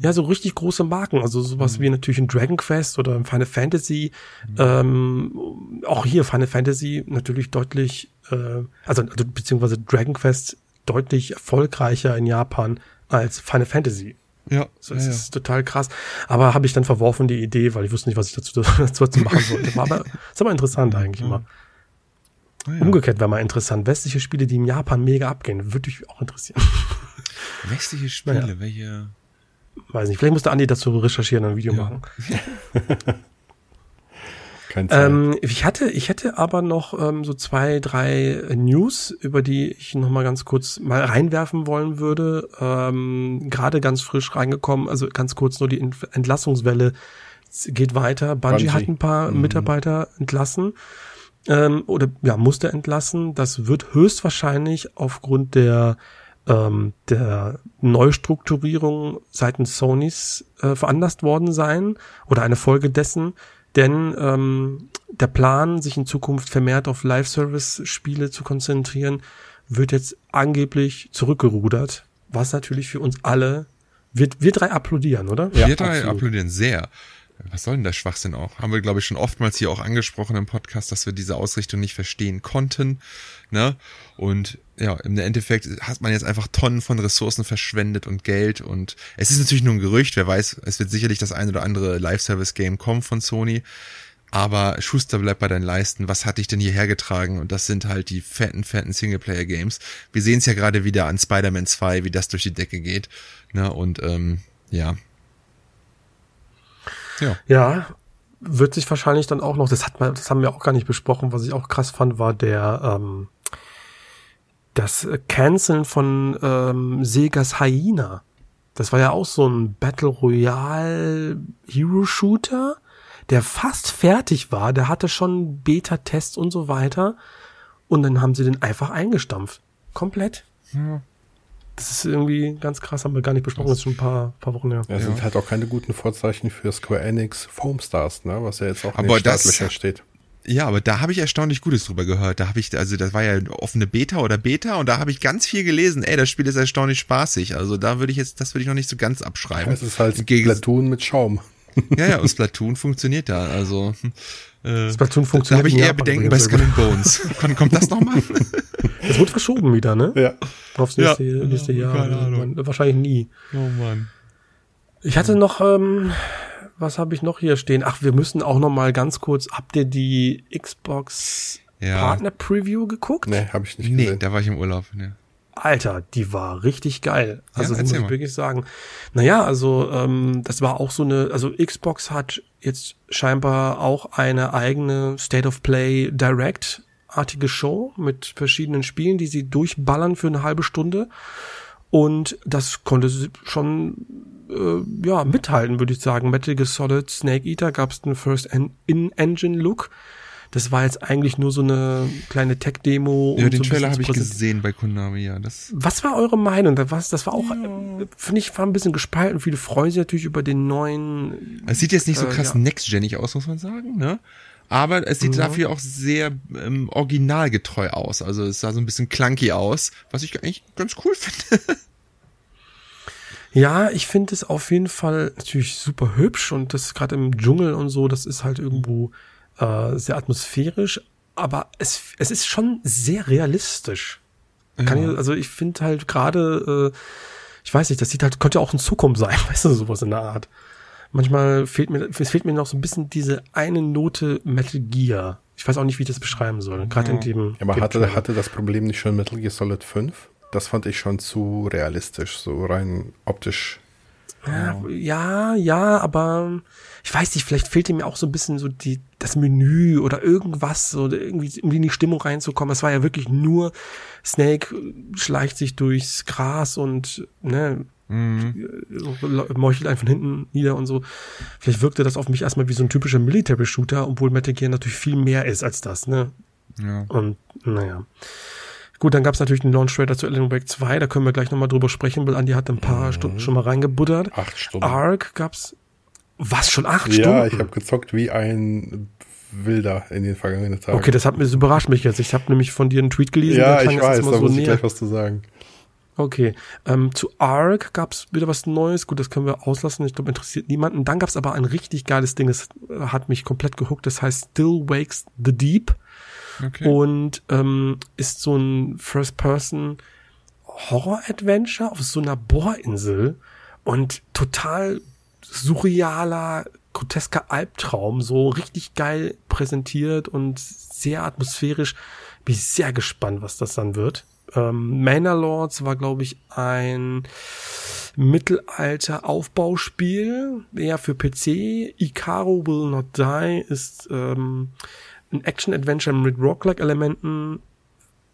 Ja, 0.00 0.12
so 0.12 0.22
richtig 0.22 0.54
große 0.54 0.84
Marken, 0.84 1.18
also 1.18 1.40
sowas 1.40 1.80
wie 1.80 1.90
natürlich 1.90 2.18
ein 2.18 2.28
Dragon 2.28 2.56
Quest 2.56 2.98
oder 2.98 3.16
ein 3.16 3.24
Final 3.24 3.46
Fantasy. 3.46 4.12
Ähm, 4.56 5.80
auch 5.86 6.06
hier 6.06 6.24
Final 6.24 6.46
Fantasy 6.46 7.04
natürlich 7.06 7.50
deutlich, 7.50 8.10
äh, 8.30 8.62
also, 8.86 9.02
also 9.02 9.24
beziehungsweise 9.26 9.76
Dragon 9.78 10.14
Quest 10.14 10.56
deutlich 10.86 11.32
erfolgreicher 11.32 12.16
in 12.16 12.26
Japan 12.26 12.78
als 13.08 13.40
Final 13.40 13.66
Fantasy. 13.66 14.16
Ja, 14.50 14.66
So, 14.80 14.94
ja, 14.94 14.98
das 14.98 15.06
ja. 15.06 15.10
ist 15.10 15.30
total 15.30 15.62
krass. 15.62 15.88
Aber 16.26 16.54
habe 16.54 16.66
ich 16.66 16.72
dann 16.72 16.84
verworfen, 16.84 17.28
die 17.28 17.42
Idee, 17.42 17.74
weil 17.74 17.84
ich 17.84 17.92
wusste 17.92 18.08
nicht, 18.08 18.16
was 18.16 18.28
ich 18.28 18.34
dazu, 18.34 18.62
dazu 18.78 19.20
machen 19.20 19.40
sollte. 19.40 19.74
War 19.76 19.84
aber, 19.84 20.04
ist 20.32 20.40
aber 20.40 20.50
interessant 20.50 20.94
eigentlich 20.94 21.26
immer. 21.26 21.44
Ah, 22.66 22.72
ja. 22.72 22.82
Umgekehrt 22.82 23.18
wäre 23.18 23.28
mal 23.28 23.40
interessant. 23.40 23.86
Westliche 23.86 24.20
Spiele, 24.20 24.46
die 24.46 24.56
in 24.56 24.64
Japan 24.64 25.04
mega 25.04 25.28
abgehen, 25.28 25.72
würde 25.72 25.90
mich 25.90 26.08
auch 26.08 26.20
interessieren. 26.20 26.62
Westliche 27.68 28.08
Spiele, 28.08 28.58
welche? 28.58 29.10
Weiß 29.88 30.08
nicht, 30.08 30.18
vielleicht 30.18 30.32
musste 30.34 30.50
Andi 30.50 30.66
dazu 30.66 30.96
recherchieren 30.98 31.44
und 31.44 31.52
ein 31.52 31.56
Video 31.56 31.72
Ja. 31.74 31.82
machen. 31.82 32.02
Kein 34.68 34.88
Zeit. 34.90 35.06
Ähm, 35.10 35.36
ich 35.40 35.64
hatte, 35.64 35.90
ich 35.90 36.10
hätte 36.10 36.36
aber 36.36 36.60
noch 36.60 36.92
ähm, 36.98 37.24
so 37.24 37.32
zwei, 37.32 37.80
drei 37.80 38.42
News, 38.54 39.10
über 39.10 39.40
die 39.40 39.70
ich 39.72 39.94
noch 39.94 40.10
mal 40.10 40.24
ganz 40.24 40.44
kurz 40.44 40.78
mal 40.78 41.02
reinwerfen 41.04 41.66
wollen 41.66 41.98
würde. 41.98 42.48
Ähm, 42.60 43.48
Gerade 43.48 43.80
ganz 43.80 44.02
frisch 44.02 44.36
reingekommen, 44.36 44.88
also 44.88 45.08
ganz 45.08 45.34
kurz 45.34 45.58
nur 45.60 45.70
die 45.70 45.80
Ent- 45.80 45.96
Entlassungswelle 46.12 46.92
geht 47.68 47.94
weiter. 47.94 48.36
Bungie, 48.36 48.64
Bungie. 48.66 48.70
hat 48.70 48.88
ein 48.88 48.98
paar 48.98 49.30
Mitarbeiter 49.30 50.08
entlassen 50.18 50.74
ähm, 51.46 51.82
oder 51.86 52.08
ja 52.20 52.36
musste 52.36 52.68
entlassen. 52.70 53.34
Das 53.34 53.66
wird 53.66 53.94
höchstwahrscheinlich 53.94 54.98
aufgrund 54.98 55.54
der 55.54 55.96
ähm, 56.48 56.92
der 57.08 57.60
Neustrukturierung 57.80 59.20
seitens 59.30 59.78
Sonys 59.78 60.44
äh, 60.60 60.74
veranlasst 60.74 61.22
worden 61.22 61.52
sein 61.52 61.96
oder 62.26 62.42
eine 62.42 62.56
Folge 62.56 62.90
dessen, 62.90 63.34
denn 63.76 64.14
ähm, 64.18 64.88
der 65.10 65.26
Plan, 65.26 65.82
sich 65.82 65.96
in 65.96 66.06
Zukunft 66.06 66.48
vermehrt 66.48 66.88
auf 66.88 67.04
Live-Service-Spiele 67.04 68.30
zu 68.30 68.42
konzentrieren, 68.42 69.22
wird 69.68 69.92
jetzt 69.92 70.16
angeblich 70.32 71.10
zurückgerudert, 71.12 72.04
was 72.28 72.52
natürlich 72.52 72.88
für 72.88 73.00
uns 73.00 73.16
alle 73.22 73.66
wird 74.12 74.40
wir 74.40 74.52
drei 74.52 74.70
applaudieren, 74.70 75.28
oder? 75.28 75.50
Ja, 75.52 75.68
wir 75.68 75.76
drei 75.76 75.98
absolut. 75.98 76.16
applaudieren 76.16 76.48
sehr. 76.48 76.88
Was 77.50 77.62
soll 77.62 77.76
denn 77.76 77.84
der 77.84 77.92
Schwachsinn 77.92 78.34
auch? 78.34 78.58
Haben 78.58 78.72
wir, 78.72 78.80
glaube 78.80 79.00
ich, 79.00 79.06
schon 79.06 79.16
oftmals 79.16 79.58
hier 79.58 79.70
auch 79.70 79.78
angesprochen 79.78 80.36
im 80.36 80.46
Podcast, 80.46 80.90
dass 80.90 81.06
wir 81.06 81.12
diese 81.12 81.36
Ausrichtung 81.36 81.80
nicht 81.80 81.94
verstehen 81.94 82.42
konnten. 82.42 83.00
Ne? 83.50 83.76
Und 84.16 84.58
ja, 84.76 84.94
im 84.94 85.16
Endeffekt 85.18 85.66
hat 85.80 86.00
man 86.00 86.12
jetzt 86.12 86.24
einfach 86.24 86.48
Tonnen 86.48 86.80
von 86.80 86.98
Ressourcen 86.98 87.44
verschwendet 87.44 88.06
und 88.06 88.24
Geld. 88.24 88.60
Und 88.60 88.96
es 89.16 89.30
ist 89.30 89.38
natürlich 89.38 89.62
nur 89.62 89.74
ein 89.74 89.80
Gerücht, 89.80 90.16
wer 90.16 90.26
weiß, 90.26 90.60
es 90.64 90.78
wird 90.78 90.90
sicherlich 90.90 91.18
das 91.18 91.32
ein 91.32 91.48
oder 91.48 91.62
andere 91.62 91.98
Live-Service-Game 91.98 92.76
kommen 92.76 93.02
von 93.02 93.20
Sony. 93.20 93.62
Aber 94.30 94.76
Schuster 94.80 95.18
bleibt 95.18 95.40
bei 95.40 95.48
deinen 95.48 95.62
Leisten. 95.62 96.08
Was 96.08 96.26
hat 96.26 96.38
dich 96.38 96.48
denn 96.48 96.60
hierher 96.60 96.86
getragen? 96.86 97.38
Und 97.38 97.50
das 97.50 97.66
sind 97.66 97.86
halt 97.86 98.10
die 98.10 98.20
fetten, 98.20 98.64
fetten 98.64 98.92
Singleplayer-Games. 98.92 99.78
Wir 100.12 100.22
sehen 100.22 100.38
es 100.38 100.46
ja 100.46 100.54
gerade 100.54 100.84
wieder 100.84 101.06
an 101.06 101.18
Spider-Man 101.18 101.66
2, 101.66 102.04
wie 102.04 102.10
das 102.10 102.28
durch 102.28 102.42
die 102.42 102.52
Decke 102.52 102.80
geht. 102.80 103.08
Ne? 103.52 103.72
Und 103.72 104.02
ähm, 104.02 104.40
ja. 104.70 104.96
Ja. 107.20 107.36
Ja, 107.46 107.86
wird 108.40 108.74
sich 108.74 108.88
wahrscheinlich 108.88 109.26
dann 109.26 109.40
auch 109.40 109.56
noch, 109.56 109.68
das 109.68 109.84
hat 109.84 110.00
man, 110.00 110.14
das 110.14 110.30
haben 110.30 110.40
wir 110.40 110.50
auch 110.50 110.60
gar 110.60 110.72
nicht 110.72 110.86
besprochen, 110.86 111.32
was 111.32 111.44
ich 111.44 111.52
auch 111.52 111.68
krass 111.68 111.90
fand, 111.90 112.18
war 112.18 112.34
der 112.34 112.80
ähm, 112.82 113.28
das 114.74 115.08
Canceln 115.26 115.84
von 115.84 116.38
ähm, 116.40 117.04
Segas 117.04 117.58
Hyena. 117.58 118.22
Das 118.74 118.92
war 118.92 119.00
ja 119.00 119.10
auch 119.10 119.26
so 119.26 119.48
ein 119.48 119.74
Battle 119.74 120.08
Royale 120.08 121.40
Hero 121.66 122.04
Shooter, 122.04 122.76
der 123.28 123.42
fast 123.42 123.90
fertig 123.90 124.52
war. 124.52 124.72
Der 124.72 124.86
hatte 124.86 125.08
schon 125.08 125.62
Beta-Tests 125.62 126.36
und 126.36 126.52
so 126.52 126.68
weiter. 126.68 127.16
Und 127.88 128.04
dann 128.04 128.20
haben 128.20 128.36
sie 128.36 128.44
den 128.44 128.62
einfach 128.62 128.90
eingestampft. 128.90 129.60
Komplett. 129.94 130.44
Ja. 130.72 131.00
Das 131.78 131.92
ist 131.92 132.04
irgendwie 132.04 132.56
ganz 132.60 132.80
krass, 132.80 133.04
haben 133.04 133.14
wir 133.14 133.22
gar 133.22 133.34
nicht 133.34 133.44
besprochen, 133.44 133.68
das 133.68 133.78
ist 133.78 133.84
schon 133.84 133.92
ein 133.92 133.98
paar, 133.98 134.34
paar 134.40 134.52
Wochen 134.52 134.72
her. 134.72 134.82
Ja, 134.88 134.98
sind 134.98 135.22
halt 135.22 135.36
auch 135.36 135.46
keine 135.46 135.68
guten 135.68 135.94
Vorzeichen 135.94 136.50
für 136.50 136.72
Square 136.72 137.02
Enix 137.02 137.46
Foam 137.48 137.78
Stars, 137.78 138.24
ne, 138.24 138.42
was 138.42 138.58
ja 138.58 138.66
jetzt 138.66 138.84
auch 138.84 138.94
in 138.94 138.98
aber 138.98 139.16
den 139.16 139.20
Startlöchern 139.20 139.70
steht. 139.70 140.02
Ja, 140.44 140.66
aber 140.66 140.80
da 140.80 140.98
habe 141.00 141.12
ich 141.12 141.18
erstaunlich 141.18 141.60
Gutes 141.60 141.84
drüber 141.84 142.04
gehört. 142.04 142.40
Da 142.40 142.48
habe 142.48 142.58
ich, 142.58 142.76
also 142.76 142.96
das 142.96 143.12
war 143.12 143.22
ja 143.22 143.38
offene 143.50 143.86
Beta 143.86 144.18
oder 144.18 144.38
Beta 144.38 144.76
und 144.76 144.88
da 144.88 144.98
habe 144.98 145.10
ich 145.10 145.20
ganz 145.20 145.46
viel 145.46 145.62
gelesen. 145.62 146.02
Ey, 146.02 146.16
das 146.16 146.30
Spiel 146.30 146.46
ist 146.46 146.56
erstaunlich 146.56 146.98
spaßig. 146.98 147.54
Also 147.54 147.76
da 147.76 148.00
würde 148.00 148.10
ich 148.10 148.16
jetzt, 148.16 148.40
das 148.40 148.54
würde 148.54 148.62
ich 148.62 148.66
noch 148.66 148.74
nicht 148.74 148.88
so 148.88 148.96
ganz 148.96 149.20
abschreiben. 149.22 149.72
Es 149.72 149.82
ist 149.82 149.98
halt 149.98 150.16
Splatoon 150.16 150.88
mit 150.88 151.04
Schaum. 151.04 151.40
Ja, 151.96 152.06
ja, 152.08 152.18
und 152.18 152.28
Splatoon 152.28 152.76
funktioniert 152.76 153.28
da. 153.28 153.46
Also 153.46 153.94
äh, 154.68 154.92
Splatoon 154.92 155.24
funktioniert. 155.24 155.66
Da 155.66 155.68
habe 155.68 155.68
ich 155.68 155.78
eher 155.78 155.94
Bedenken 155.94 156.28
bei 156.28 156.38
Skull 156.38 156.66
Bones. 156.76 157.28
Wann 157.40 157.56
kommt 157.56 157.72
das 157.72 157.90
nochmal? 157.90 158.22
Das 159.00 159.18
wird 159.18 159.30
verschoben 159.30 159.72
wieder, 159.72 159.94
ne? 159.94 160.12
Ja. 160.16 160.34
Aufs 160.76 160.98
nächste, 160.98 161.24
ja. 161.24 161.44
nächste 161.44 161.72
Jahr. 161.72 161.94
Keine 161.94 162.18
Ahnung. 162.18 162.54
Wahrscheinlich 162.56 162.96
nie. 162.96 163.28
Oh 163.54 163.68
Mann. 163.80 164.08
Ich 165.02 165.16
hatte 165.16 165.34
noch 165.34 165.62
ähm, 165.62 166.12
was 166.78 166.98
habe 166.98 167.14
ich 167.14 167.22
noch 167.22 167.38
hier 167.38 167.56
stehen? 167.56 167.82
Ach, 167.84 168.02
wir 168.02 168.12
müssen 168.12 168.42
auch 168.42 168.58
noch 168.58 168.70
mal 168.70 168.92
ganz 168.92 169.20
kurz, 169.20 169.48
habt 169.50 169.76
ihr 169.76 169.84
die 169.84 170.44
Xbox 170.56 171.60
ja. 171.80 172.00
Partner 172.00 172.30
Preview 172.30 172.86
geguckt? 172.86 173.28
Nee, 173.28 173.46
habe 173.52 173.66
ich 173.66 173.78
nicht 173.78 173.90
gesehen. 173.90 174.12
Nee, 174.12 174.16
da 174.16 174.32
war 174.32 174.40
ich 174.40 174.46
im 174.46 174.58
Urlaub. 174.58 174.84
Nee. 174.94 175.10
Alter, 175.54 176.04
die 176.14 176.32
war 176.32 176.62
richtig 176.62 177.02
geil. 177.02 177.42
Also 177.52 177.74
ja, 177.74 177.80
das 177.80 177.88
muss 177.88 177.96
ich 177.96 178.02
mal. 178.02 178.10
wirklich 178.10 178.32
sagen. 178.32 178.64
Naja, 179.12 179.44
also 179.44 179.90
ähm, 179.90 180.42
das 180.44 180.60
war 180.60 180.80
auch 180.80 180.92
so 180.92 181.02
eine, 181.02 181.30
also 181.32 181.50
Xbox 181.50 182.12
hat 182.12 182.42
jetzt 182.60 182.96
scheinbar 183.08 183.80
auch 183.80 184.12
eine 184.12 184.54
eigene 184.54 185.16
State 185.18 185.46
of 185.46 185.62
Play 185.62 186.10
Direct 186.10 186.82
artige 187.08 187.48
Show 187.48 187.92
mit 187.96 188.32
verschiedenen 188.36 188.82
Spielen, 188.82 189.18
die 189.18 189.26
sie 189.26 189.48
durchballern 189.48 190.14
für 190.14 190.26
eine 190.26 190.42
halbe 190.42 190.62
Stunde. 190.62 191.08
Und 191.90 192.38
das 192.44 192.84
konnte 192.84 193.10
schon 193.44 194.06
äh, 194.50 195.08
ja, 195.08 195.24
mithalten, 195.24 195.78
würde 195.78 195.94
ich 195.94 196.00
sagen. 196.00 196.30
Metal 196.30 196.54
Gear 196.54 196.66
Solid 196.66 197.08
Snake 197.08 197.48
Eater 197.48 197.72
gab 197.72 197.92
es 197.92 198.04
einen 198.04 198.14
First 198.14 198.48
In-Engine-Look. 198.86 199.90
Das 200.50 200.72
war 200.72 200.84
jetzt 200.84 201.02
eigentlich 201.02 201.36
nur 201.36 201.52
so 201.52 201.60
eine 201.60 202.08
kleine 202.30 202.58
Tech-Demo. 202.58 203.36
Ja, 203.38 203.48
den 203.50 203.62
so 203.62 203.70
Trailer 203.70 203.90
habe 203.90 204.00
ich 204.00 204.08
gesehen 204.08 204.62
bei 204.62 204.72
Konami, 204.72 205.20
ja. 205.20 205.38
Das 205.38 205.70
Was 205.74 206.04
war 206.04 206.16
eure 206.16 206.38
Meinung? 206.38 206.74
Das 206.74 206.90
war, 206.90 207.02
das 207.10 207.26
war 207.26 207.34
auch, 207.34 207.50
ja. 207.50 208.06
finde 208.16 208.38
ich, 208.38 208.56
war 208.56 208.66
ein 208.66 208.72
bisschen 208.72 208.92
gespalten. 208.92 209.40
Viele 209.40 209.58
freuen 209.58 209.90
sich 209.90 209.98
natürlich 209.98 210.24
über 210.24 210.42
den 210.42 210.66
neuen. 210.66 211.62
Es 211.66 211.80
sieht 211.80 211.92
jetzt 211.92 212.08
nicht 212.08 212.18
so 212.18 212.26
äh, 212.26 212.30
krass 212.30 212.52
ja. 212.54 212.60
next-genig 212.60 213.16
aus, 213.16 213.34
muss 213.34 213.46
man 213.46 213.58
sagen, 213.58 213.96
ne? 213.96 214.18
Aber 214.70 215.06
es 215.06 215.20
sieht 215.20 215.32
mhm. 215.32 215.38
dafür 215.38 215.70
auch 215.70 215.78
sehr 215.78 216.32
ähm, 216.54 216.88
originalgetreu 216.90 217.88
aus. 217.88 218.20
Also 218.20 218.44
es 218.44 218.60
sah 218.60 218.72
so 218.72 218.80
ein 218.80 218.86
bisschen 218.86 219.08
clunky 219.08 219.52
aus, 219.52 219.92
was 220.10 220.22
ich 220.22 220.36
eigentlich 220.42 220.62
ganz 220.76 220.96
cool 221.04 221.14
finde. 221.14 221.62
Ja, 223.52 223.90
ich 223.90 224.06
finde 224.06 224.34
es 224.34 224.44
auf 224.44 224.70
jeden 224.70 224.88
Fall 224.88 225.32
natürlich 225.36 225.76
super 225.76 226.16
hübsch 226.16 226.52
und 226.52 226.74
das 226.74 226.94
gerade 226.94 227.14
im 227.14 227.36
Dschungel 227.36 227.72
und 227.72 227.88
so, 227.88 228.06
das 228.06 228.26
ist 228.26 228.44
halt 228.44 228.58
irgendwo 228.58 229.10
äh, 229.58 229.98
sehr 229.98 230.16
atmosphärisch, 230.16 231.00
aber 231.34 231.70
es, 231.78 232.02
es 232.18 232.30
ist 232.30 232.46
schon 232.46 232.80
sehr 232.82 233.28
realistisch. 233.28 234.20
Kann 234.76 235.02
ja. 235.02 235.12
ich, 235.12 235.18
also 235.18 235.34
ich 235.34 235.48
finde 235.48 235.80
halt 235.80 236.06
gerade, 236.06 236.92
äh, 236.94 236.98
ich 237.64 237.74
weiß 237.74 237.90
nicht, 237.90 238.00
das 238.00 238.10
sieht 238.10 238.22
halt, 238.22 238.38
könnte 238.38 238.60
auch 238.60 238.72
in 238.72 238.78
Zukunft 238.78 239.20
sein, 239.20 239.36
weißt 239.48 239.66
du, 239.66 239.70
sowas 239.70 240.02
in 240.02 240.10
der 240.10 240.22
Art. 240.22 240.48
Manchmal 241.10 241.66
fehlt 241.66 241.90
mir, 241.90 242.08
es 242.18 242.30
fehlt 242.30 242.44
mir 242.44 242.52
noch 242.52 242.66
so 242.66 242.76
ein 242.76 242.80
bisschen 242.80 243.08
diese 243.08 243.42
eine 243.52 243.80
Note 243.80 244.40
Metal 244.44 244.80
Gear. 244.80 245.40
Ich 245.56 245.66
weiß 245.66 245.78
auch 245.78 245.84
nicht, 245.84 245.98
wie 245.98 246.02
ich 246.02 246.08
das 246.08 246.20
beschreiben 246.20 246.60
soll. 246.60 246.86
Gerade 246.86 247.08
ja. 247.08 247.14
in 247.14 247.20
dem. 247.20 247.56
Ja, 247.58 247.62
aber 247.62 247.76
hatte, 247.76 248.14
hatte 248.14 248.34
das 248.34 248.48
Problem 248.48 248.84
nicht 248.84 249.00
schon 249.00 249.16
Metal 249.16 249.38
Gear 249.38 249.50
Solid 249.50 249.82
5? 249.82 250.28
das 250.50 250.68
fand 250.68 250.86
ich 250.86 250.98
schon 250.98 251.18
zu 251.18 251.68
realistisch, 251.72 252.38
so 252.38 252.64
rein 252.66 253.12
optisch. 253.24 253.80
Ja, 254.46 254.82
ja, 254.88 255.54
ja, 255.56 255.98
aber 255.98 256.62
ich 257.08 257.14
weiß 257.14 257.34
nicht, 257.36 257.44
vielleicht 257.44 257.68
fehlt 257.68 257.88
ihm 257.88 258.02
auch 258.02 258.16
so 258.16 258.26
ein 258.26 258.32
bisschen 258.32 258.58
so 258.58 258.68
die, 258.68 259.00
das 259.18 259.34
Menü 259.34 259.98
oder 259.98 260.22
irgendwas, 260.22 260.90
so 260.90 261.10
irgendwie, 261.10 261.50
irgendwie 261.56 261.76
in 261.76 261.82
die 261.82 261.88
Stimmung 261.88 262.20
reinzukommen. 262.20 262.70
Es 262.70 262.82
war 262.82 262.92
ja 262.92 263.02
wirklich 263.02 263.30
nur 263.30 263.72
Snake 264.22 264.74
schleicht 265.14 265.56
sich 265.56 265.74
durchs 265.74 266.26
Gras 266.26 266.76
und, 266.76 267.26
ne, 267.40 267.86
mhm. 268.08 268.68
meuchelt 269.56 269.86
einen 269.86 269.96
von 269.96 270.06
hinten 270.06 270.48
nieder 270.52 270.76
und 270.76 270.84
so. 270.84 271.00
Vielleicht 271.58 271.80
wirkte 271.80 272.04
das 272.04 272.18
auf 272.18 272.28
mich 272.28 272.42
erstmal 272.42 272.68
wie 272.68 272.74
so 272.74 272.82
ein 272.82 272.90
typischer 272.90 273.18
Military 273.18 273.64
Shooter, 273.64 274.06
obwohl 274.06 274.28
Metal 274.28 274.52
Gear 274.52 274.70
natürlich 274.70 274.98
viel 274.98 275.16
mehr 275.16 275.46
ist 275.46 275.64
als 275.64 275.80
das, 275.80 276.08
ne? 276.08 276.30
Ja. 276.78 277.06
Und, 277.08 277.38
naja. 277.64 278.04
Gut, 278.98 279.14
dann 279.14 279.22
gab 279.22 279.32
es 279.32 279.40
natürlich 279.40 279.62
den 279.62 279.72
Launch 279.72 279.96
Trailer 279.96 280.18
zu 280.18 280.26
Alan 280.26 280.50
Wake 280.50 280.68
2, 280.68 280.98
da 280.98 281.06
können 281.06 281.24
wir 281.24 281.32
gleich 281.32 281.50
nochmal 281.50 281.68
drüber 281.68 281.88
sprechen, 281.88 282.26
weil 282.26 282.36
Andi 282.36 282.52
hat 282.52 282.68
ein 282.68 282.76
paar 282.76 283.06
mhm. 283.06 283.12
Stunden 283.12 283.40
schon 283.40 283.54
mal 283.54 283.62
reingebuddert. 283.62 284.36
Acht 284.36 284.58
Stunden. 284.58 284.84
Ark 284.84 285.34
gab's. 285.34 285.74
Was, 286.38 286.70
schon 286.70 286.86
acht 286.86 287.08
ja, 287.08 287.14
Stunden? 287.14 287.38
Ja, 287.38 287.46
ich 287.46 287.54
habe 287.54 287.66
gezockt 287.66 288.14
wie 288.14 288.30
ein 288.30 289.08
Wilder 289.50 290.06
in 290.10 290.22
den 290.22 290.36
vergangenen 290.36 290.80
Tagen. 290.80 290.98
Okay, 290.98 291.10
das 291.10 291.24
hat 291.24 291.36
mich 291.36 291.48
das 291.48 291.54
überrascht 291.54 291.88
mich 291.88 292.04
jetzt. 292.04 292.20
Ich 292.20 292.34
habe 292.34 292.44
nämlich 292.48 292.72
von 292.72 292.88
dir 292.88 293.00
einen 293.00 293.10
Tweet 293.10 293.32
gelesen. 293.32 293.60
Ja, 293.60 293.82
ich 293.82 294.00
weiß, 294.00 294.18
da 294.18 294.22
so 294.22 294.40
muss 294.40 294.56
ich 294.56 294.64
gleich 294.64 294.82
was 294.82 294.96
zu 294.96 295.06
sagen. 295.06 295.42
Okay, 296.16 296.54
ähm, 296.84 297.14
zu 297.14 297.30
Ark 297.38 297.92
gab's 297.92 298.26
wieder 298.32 298.48
was 298.48 298.66
Neues. 298.66 299.06
Gut, 299.06 299.20
das 299.20 299.30
können 299.30 299.46
wir 299.46 299.68
auslassen. 299.68 300.04
Ich 300.04 300.14
glaube, 300.14 300.30
interessiert 300.30 300.68
niemanden. 300.68 301.04
Dann 301.04 301.20
gab's 301.20 301.36
aber 301.36 301.52
ein 301.52 301.64
richtig 301.64 302.04
geiles 302.04 302.34
Ding, 302.34 302.48
das 302.48 302.68
hat 302.98 303.28
mich 303.28 303.44
komplett 303.44 303.76
gehuckt. 303.76 304.04
Das 304.04 304.20
heißt 304.20 304.48
Still 304.50 304.82
Wakes 304.86 305.26
the 305.42 305.52
Deep. 305.52 305.94
Okay. 306.64 306.88
Und 306.88 307.42
ähm, 307.48 307.98
ist 308.16 308.40
so 308.40 308.56
ein 308.56 308.98
First-Person 308.98 309.98
Horror-Adventure 310.66 311.92
auf 311.92 312.02
so 312.02 312.20
einer 312.20 312.36
Bohrinsel 312.36 313.36
und 313.84 314.22
total 314.34 315.00
surrealer, 315.50 316.66
grotesker 316.92 317.50
Albtraum, 317.50 318.22
so 318.22 318.48
richtig 318.48 318.94
geil 318.94 319.36
präsentiert 319.48 320.28
und 320.28 320.58
sehr 320.58 321.24
atmosphärisch. 321.24 321.94
Bin 322.44 322.54
ich 322.54 322.64
sehr 322.64 322.92
gespannt, 322.92 323.42
was 323.42 323.56
das 323.56 323.74
dann 323.74 323.94
wird. 323.94 324.24
Ähm, 324.54 325.02
Manor 325.02 325.34
Lords 325.34 325.84
war, 325.84 325.96
glaube 325.96 326.22
ich, 326.22 326.36
ein 326.50 327.24
Mittelalter-Aufbauspiel, 328.16 330.64
eher 330.74 330.98
für 330.98 331.14
PC. 331.14 331.94
Icaro 331.98 332.66
Will 332.66 332.90
Not 332.90 333.16
Die 333.16 333.64
ist 333.68 334.08
ähm, 334.10 334.70
ein 335.30 335.44
Action-Adventure 335.44 336.16
mit 336.16 336.38
Roguelike-Elementen, 336.38 337.60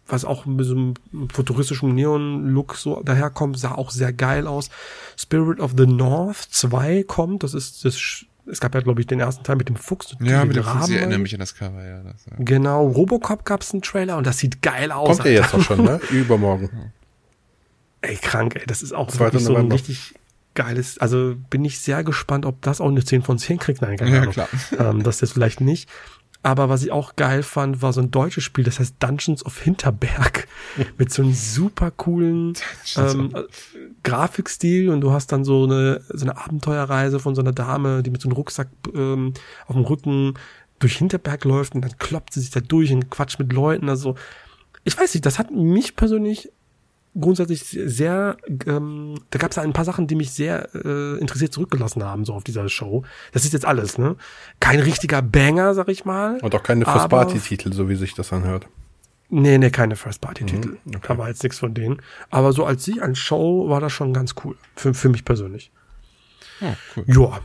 was 0.07 0.25
auch 0.25 0.45
mit 0.45 0.65
so 0.65 0.73
einem 0.75 0.93
futuristischen 1.31 1.95
Neon-Look 1.95 2.75
so 2.75 3.01
daherkommt, 3.01 3.57
sah 3.57 3.73
auch 3.73 3.89
sehr 3.89 4.13
geil 4.13 4.47
aus. 4.47 4.69
Spirit 5.17 5.59
of 5.59 5.73
the 5.77 5.87
North 5.87 6.37
2 6.37 7.03
kommt, 7.03 7.43
das 7.43 7.53
ist 7.53 7.85
das 7.85 8.25
es 8.47 8.59
gab 8.59 8.75
ja, 8.75 8.81
glaube 8.81 9.01
ich, 9.01 9.07
den 9.07 9.19
ersten 9.19 9.43
Teil 9.43 9.55
mit 9.55 9.69
dem 9.69 9.75
Fuchs. 9.75 10.15
Ja, 10.21 10.45
mit 10.45 10.55
dem 10.55 10.63
Fuchs, 10.63 10.89
ich 10.89 10.97
erinnere 10.97 11.17
mich 11.17 11.33
an 11.33 11.39
das 11.39 11.55
Cover, 11.55 11.83
ja. 11.83 12.03
Das, 12.03 12.25
ja. 12.25 12.33
Genau, 12.37 12.85
Robocop 12.87 13.43
gab 13.43 13.61
es 13.61 13.71
einen 13.73 13.81
Trailer 13.81 14.17
und 14.17 14.27
das 14.27 14.37
sieht 14.37 14.61
geil 14.61 14.91
aus. 14.91 15.17
Kommt 15.17 15.25
der 15.25 15.33
jetzt 15.33 15.53
auch 15.53 15.61
schon, 15.61 15.83
ne? 15.83 15.99
Übermorgen. 16.11 16.91
Ey, 18.01 18.15
krank, 18.17 18.55
ey, 18.55 18.67
das 18.67 18.83
ist 18.83 18.93
auch 18.93 19.17
wirklich 19.17 19.43
so 19.43 19.55
ein 19.55 19.71
richtig 19.71 20.13
geiles, 20.53 20.97
also 20.99 21.35
bin 21.49 21.65
ich 21.65 21.79
sehr 21.79 22.03
gespannt, 22.03 22.45
ob 22.45 22.61
das 22.61 22.81
auch 22.81 22.87
eine 22.87 23.03
10 23.03 23.23
von 23.23 23.37
10 23.37 23.59
kriegt. 23.59 23.81
Nein, 23.81 23.97
keine 23.97 24.11
ja, 24.11 24.21
Ahnung. 24.21 24.33
Klar. 24.33 24.47
Ähm, 24.77 25.03
das 25.03 25.21
jetzt 25.21 25.33
vielleicht 25.33 25.61
nicht. 25.61 25.89
Aber 26.45 26.69
was 26.69 26.83
ich 26.83 26.91
auch 26.91 27.15
geil 27.15 27.41
fand, 27.41 27.81
war 27.81 27.91
so 27.91 28.01
ein 28.01 28.11
deutsches 28.11 28.43
Spiel, 28.43 28.63
das 28.63 28.79
heißt 28.79 28.97
Dungeons 28.99 29.43
of 29.43 29.59
Hinterberg, 29.59 30.47
mit 30.99 31.11
so 31.11 31.23
einem 31.23 31.33
super 31.33 31.89
coolen 31.89 32.53
ähm, 32.97 33.33
Grafikstil. 34.03 34.89
Und 34.89 35.01
du 35.01 35.11
hast 35.11 35.31
dann 35.31 35.43
so 35.43 35.63
eine, 35.63 36.01
so 36.07 36.23
eine 36.23 36.37
Abenteuerreise 36.37 37.19
von 37.19 37.33
so 37.33 37.41
einer 37.41 37.51
Dame, 37.51 38.03
die 38.03 38.11
mit 38.11 38.21
so 38.21 38.29
einem 38.29 38.35
Rucksack 38.35 38.67
ähm, 38.93 39.33
auf 39.65 39.75
dem 39.75 39.85
Rücken 39.85 40.35
durch 40.77 40.97
Hinterberg 40.97 41.45
läuft. 41.45 41.73
Und 41.73 41.81
dann 41.81 41.97
kloppt 41.97 42.33
sie 42.33 42.41
sich 42.41 42.51
da 42.51 42.59
durch 42.59 42.93
und 42.93 43.09
quatscht 43.09 43.39
mit 43.39 43.51
Leuten. 43.51 43.89
Also 43.89 44.13
ich 44.83 44.95
weiß 44.95 45.15
nicht, 45.15 45.25
das 45.25 45.39
hat 45.39 45.49
mich 45.49 45.95
persönlich 45.95 46.51
grundsätzlich 47.19 47.63
sehr, 47.63 48.37
ähm, 48.67 49.15
da 49.29 49.39
gab 49.39 49.51
es 49.51 49.57
ein 49.57 49.73
paar 49.73 49.85
Sachen, 49.85 50.07
die 50.07 50.15
mich 50.15 50.31
sehr 50.31 50.69
äh, 50.75 51.17
interessiert 51.19 51.53
zurückgelassen 51.53 52.03
haben, 52.03 52.25
so 52.25 52.33
auf 52.33 52.43
dieser 52.43 52.67
Show. 52.69 53.03
Das 53.31 53.45
ist 53.45 53.53
jetzt 53.53 53.65
alles, 53.65 53.97
ne? 53.97 54.15
Kein 54.59 54.79
richtiger 54.79 55.21
Banger, 55.21 55.73
sag 55.73 55.87
ich 55.89 56.05
mal. 56.05 56.39
Und 56.41 56.53
auch 56.53 56.63
keine 56.63 56.85
First-Party-Titel, 56.85 57.73
so 57.73 57.89
wie 57.89 57.95
sich 57.95 58.13
das 58.13 58.33
anhört. 58.33 58.67
Nee, 59.29 59.57
nee, 59.57 59.71
keine 59.71 59.95
First-Party-Titel. 59.95 60.69
Mhm, 60.69 60.77
okay. 60.87 61.07
Da 61.07 61.17
war 61.17 61.29
jetzt 61.29 61.43
nichts 61.43 61.59
von 61.59 61.73
denen. 61.73 62.01
Aber 62.29 62.53
so 62.53 62.65
als 62.65 62.85
sich, 62.85 63.01
als 63.01 63.17
Show 63.17 63.69
war 63.69 63.81
das 63.81 63.91
schon 63.91 64.13
ganz 64.13 64.35
cool. 64.43 64.55
Für, 64.75 64.93
für 64.93 65.09
mich 65.09 65.25
persönlich. 65.25 65.71
Oh, 66.61 66.73
cool. 66.95 67.03
Ja, 67.07 67.39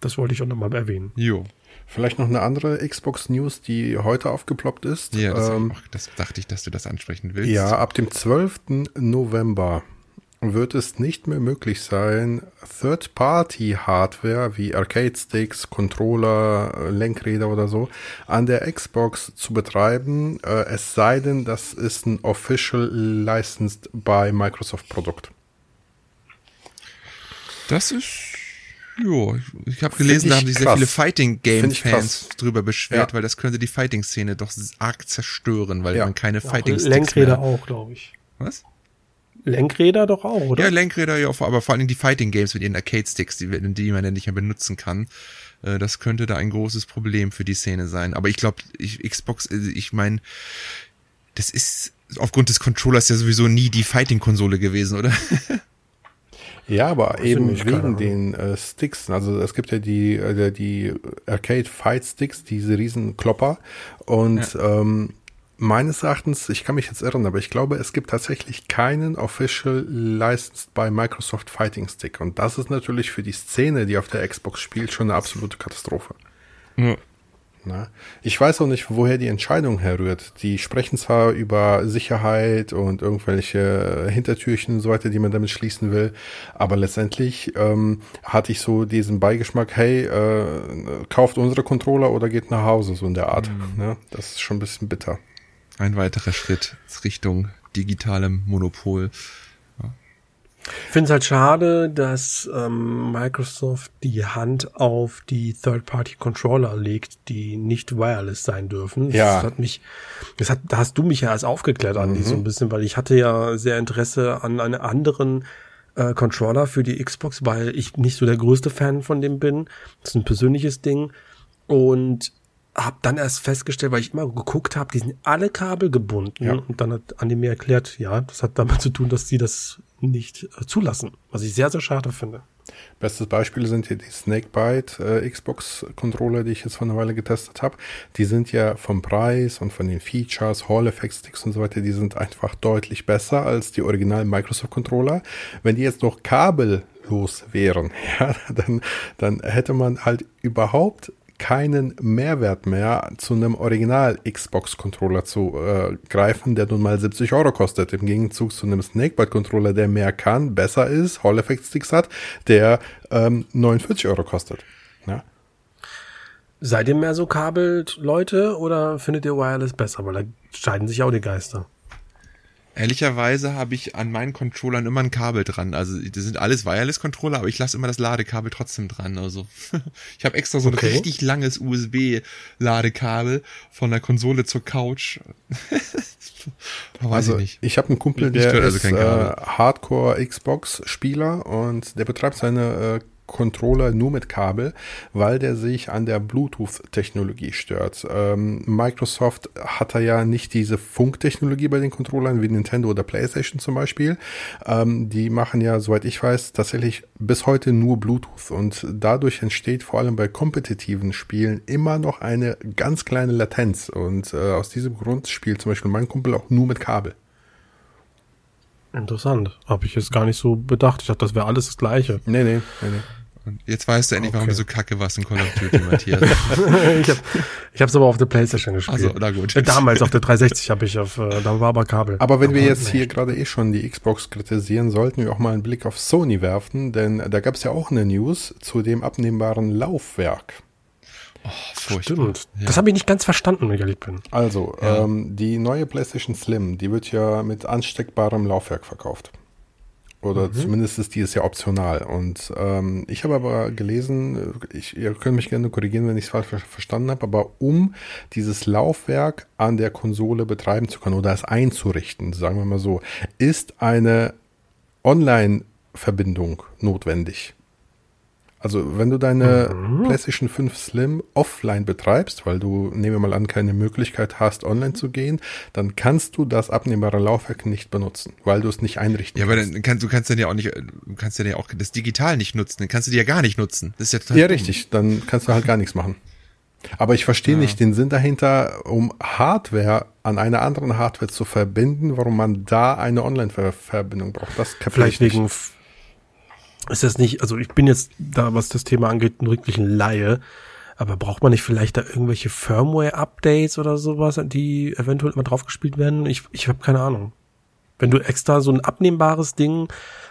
das 0.00 0.18
wollte 0.18 0.34
ich 0.34 0.42
auch 0.42 0.46
nochmal 0.46 0.72
erwähnen. 0.74 1.12
Jo. 1.16 1.44
Vielleicht 1.86 2.18
noch 2.18 2.26
eine 2.26 2.42
andere 2.42 2.86
Xbox-News, 2.86 3.62
die 3.62 3.96
heute 3.96 4.30
aufgeploppt 4.30 4.84
ist. 4.84 5.14
Ja, 5.14 5.32
das, 5.34 5.48
ähm, 5.50 5.72
ach, 5.74 5.82
das 5.90 6.10
dachte 6.16 6.40
ich, 6.40 6.46
dass 6.46 6.64
du 6.64 6.70
das 6.70 6.86
ansprechen 6.86 7.34
willst. 7.34 7.50
Ja, 7.50 7.78
ab 7.78 7.94
dem 7.94 8.10
12. 8.10 8.88
November 8.96 9.82
wird 10.40 10.74
es 10.74 10.98
nicht 10.98 11.26
mehr 11.26 11.40
möglich 11.40 11.80
sein, 11.80 12.42
Third-Party-Hardware 12.80 14.56
wie 14.56 14.74
Arcade-Sticks, 14.74 15.70
Controller, 15.70 16.90
Lenkräder 16.90 17.48
oder 17.48 17.68
so 17.68 17.88
an 18.26 18.46
der 18.46 18.70
Xbox 18.70 19.32
zu 19.34 19.54
betreiben, 19.54 20.38
äh, 20.44 20.66
es 20.66 20.94
sei 20.94 21.20
denn, 21.20 21.44
das 21.44 21.72
ist 21.72 22.06
ein 22.06 22.20
Official 22.22 22.90
Licensed 22.92 23.88
by 23.92 24.32
Microsoft 24.32 24.88
Produkt. 24.88 25.30
Das 27.68 27.90
ist. 27.90 28.35
Jo, 29.02 29.38
ich 29.66 29.82
habe 29.82 29.96
gelesen, 29.96 30.26
ich 30.26 30.30
da 30.30 30.36
haben 30.38 30.46
sich 30.46 30.56
sehr 30.56 30.64
krass. 30.66 30.74
viele 30.76 30.86
Fighting 30.86 31.42
Game 31.42 31.70
Fans 31.70 32.28
drüber 32.38 32.62
beschwert, 32.62 33.10
Ja. 33.10 33.14
weil 33.14 33.22
das 33.22 33.36
könnte 33.36 33.58
die 33.58 33.66
Fighting 33.66 34.02
Szene 34.02 34.36
doch 34.36 34.50
arg 34.78 35.06
zerstören, 35.08 35.84
weil 35.84 35.96
Ja. 35.96 36.04
man 36.04 36.14
keine 36.14 36.38
Auch 36.38 36.50
Fighting 36.50 36.74
Sticks 36.78 36.88
Lenkräder 36.88 37.36
mehr. 37.38 37.40
auch, 37.40 37.66
glaube 37.66 37.92
ich. 37.92 38.12
Was? 38.38 38.62
Lenkräder 39.44 40.06
doch 40.06 40.24
auch, 40.24 40.40
oder? 40.40 40.64
Ja, 40.64 40.70
Lenkräder 40.70 41.18
ja, 41.18 41.28
aber 41.28 41.62
vor 41.62 41.72
allen 41.74 41.80
Dingen 41.80 41.88
die 41.88 41.94
Fighting 41.94 42.30
Games 42.30 42.54
mit 42.54 42.62
ihren 42.62 42.74
Arcade 42.74 43.06
Sticks, 43.06 43.36
die, 43.36 43.46
die 43.48 43.92
man 43.92 44.04
ja 44.04 44.10
nicht 44.10 44.26
mehr 44.26 44.34
benutzen 44.34 44.76
kann. 44.76 45.08
Äh, 45.62 45.78
Das 45.78 45.98
könnte 46.00 46.26
da 46.26 46.36
ein 46.36 46.50
großes 46.50 46.86
Problem 46.86 47.30
für 47.32 47.44
die 47.44 47.54
Szene 47.54 47.86
sein. 47.88 48.14
Aber 48.14 48.28
ich 48.28 48.36
glaube, 48.36 48.62
Xbox, 49.08 49.46
äh, 49.46 49.56
ich 49.74 49.92
meine, 49.92 50.20
das 51.34 51.50
ist 51.50 51.92
aufgrund 52.18 52.48
des 52.48 52.58
Controllers 52.60 53.08
ja 53.08 53.16
sowieso 53.16 53.46
nie 53.46 53.68
die 53.70 53.84
Fighting-Konsole 53.84 54.58
gewesen, 54.58 54.98
oder? 54.98 55.12
Ja, 56.68 56.88
aber 56.88 57.20
eben 57.20 57.46
nicht, 57.46 57.64
wegen 57.64 57.96
den 57.96 58.34
äh, 58.34 58.56
Sticks. 58.56 59.08
Also 59.08 59.40
es 59.40 59.54
gibt 59.54 59.70
ja 59.70 59.78
die, 59.78 60.16
äh, 60.16 60.50
die 60.50 60.94
Arcade 61.26 61.64
Fight 61.64 62.04
Sticks, 62.04 62.42
diese 62.44 62.76
riesen 62.76 63.16
Klopper. 63.16 63.58
Und 64.04 64.56
ähm, 64.60 65.10
meines 65.58 66.02
Erachtens, 66.02 66.48
ich 66.48 66.64
kann 66.64 66.74
mich 66.74 66.86
jetzt 66.86 67.02
irren, 67.02 67.24
aber 67.26 67.38
ich 67.38 67.50
glaube, 67.50 67.76
es 67.76 67.92
gibt 67.92 68.10
tatsächlich 68.10 68.68
keinen 68.68 69.16
Official 69.16 69.86
Licensed 69.88 70.74
by 70.74 70.90
Microsoft 70.90 71.50
Fighting 71.50 71.88
Stick. 71.88 72.20
Und 72.20 72.38
das 72.38 72.58
ist 72.58 72.70
natürlich 72.70 73.10
für 73.10 73.22
die 73.22 73.32
Szene, 73.32 73.86
die 73.86 73.96
auf 73.96 74.08
der 74.08 74.26
Xbox 74.26 74.60
spielt, 74.60 74.92
schon 74.92 75.10
eine 75.10 75.16
absolute 75.16 75.58
Katastrophe. 75.58 76.14
Ja. 76.76 76.96
Na, 77.68 77.88
ich 78.22 78.40
weiß 78.40 78.60
auch 78.60 78.68
nicht, 78.68 78.90
woher 78.90 79.18
die 79.18 79.26
Entscheidung 79.26 79.80
herrührt. 79.80 80.34
Die 80.42 80.56
sprechen 80.56 80.96
zwar 80.96 81.32
über 81.32 81.88
Sicherheit 81.88 82.72
und 82.72 83.02
irgendwelche 83.02 84.08
Hintertürchen 84.08 84.76
und 84.76 84.80
so 84.82 84.90
weiter, 84.90 85.10
die 85.10 85.18
man 85.18 85.32
damit 85.32 85.50
schließen 85.50 85.90
will, 85.90 86.14
aber 86.54 86.76
letztendlich 86.76 87.54
ähm, 87.56 88.02
hatte 88.22 88.52
ich 88.52 88.60
so 88.60 88.84
diesen 88.84 89.18
Beigeschmack, 89.18 89.74
hey, 89.74 90.04
äh, 90.04 90.46
kauft 91.08 91.38
unsere 91.38 91.64
Controller 91.64 92.12
oder 92.12 92.28
geht 92.28 92.52
nach 92.52 92.62
Hause, 92.62 92.94
so 92.94 93.04
in 93.04 93.14
der 93.14 93.30
Art. 93.30 93.50
Ne? 93.76 93.96
Das 94.10 94.30
ist 94.30 94.40
schon 94.40 94.58
ein 94.58 94.60
bisschen 94.60 94.88
bitter. 94.88 95.18
Ein 95.78 95.96
weiterer 95.96 96.32
Schritt 96.32 96.76
Richtung 97.02 97.48
digitalem 97.76 98.44
Monopol. 98.46 99.10
Ich 100.86 100.92
finde 100.92 101.04
es 101.04 101.10
halt 101.10 101.24
schade, 101.24 101.90
dass 101.90 102.48
ähm, 102.52 103.12
Microsoft 103.12 103.92
die 104.02 104.24
Hand 104.24 104.74
auf 104.74 105.22
die 105.28 105.54
Third-Party-Controller 105.54 106.76
legt, 106.76 107.28
die 107.28 107.56
nicht 107.56 107.96
wireless 107.96 108.42
sein 108.42 108.68
dürfen. 108.68 109.10
Ja. 109.10 109.36
Das 109.36 109.44
hat 109.44 109.58
mich, 109.58 109.80
das 110.38 110.50
hat, 110.50 110.60
da 110.64 110.78
hast 110.78 110.98
du 110.98 111.02
mich 111.02 111.20
ja 111.20 111.30
erst 111.30 111.44
aufgeklärt, 111.44 111.96
Andi, 111.96 112.22
so 112.22 112.34
ein 112.34 112.44
bisschen, 112.44 112.70
weil 112.72 112.82
ich 112.82 112.96
hatte 112.96 113.14
ja 113.14 113.56
sehr 113.58 113.78
Interesse 113.78 114.42
an 114.42 114.60
einem 114.60 114.80
anderen 114.80 115.44
äh, 115.94 116.14
Controller 116.14 116.66
für 116.66 116.82
die 116.82 117.02
Xbox, 117.02 117.44
weil 117.44 117.76
ich 117.76 117.96
nicht 117.96 118.16
so 118.16 118.26
der 118.26 118.36
größte 118.36 118.70
Fan 118.70 119.02
von 119.02 119.20
dem 119.20 119.38
bin. 119.38 119.66
Das 120.02 120.10
ist 120.10 120.16
ein 120.16 120.24
persönliches 120.24 120.80
Ding. 120.80 121.12
Und 121.66 122.32
habe 122.76 122.96
dann 123.02 123.16
erst 123.16 123.40
festgestellt, 123.40 123.92
weil 123.92 124.00
ich 124.00 124.12
immer 124.12 124.26
geguckt 124.28 124.76
habe, 124.76 124.92
die 124.92 124.98
sind 124.98 125.16
alle 125.22 125.48
Kabel 125.48 125.90
gebunden. 125.90 126.44
Ja. 126.44 126.54
Und 126.54 126.80
dann 126.80 126.92
hat 126.92 127.20
Andi 127.20 127.34
mir 127.34 127.50
erklärt, 127.50 127.98
ja, 127.98 128.20
das 128.20 128.42
hat 128.42 128.58
damit 128.58 128.80
zu 128.80 128.90
tun, 128.90 129.08
dass 129.08 129.28
sie 129.28 129.38
das 129.38 129.80
nicht 130.00 130.44
äh, 130.60 130.66
zulassen. 130.66 131.12
Was 131.30 131.42
ich 131.42 131.54
sehr, 131.54 131.70
sehr 131.70 131.80
schade 131.80 132.12
finde. 132.12 132.42
Bestes 132.98 133.26
Beispiel 133.26 133.66
sind 133.66 133.86
hier 133.86 133.96
die 133.96 134.10
Snakebite 134.10 135.22
äh, 135.22 135.30
Xbox 135.30 135.86
Controller, 135.94 136.44
die 136.44 136.52
ich 136.52 136.64
jetzt 136.64 136.76
vor 136.76 136.86
einer 136.86 136.96
Weile 136.96 137.14
getestet 137.14 137.62
habe. 137.62 137.76
Die 138.16 138.24
sind 138.24 138.52
ja 138.52 138.76
vom 138.76 139.02
Preis 139.02 139.60
und 139.60 139.72
von 139.72 139.86
den 139.88 140.00
Features, 140.00 140.68
Hall 140.68 140.86
Effect 140.86 141.14
Sticks 141.14 141.44
und 141.44 141.52
so 141.52 141.60
weiter, 141.60 141.80
die 141.80 141.92
sind 141.92 142.16
einfach 142.16 142.54
deutlich 142.56 143.06
besser 143.06 143.46
als 143.46 143.72
die 143.72 143.82
originalen 143.82 144.28
Microsoft 144.28 144.70
Controller. 144.70 145.22
Wenn 145.62 145.76
die 145.76 145.82
jetzt 145.82 146.02
noch 146.02 146.22
kabellos 146.22 147.44
wären, 147.52 147.92
ja, 148.20 148.34
dann, 148.52 148.80
dann 149.18 149.40
hätte 149.40 149.72
man 149.72 150.04
halt 150.04 150.24
überhaupt 150.42 151.12
keinen 151.38 151.94
Mehrwert 152.00 152.66
mehr 152.66 153.10
zu 153.18 153.34
einem 153.34 153.54
Original 153.54 154.18
Xbox 154.28 154.76
Controller 154.76 155.24
zu 155.24 155.54
äh, 155.58 155.96
greifen, 156.08 156.54
der 156.54 156.66
nun 156.66 156.82
mal 156.82 156.98
70 156.98 157.32
Euro 157.32 157.52
kostet. 157.52 157.92
Im 157.92 158.06
Gegenzug 158.06 158.52
zu 158.52 158.66
einem 158.66 158.82
Snakebite 158.82 159.28
Controller, 159.28 159.72
der 159.72 159.88
mehr 159.88 160.12
kann, 160.12 160.54
besser 160.54 160.86
ist, 160.86 161.22
Hall 161.22 161.38
Effect 161.38 161.64
Sticks 161.64 161.92
hat, 161.92 162.08
der 162.48 162.78
ähm, 163.10 163.44
49 163.52 164.08
Euro 164.08 164.24
kostet. 164.24 164.64
Ja? 165.06 165.22
Seid 166.60 166.88
ihr 166.88 166.94
mehr 166.94 167.14
so 167.14 167.26
kabelt, 167.26 167.98
Leute, 168.00 168.56
oder 168.58 168.98
findet 168.98 169.24
ihr 169.24 169.36
Wireless 169.36 169.72
besser? 169.72 170.04
Weil 170.06 170.14
da 170.14 170.22
scheiden 170.52 170.88
sich 170.88 171.02
auch 171.02 171.10
die 171.10 171.20
Geister. 171.20 171.66
Ehrlicherweise 172.76 173.54
habe 173.54 173.74
ich 173.74 173.96
an 173.96 174.12
meinen 174.12 174.32
Controllern 174.34 174.84
immer 174.84 175.00
ein 175.00 175.10
Kabel 175.10 175.44
dran. 175.44 175.72
Also 175.74 175.98
das 175.98 176.24
sind 176.24 176.36
alles 176.36 176.66
Wireless-Controller, 176.66 177.38
aber 177.38 177.48
ich 177.48 177.58
lasse 177.58 177.76
immer 177.76 177.86
das 177.86 177.98
Ladekabel 177.98 178.50
trotzdem 178.50 178.86
dran. 178.88 179.16
Also 179.16 179.46
ich 180.18 180.24
habe 180.26 180.36
extra 180.36 180.60
so 180.60 180.68
ein 180.68 180.74
Okay. 180.74 180.88
richtig 180.88 181.22
langes 181.22 181.58
USB-Ladekabel 181.58 183.42
von 183.70 183.90
der 183.90 184.00
Konsole 184.00 184.44
zur 184.44 184.62
Couch. 184.64 185.20
Weiß 187.00 187.12
Also 187.12 187.32
ich 187.34 187.40
nicht. 187.40 187.58
ich 187.62 187.78
habe 187.78 187.88
einen 187.88 187.98
Kumpel, 187.98 188.30
der 188.30 188.52
also 188.52 188.76
ist 188.76 188.82
Kabel. 188.82 188.98
äh, 188.98 189.40
Hardcore 189.46 190.24
Xbox 190.26 190.82
Spieler 190.84 191.46
und 191.46 191.98
der 191.98 192.04
betreibt 192.04 192.36
seine 192.36 193.00
äh, 193.00 193.04
Controller 193.26 193.92
nur 193.92 194.10
mit 194.10 194.28
Kabel, 194.28 194.72
weil 195.12 195.38
der 195.38 195.56
sich 195.56 195.90
an 195.90 196.06
der 196.06 196.20
Bluetooth-Technologie 196.20 197.52
stört. 197.52 198.06
Ähm, 198.10 198.62
Microsoft 198.66 199.50
hat 199.58 199.94
da 199.94 199.98
ja 199.98 200.24
nicht 200.24 200.54
diese 200.54 200.78
Funktechnologie 200.78 201.68
bei 201.68 201.78
den 201.78 201.90
Controllern 201.90 202.42
wie 202.42 202.48
Nintendo 202.48 202.90
oder 202.90 203.02
PlayStation 203.02 203.58
zum 203.58 203.74
Beispiel. 203.74 204.16
Ähm, 204.64 205.08
die 205.08 205.30
machen 205.30 205.60
ja, 205.60 205.80
soweit 205.80 206.04
ich 206.04 206.22
weiß, 206.22 206.52
tatsächlich 206.52 207.02
bis 207.18 207.46
heute 207.46 207.72
nur 207.72 207.98
Bluetooth 207.98 208.50
und 208.50 208.86
dadurch 208.90 209.42
entsteht 209.42 209.82
vor 209.82 210.00
allem 210.00 210.16
bei 210.16 210.28
kompetitiven 210.28 211.12
Spielen 211.12 211.62
immer 211.66 211.98
noch 211.98 212.20
eine 212.20 212.56
ganz 212.76 213.04
kleine 213.04 213.32
Latenz 213.32 213.88
und 213.88 214.32
äh, 214.32 214.52
aus 214.52 214.70
diesem 214.70 214.96
Grund 214.96 215.28
spielt 215.28 215.62
zum 215.62 215.72
Beispiel 215.72 215.90
mein 215.90 216.08
Kumpel 216.08 216.34
auch 216.34 216.50
nur 216.50 216.66
mit 216.66 216.80
Kabel. 216.80 217.14
Interessant. 218.96 219.50
Habe 219.66 219.86
ich 219.86 219.94
jetzt 219.94 220.10
gar 220.10 220.24
nicht 220.24 220.38
so 220.38 220.56
bedacht. 220.56 221.02
Ich 221.02 221.08
dachte, 221.08 221.18
das 221.24 221.34
wäre 221.34 221.46
alles 221.46 221.66
das 221.66 221.76
Gleiche. 221.76 222.20
Nee, 222.24 222.44
nee, 222.44 222.60
nee, 222.80 222.88
nee. 222.88 223.00
Und 223.44 223.60
jetzt 223.64 223.86
weißt 223.86 224.10
du 224.10 224.16
endlich, 224.16 224.32
warum 224.32 224.48
Okay. 224.48 224.56
du 224.56 224.56
so 224.56 224.64
kacke 224.64 224.98
warst 224.98 225.18
in 225.18 225.24
Call 225.24 225.38
of 225.38 225.54
Duty, 225.60 225.78
Matthias. 225.84 226.20
ich 227.00 227.08
habe 227.08 227.20
ich 227.72 227.82
hab's 227.82 227.94
aber 227.94 228.06
auf 228.06 228.16
der 228.16 228.26
Playstation 228.26 228.74
gespielt. 228.74 229.04
Also, 229.04 229.14
na 229.20 229.30
gut. 229.30 229.54
Äh, 229.54 229.62
Damals 229.62 230.02
auf 230.02 230.10
der 230.10 230.18
360 230.20 230.68
habe 230.70 230.84
ich 230.84 230.98
auf, 230.98 231.18
äh, 231.18 231.28
da 231.44 231.60
war 231.60 231.68
aber 231.68 231.84
Kabel. 231.84 232.16
Aber 232.18 232.40
wenn 232.40 232.54
wir 232.54 232.62
Aber 232.62 232.70
jetzt 232.70 232.86
nee. 232.86 232.98
hier 232.98 233.06
gerade 233.06 233.36
eh 233.36 233.44
schon 233.44 233.72
die 233.72 233.88
Xbox 233.88 234.30
kritisieren, 234.30 234.90
sollten 234.90 235.22
wir 235.22 235.30
auch 235.30 235.38
mal 235.38 235.52
einen 235.52 235.62
Blick 235.62 235.86
auf 235.86 235.96
Sony 235.96 236.42
werfen, 236.42 236.90
denn 236.90 237.22
da 237.30 237.38
gab 237.38 237.54
es 237.54 237.62
ja 237.62 237.70
auch 237.70 237.92
eine 237.92 238.04
News 238.04 238.52
zu 238.60 238.82
dem 238.82 239.04
abnehmbaren 239.04 239.70
Laufwerk. 239.70 240.54
Furchtbar. 241.74 242.02
Stimmt. 242.16 242.48
Ja. 242.58 242.66
Das 242.66 242.76
habe 242.76 242.88
ich 242.90 242.94
nicht 242.94 243.06
ganz 243.06 243.24
verstanden, 243.24 243.68
wenn 243.68 243.74
ich 243.74 243.80
ehrlich 243.80 243.98
bin. 244.00 244.20
Also, 244.30 244.76
Ja. 244.82 245.04
ähm, 245.04 245.36
die 245.36 245.58
neue 245.58 245.86
PlayStation 245.86 246.34
Slim, 246.34 246.78
die 246.78 246.90
wird 246.90 247.10
ja 247.12 247.42
mit 247.42 247.66
ansteckbarem 247.66 248.46
Laufwerk 248.46 248.84
verkauft. 248.86 249.30
Oder 250.22 250.52
zumindest 250.52 250.98
ist 250.98 251.14
die 251.14 251.20
ist 251.20 251.34
ja 251.34 251.44
optional. 251.44 252.02
Und 252.02 252.52
ähm, 252.56 253.04
ich 253.06 253.22
habe 253.22 253.36
aber 253.36 253.70
gelesen, 253.70 254.54
ich, 254.72 254.96
ihr 254.96 255.14
könnt 255.14 255.36
mich 255.36 255.50
gerne 255.50 255.70
korrigieren, 255.70 256.08
wenn 256.08 256.16
ich 256.16 256.24
es 256.24 256.30
falsch 256.30 256.46
ver- 256.48 256.58
verstanden 256.58 257.10
habe, 257.12 257.22
aber 257.22 257.50
um 257.58 257.94
dieses 258.32 258.66
Laufwerk 258.66 259.46
an 259.56 259.76
der 259.76 259.90
Konsole 259.90 260.44
betreiben 260.44 260.88
zu 260.88 260.98
können 260.98 261.14
oder 261.14 261.32
es 261.32 261.44
einzurichten, 261.44 262.32
sagen 262.32 262.56
wir 262.58 262.64
mal 262.64 262.80
so, 262.80 263.02
ist 263.38 263.74
eine 263.80 264.34
Online-Verbindung 265.04 266.62
notwendig. 266.80 267.54
Also 268.66 268.98
wenn 268.98 269.10
du 269.10 269.16
deine 269.18 269.70
PlayStation 270.04 270.48
5 270.48 270.76
Slim 270.76 271.22
offline 271.34 271.84
betreibst, 271.84 272.46
weil 272.46 272.58
du, 272.58 272.90
nehmen 272.92 273.14
wir 273.14 273.20
mal 273.20 273.32
an, 273.32 273.46
keine 273.46 273.72
Möglichkeit 273.72 274.40
hast, 274.40 274.64
online 274.64 274.92
zu 274.94 275.08
gehen, 275.10 275.38
dann 275.72 275.94
kannst 275.94 276.36
du 276.36 276.44
das 276.44 276.68
abnehmbare 276.68 277.20
Laufwerk 277.20 277.64
nicht 277.64 277.92
benutzen, 277.92 278.32
weil 278.42 278.60
du 278.62 278.68
es 278.68 278.82
nicht 278.82 278.98
einrichten 278.98 279.38
Ja, 279.38 279.46
aber 279.46 279.54
kannst. 279.54 279.72
dann 279.72 279.82
kannst 279.82 280.02
du 280.02 280.08
kannst 280.08 280.30
dann 280.30 280.38
ja 280.38 280.48
auch 280.48 280.54
nicht, 280.54 280.74
du 280.74 281.14
kannst 281.14 281.38
dann 281.38 281.46
ja 281.46 281.54
auch 281.56 281.68
das 281.78 281.92
digital 281.92 282.36
nicht 282.36 282.56
nutzen, 282.56 282.78
dann 282.80 282.88
kannst 282.88 283.06
du 283.06 283.12
die 283.12 283.18
ja 283.18 283.22
gar 283.22 283.40
nicht 283.40 283.56
nutzen. 283.56 283.94
Das 283.98 284.08
ist 284.08 284.12
ja 284.14 284.18
total 284.18 284.38
Ja, 284.38 284.48
dumm. 284.48 284.54
richtig, 284.54 284.90
dann 284.90 285.22
kannst 285.28 285.46
du 285.46 285.52
halt 285.52 285.64
gar 285.64 285.76
nichts 285.76 285.94
machen. 285.94 286.16
Aber 286.98 287.14
ich 287.14 287.24
verstehe 287.24 287.56
nicht 287.56 287.78
den 287.78 287.94
Sinn 287.94 288.08
dahinter, 288.08 288.84
um 288.84 289.12
Hardware 289.22 290.06
an 290.24 290.38
einer 290.38 290.62
anderen 290.62 290.98
Hardware 290.98 291.30
zu 291.30 291.44
verbinden, 291.44 292.16
warum 292.16 292.36
man 292.36 292.64
da 292.64 292.94
eine 292.94 293.22
Online-Verbindung 293.24 294.32
braucht. 294.32 294.58
Das 294.58 294.74
Vielleicht 294.90 295.20
ich 295.20 295.34
nicht. 295.34 295.50
Ist 296.90 297.02
das 297.02 297.18
nicht, 297.18 297.42
also 297.42 297.56
ich 297.58 297.68
bin 297.68 297.86
jetzt 297.86 298.10
da, 298.18 298.54
was 298.54 298.68
das 298.68 298.84
Thema 298.84 299.08
angeht, 299.08 299.42
ein 299.42 299.50
wirklich 299.50 299.76
Laie, 299.76 300.40
aber 300.96 301.16
braucht 301.16 301.42
man 301.42 301.52
nicht 301.52 301.62
vielleicht 301.62 301.96
da 301.96 302.02
irgendwelche 302.02 302.48
Firmware-Updates 302.48 303.78
oder 303.78 303.98
sowas, 303.98 304.40
die 304.44 304.96
eventuell 304.96 305.32
immer 305.32 305.42
draufgespielt 305.42 305.98
werden? 305.98 306.26
Ich, 306.26 306.44
ich 306.52 306.68
habe 306.68 306.78
keine 306.82 307.00
Ahnung. 307.00 307.32
Wenn 307.98 308.10
du 308.10 308.18
extra 308.18 308.60
so 308.60 308.70
ein 308.72 308.80
abnehmbares 308.80 309.54
Ding 309.54 309.88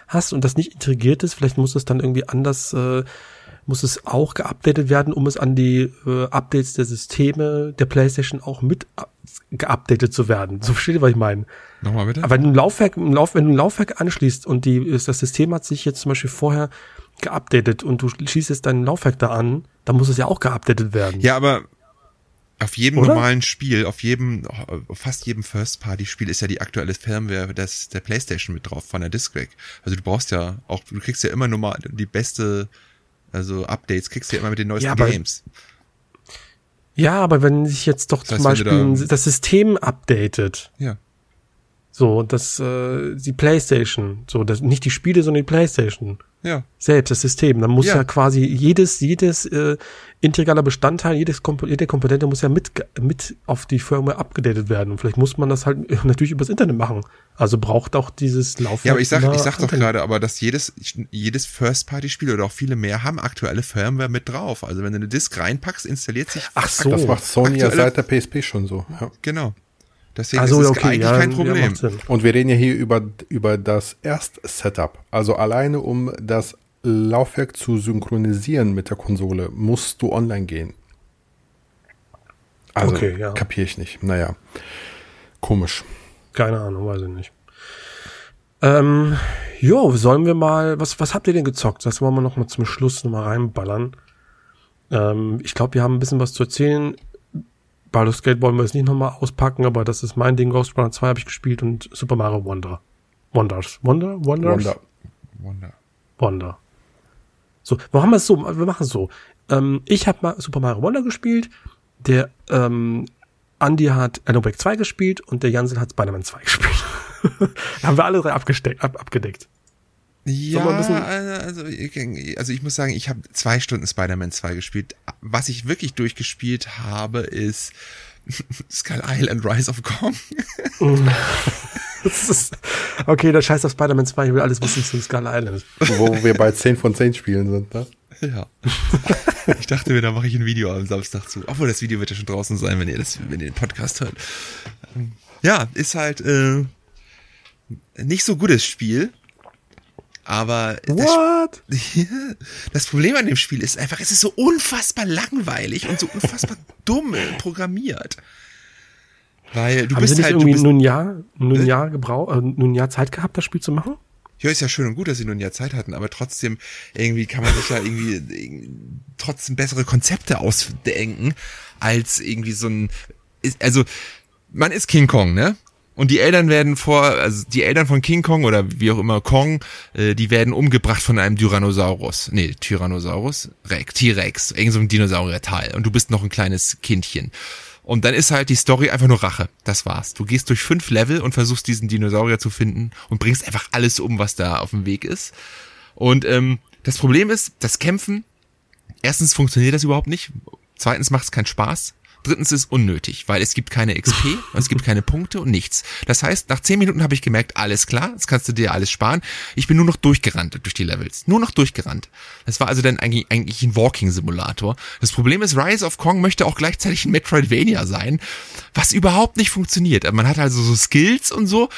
hast 0.08 0.32
und 0.32 0.44
das 0.44 0.56
nicht 0.56 0.74
integriert 0.74 1.22
ist, 1.22 1.34
vielleicht 1.34 1.58
muss 1.58 1.74
es 1.74 1.84
dann 1.84 2.00
irgendwie 2.00 2.28
anders, 2.28 2.72
äh, 2.72 3.04
muss 3.66 3.82
es 3.82 4.06
auch 4.06 4.34
geupdatet 4.34 4.88
werden, 4.88 5.12
um 5.12 5.26
es 5.26 5.36
an 5.36 5.56
die 5.56 5.92
äh, 6.06 6.28
Updates 6.30 6.74
der 6.74 6.84
Systeme 6.84 7.74
der 7.76 7.86
PlayStation 7.86 8.40
auch 8.40 8.62
mit 8.62 8.86
up- 8.96 9.10
geupdatet 9.50 10.12
zu 10.12 10.28
werden. 10.28 10.62
So 10.62 10.72
versteht 10.72 10.96
ihr, 10.96 11.00
was 11.00 11.10
ich 11.10 11.16
meine? 11.16 11.46
Nochmal 11.86 12.06
bitte? 12.06 12.24
Aber 12.24 12.34
wenn 12.34 12.42
du 12.42 12.48
ein 12.48 12.54
Laufwerk, 12.54 12.96
ein 12.96 13.12
Lauf, 13.12 13.34
wenn 13.34 13.44
du 13.44 13.52
ein 13.52 13.56
Laufwerk 13.56 14.00
anschließt 14.00 14.44
und 14.44 14.64
die, 14.64 14.90
das 14.90 15.04
System 15.06 15.54
hat 15.54 15.64
sich 15.64 15.84
jetzt 15.84 16.00
zum 16.00 16.10
Beispiel 16.10 16.28
vorher 16.30 16.68
geupdatet 17.20 17.82
und 17.84 18.02
du 18.02 18.08
schließt 18.08 18.50
jetzt 18.50 18.66
dein 18.66 18.84
Laufwerk 18.84 19.18
da 19.18 19.28
an, 19.28 19.64
dann 19.84 19.96
muss 19.96 20.08
es 20.08 20.16
ja 20.16 20.26
auch 20.26 20.40
geupdatet 20.40 20.92
werden. 20.94 21.20
Ja, 21.20 21.36
aber 21.36 21.62
auf 22.58 22.76
jedem 22.76 22.98
Oder? 22.98 23.08
normalen 23.14 23.40
Spiel, 23.42 23.86
auf 23.86 24.02
jedem, 24.02 24.46
auf 24.46 24.98
fast 24.98 25.26
jedem 25.26 25.42
First-Party-Spiel 25.42 26.28
ist 26.28 26.40
ja 26.40 26.48
die 26.48 26.60
aktuelle 26.60 26.94
Firmware 26.94 27.54
des, 27.54 27.88
der 27.90 28.00
Playstation 28.00 28.54
mit 28.54 28.68
drauf, 28.70 28.84
von 28.84 29.00
der 29.02 29.10
Disc 29.10 29.34
weg. 29.34 29.50
Also 29.84 29.94
du 29.96 30.02
brauchst 30.02 30.30
ja 30.30 30.56
auch, 30.66 30.82
du 30.84 30.98
kriegst 30.98 31.22
ja 31.22 31.30
immer 31.30 31.48
nur 31.48 31.58
mal 31.58 31.78
die 31.88 32.06
beste, 32.06 32.68
also 33.30 33.64
Updates 33.66 34.10
kriegst 34.10 34.32
du 34.32 34.36
ja 34.36 34.40
immer 34.40 34.50
mit 34.50 34.58
den 34.58 34.68
neuesten 34.68 34.86
Ja, 34.88 34.94
Games. 34.94 35.44
Ja, 36.94 37.20
aber 37.20 37.42
wenn 37.42 37.66
sich 37.66 37.84
jetzt 37.84 38.10
doch 38.12 38.20
Das 38.24 38.38
zum 38.38 38.46
heißt, 38.48 38.64
wenn 38.64 38.90
Beispiel 38.92 39.00
da- 39.06 39.06
das 39.08 39.24
System 39.24 39.76
updatet, 39.76 40.72
Ja. 40.78 40.96
So, 41.96 42.22
das, 42.22 42.60
äh, 42.60 43.14
die 43.14 43.32
Playstation, 43.32 44.24
so, 44.30 44.44
das, 44.44 44.60
nicht 44.60 44.84
die 44.84 44.90
Spiele, 44.90 45.22
sondern 45.22 45.44
die 45.44 45.46
Playstation 45.46 46.18
Ja. 46.42 46.62
selbst, 46.78 47.10
das 47.10 47.22
System, 47.22 47.58
dann 47.62 47.70
muss 47.70 47.86
Ja. 47.86 47.96
ja, 47.96 48.04
quasi 48.04 48.44
jedes, 48.44 49.00
jedes 49.00 49.46
äh, 49.46 49.78
integraler 50.20 50.62
Bestandteil, 50.62 51.16
jedes 51.16 51.42
Kompo 51.42 51.66
jede 51.66 51.86
Komponente 51.86 52.26
muss 52.26 52.42
ja 52.42 52.50
mit, 52.50 52.70
mit 53.00 53.36
auf 53.46 53.64
die 53.64 53.78
Firmware 53.78 54.18
abgedatet 54.18 54.68
werden. 54.68 54.90
Und 54.90 54.98
vielleicht 55.00 55.16
muss 55.16 55.38
man 55.38 55.48
das 55.48 55.64
halt 55.64 55.88
natürlich 56.04 56.32
übers 56.32 56.50
Internet 56.50 56.76
machen. 56.76 57.00
Also 57.34 57.56
braucht 57.56 57.96
auch 57.96 58.10
dieses 58.10 58.60
Laufwerk. 58.60 58.84
Ja, 58.84 58.92
aber 58.92 59.00
ich 59.00 59.08
sag, 59.08 59.22
ich 59.34 59.40
sag 59.40 59.56
doch 59.56 59.68
gerade, 59.68 60.02
aber 60.02 60.20
dass 60.20 60.38
jedes, 60.42 60.74
jedes 61.10 61.46
First-Party-Spiel 61.46 62.30
oder 62.30 62.44
auch 62.44 62.52
viele 62.52 62.76
mehr 62.76 63.04
haben 63.04 63.18
aktuelle 63.18 63.62
Firmware 63.62 64.10
mit 64.10 64.28
drauf. 64.28 64.64
Also 64.64 64.82
wenn 64.82 64.92
du 64.92 64.96
eine 64.96 65.08
Disk 65.08 65.38
reinpackst, 65.38 65.86
installiert 65.86 66.28
sich. 66.30 66.42
Ach 66.54 66.68
so. 66.68 66.90
Das 66.90 67.06
macht 67.06 67.24
Sony 67.24 67.58
ja 67.58 67.70
seit 67.70 67.96
der 67.96 68.02
PSP 68.02 68.42
schon 68.42 68.66
so. 68.66 68.84
Ja. 69.00 69.10
Genau. 69.22 69.54
Deswegen 70.16 70.40
Also, 70.40 70.60
ist 70.60 70.64
es 70.64 70.70
okay, 70.70 70.88
eigentlich 70.88 71.02
ja, 71.02 71.18
kein 71.18 71.30
ja, 71.30 71.36
Problem. 71.36 71.74
Sinn. 71.74 71.98
Und 72.08 72.22
wir 72.22 72.34
reden 72.34 72.48
ja 72.48 72.56
hier 72.56 72.74
über, 72.74 73.02
über 73.28 73.58
das 73.58 73.96
Erst-Setup. 74.02 74.98
Also 75.10 75.36
alleine 75.36 75.80
um 75.80 76.12
das 76.20 76.56
Laufwerk 76.82 77.56
zu 77.56 77.78
synchronisieren 77.78 78.72
mit 78.72 78.90
der 78.90 78.96
Konsole, 78.96 79.50
musst 79.52 80.02
du 80.02 80.12
online 80.12 80.46
gehen. 80.46 80.74
Also 82.74 82.94
Okay, 82.94 83.16
ja. 83.18 83.32
kapiere 83.32 83.64
ich 83.64 83.78
nicht. 83.78 84.02
Naja, 84.02 84.36
komisch. 85.40 85.84
Keine 86.32 86.60
Ahnung, 86.60 86.86
weiß 86.86 87.02
ich 87.02 87.08
nicht. 87.08 87.32
Ähm, 88.62 89.16
jo, 89.60 89.90
sollen 89.92 90.26
wir 90.26 90.34
mal, 90.34 90.78
was, 90.80 90.98
was 91.00 91.14
habt 91.14 91.26
ihr 91.26 91.32
denn 91.32 91.44
gezockt? 91.44 91.84
Das 91.84 92.00
wollen 92.00 92.14
wir 92.14 92.20
noch 92.20 92.36
mal 92.36 92.46
zum 92.46 92.64
Schluss 92.66 93.04
noch 93.04 93.10
mal 93.10 93.24
reinballern. 93.24 93.96
Ähm, 94.90 95.40
ich 95.42 95.54
glaube, 95.54 95.74
wir 95.74 95.82
haben 95.82 95.94
ein 95.94 95.98
bisschen 95.98 96.20
was 96.20 96.32
zu 96.32 96.44
erzählen. 96.44 96.96
Baldur's 97.96 98.22
Gate 98.22 98.42
wollen 98.42 98.56
wir 98.56 98.62
jetzt 98.62 98.74
nicht 98.74 98.86
noch 98.86 98.94
mal 98.94 99.08
auspacken, 99.08 99.64
aber 99.64 99.82
das 99.82 100.02
ist 100.02 100.18
mein 100.18 100.36
Ding. 100.36 100.50
Ghost 100.50 100.76
Runner 100.76 100.90
2 100.90 101.06
habe 101.06 101.18
ich 101.18 101.24
gespielt 101.24 101.62
und 101.62 101.88
Super 101.94 102.14
Mario 102.14 102.44
Wonder. 102.44 102.82
Wonders. 103.32 103.78
Wonder? 103.80 104.22
Wonders? 104.22 104.66
Wonder. 104.66 104.80
Wonder. 105.38 105.72
Wonder. 106.18 106.58
So, 107.62 107.78
wir 107.78 108.12
es 108.12 108.26
so, 108.26 108.36
wir 108.36 108.66
machen 108.66 108.82
es 108.82 108.90
so. 108.90 109.08
Ähm, 109.48 109.80
ich 109.86 110.06
habe 110.06 110.18
mal 110.20 110.34
Super 110.38 110.60
Mario 110.60 110.82
Wonder 110.82 111.00
gespielt, 111.00 111.48
der 112.00 112.28
ähm, 112.50 113.06
Andy 113.60 113.86
hat 113.86 114.20
Alan 114.26 114.44
Wake 114.44 114.58
2 114.58 114.76
gespielt 114.76 115.22
und 115.22 115.42
der 115.42 115.48
Jansel 115.50 115.80
hat 115.80 115.92
Spider-Man 115.92 116.22
2 116.22 116.40
gespielt. 116.44 116.84
haben 117.82 117.96
wir 117.96 118.04
alle 118.04 118.20
drei 118.20 118.32
abgesteckt, 118.32 118.84
ab, 118.84 119.00
abgedeckt. 119.00 119.48
Ja, 120.26 120.66
also, 120.66 121.64
ich- 121.66 122.38
also 122.38 122.52
ich 122.52 122.62
muss 122.62 122.74
sagen, 122.74 122.92
ich 122.92 123.08
habe 123.08 123.20
zwei 123.32 123.60
Stunden 123.60 123.86
Spider-Man 123.86 124.32
2 124.32 124.54
gespielt. 124.54 124.96
Was 125.20 125.48
ich 125.48 125.66
wirklich 125.68 125.94
durchgespielt 125.94 126.78
habe, 126.78 127.20
ist 127.20 127.72
Skull 128.70 129.02
Island 129.08 129.44
Rise 129.44 129.70
of 129.70 129.82
Kong. 129.82 130.14
Das 132.04 132.28
ist, 132.28 132.56
okay, 133.06 133.32
der 133.32 133.42
Scheiß 133.42 133.64
auf 133.64 133.72
Spider-Man 133.72 134.06
2, 134.06 134.26
ich 134.28 134.32
will 134.34 134.40
alles 134.40 134.60
wissen 134.62 134.84
zu 134.84 135.00
Skull 135.00 135.24
Island. 135.26 135.64
Wo 135.80 136.22
wir 136.22 136.34
bei 136.34 136.52
10 136.52 136.76
von 136.76 136.94
10 136.94 137.14
Spielen 137.14 137.50
sind. 137.50 137.74
Ne? 137.74 137.86
Ja. 138.20 138.46
Ich 139.60 139.68
dachte 139.68 139.92
mir, 139.92 140.00
da 140.02 140.10
mache 140.10 140.26
ich 140.26 140.34
ein 140.34 140.44
Video 140.44 140.72
am 140.74 140.86
Samstag 140.88 141.28
zu. 141.30 141.44
Obwohl, 141.46 141.68
das 141.68 141.80
Video 141.80 142.00
wird 142.00 142.10
ja 142.10 142.16
schon 142.16 142.26
draußen 142.26 142.56
sein, 142.58 142.80
wenn 142.80 142.88
ihr 142.88 142.98
das, 142.98 143.18
wenn 143.28 143.38
ihr 143.38 143.46
den 143.50 143.54
Podcast 143.54 144.00
hört. 144.00 144.12
Ähm, 144.96 145.12
Ja, 145.42 145.68
ist 145.74 145.94
halt 145.94 146.20
äh, 146.20 146.64
nicht 147.96 148.24
so 148.24 148.34
gutes 148.36 148.64
Spiel. 148.64 149.12
Aber 150.28 150.76
das, 150.84 150.96
What? 150.96 151.62
das 152.72 152.86
Problem 152.86 153.14
an 153.14 153.26
dem 153.26 153.36
Spiel 153.36 153.62
ist 153.62 153.78
einfach, 153.78 154.00
es 154.00 154.10
ist 154.10 154.20
so 154.20 154.32
unfassbar 154.34 155.06
langweilig 155.06 155.88
und 155.88 156.00
so 156.00 156.08
unfassbar 156.12 156.56
dumm 156.84 157.14
programmiert. 157.38 158.16
Weil 159.54 159.86
du 159.86 159.94
Haben 159.94 160.00
sie 160.06 160.14
bist 160.14 160.16
nicht 160.16 160.24
halt, 160.24 160.34
irgendwie 160.34 160.52
bist, 160.52 160.64
nur 160.64 160.72
ein 160.72 160.80
Jahr, 160.80 161.22
nur 161.38 161.56
ein 161.56 161.66
Jahr 161.66 161.90
gebraucht, 161.90 162.36
äh, 162.36 162.40
nur 162.40 162.68
ein 162.68 162.74
Jahr 162.74 162.90
Zeit 162.90 163.12
gehabt, 163.12 163.36
das 163.36 163.44
Spiel 163.44 163.60
zu 163.60 163.70
machen? 163.70 163.94
Ja, 164.40 164.50
ist 164.50 164.60
ja 164.60 164.68
schön 164.68 164.88
und 164.88 164.96
gut, 164.96 165.06
dass 165.06 165.18
sie 165.18 165.24
nur 165.24 165.36
ein 165.36 165.40
Jahr 165.40 165.52
Zeit 165.52 165.72
hatten, 165.72 165.94
aber 165.94 166.10
trotzdem 166.10 166.58
irgendwie 166.92 167.26
kann 167.26 167.44
man 167.44 167.54
sich 167.54 167.70
ja 167.70 167.76
irgendwie, 167.76 168.68
trotzdem 169.18 169.54
bessere 169.54 169.84
Konzepte 169.84 170.40
ausdenken 170.40 171.34
als 171.78 172.18
irgendwie 172.18 172.52
so 172.52 172.66
ein, 172.66 172.90
also 173.60 173.84
man 174.52 174.72
ist 174.72 174.88
King 174.88 175.06
Kong, 175.06 175.34
ne? 175.34 175.56
Und 175.96 176.10
die 176.10 176.20
Eltern 176.20 176.48
werden 176.48 176.76
vor, 176.76 177.02
also 177.02 177.44
die 177.48 177.64
Eltern 177.64 177.86
von 177.86 178.02
King 178.02 178.22
Kong 178.22 178.44
oder 178.44 178.64
wie 178.80 178.90
auch 178.90 178.98
immer 178.98 179.20
Kong, 179.22 179.64
äh, 179.94 180.14
die 180.14 180.30
werden 180.30 180.52
umgebracht 180.52 181.02
von 181.02 181.18
einem 181.18 181.36
Tyrannosaurus. 181.36 182.30
Nee, 182.32 182.54
Tyrannosaurus? 182.60 183.50
Rex, 183.64 183.94
T-Rex, 183.94 184.50
irgend 184.52 184.74
so 184.74 184.78
ein 184.78 184.88
Dinosaurierteil. 184.88 185.74
Und 185.74 185.84
du 185.84 185.90
bist 185.90 186.10
noch 186.10 186.22
ein 186.22 186.28
kleines 186.28 186.78
Kindchen. 186.82 187.32
Und 187.82 188.04
dann 188.04 188.14
ist 188.14 188.30
halt 188.30 188.50
die 188.50 188.56
Story 188.56 188.90
einfach 188.90 189.06
nur 189.06 189.22
Rache. 189.22 189.48
Das 189.64 189.86
war's. 189.86 190.12
Du 190.12 190.24
gehst 190.24 190.50
durch 190.50 190.60
fünf 190.60 190.90
Level 190.90 191.20
und 191.20 191.32
versuchst 191.32 191.66
diesen 191.66 191.88
Dinosaurier 191.88 192.38
zu 192.38 192.50
finden 192.50 192.90
und 193.08 193.18
bringst 193.18 193.46
einfach 193.46 193.68
alles 193.72 193.98
um, 193.98 194.18
was 194.18 194.34
da 194.34 194.58
auf 194.58 194.70
dem 194.70 194.84
Weg 194.84 195.04
ist. 195.04 195.32
Und 195.94 196.26
ähm, 196.26 196.58
das 196.82 196.98
Problem 196.98 197.30
ist, 197.30 197.52
das 197.60 197.78
Kämpfen, 197.78 198.24
erstens 199.02 199.32
funktioniert 199.32 199.72
das 199.72 199.84
überhaupt 199.84 200.08
nicht. 200.08 200.30
Zweitens 200.76 201.10
macht 201.10 201.24
es 201.24 201.30
keinen 201.30 201.46
Spaß. 201.46 201.94
Drittens 202.26 202.50
ist 202.50 202.72
unnötig, 202.72 203.28
weil 203.28 203.40
es 203.40 203.54
gibt 203.54 203.70
keine 203.70 203.94
XP, 203.94 204.38
es 204.54 204.68
gibt 204.68 204.84
keine 204.84 205.00
Punkte 205.00 205.40
und 205.40 205.48
nichts. 205.48 205.84
Das 206.06 206.24
heißt, 206.24 206.48
nach 206.48 206.58
zehn 206.58 206.78
Minuten 206.80 207.02
habe 207.04 207.14
ich 207.14 207.22
gemerkt, 207.22 207.56
alles 207.56 207.86
klar, 207.86 208.10
das 208.14 208.26
kannst 208.26 208.48
du 208.48 208.52
dir 208.52 208.72
alles 208.72 208.90
sparen. 208.90 209.22
Ich 209.54 209.68
bin 209.68 209.76
nur 209.76 209.86
noch 209.86 209.94
durchgerannt 209.94 210.58
durch 210.60 210.74
die 210.74 210.82
Levels. 210.82 211.28
Nur 211.28 211.38
noch 211.38 211.52
durchgerannt. 211.52 212.08
Das 212.44 212.58
war 212.58 212.66
also 212.66 212.82
dann 212.82 212.98
eigentlich, 212.98 213.26
eigentlich 213.30 213.62
ein 213.62 213.76
Walking-Simulator. 213.76 214.74
Das 215.00 215.12
Problem 215.12 215.40
ist, 215.40 215.56
Rise 215.56 215.86
of 215.86 215.98
Kong 215.98 216.20
möchte 216.20 216.46
auch 216.46 216.56
gleichzeitig 216.56 217.04
ein 217.04 217.12
Metroidvania 217.12 217.86
sein, 217.86 218.20
was 218.74 218.92
überhaupt 218.92 219.36
nicht 219.36 219.50
funktioniert. 219.50 220.10
Man 220.12 220.26
hat 220.26 220.40
also 220.40 220.60
so 220.60 220.74
Skills 220.74 221.30
und 221.30 221.46
so, 221.46 221.68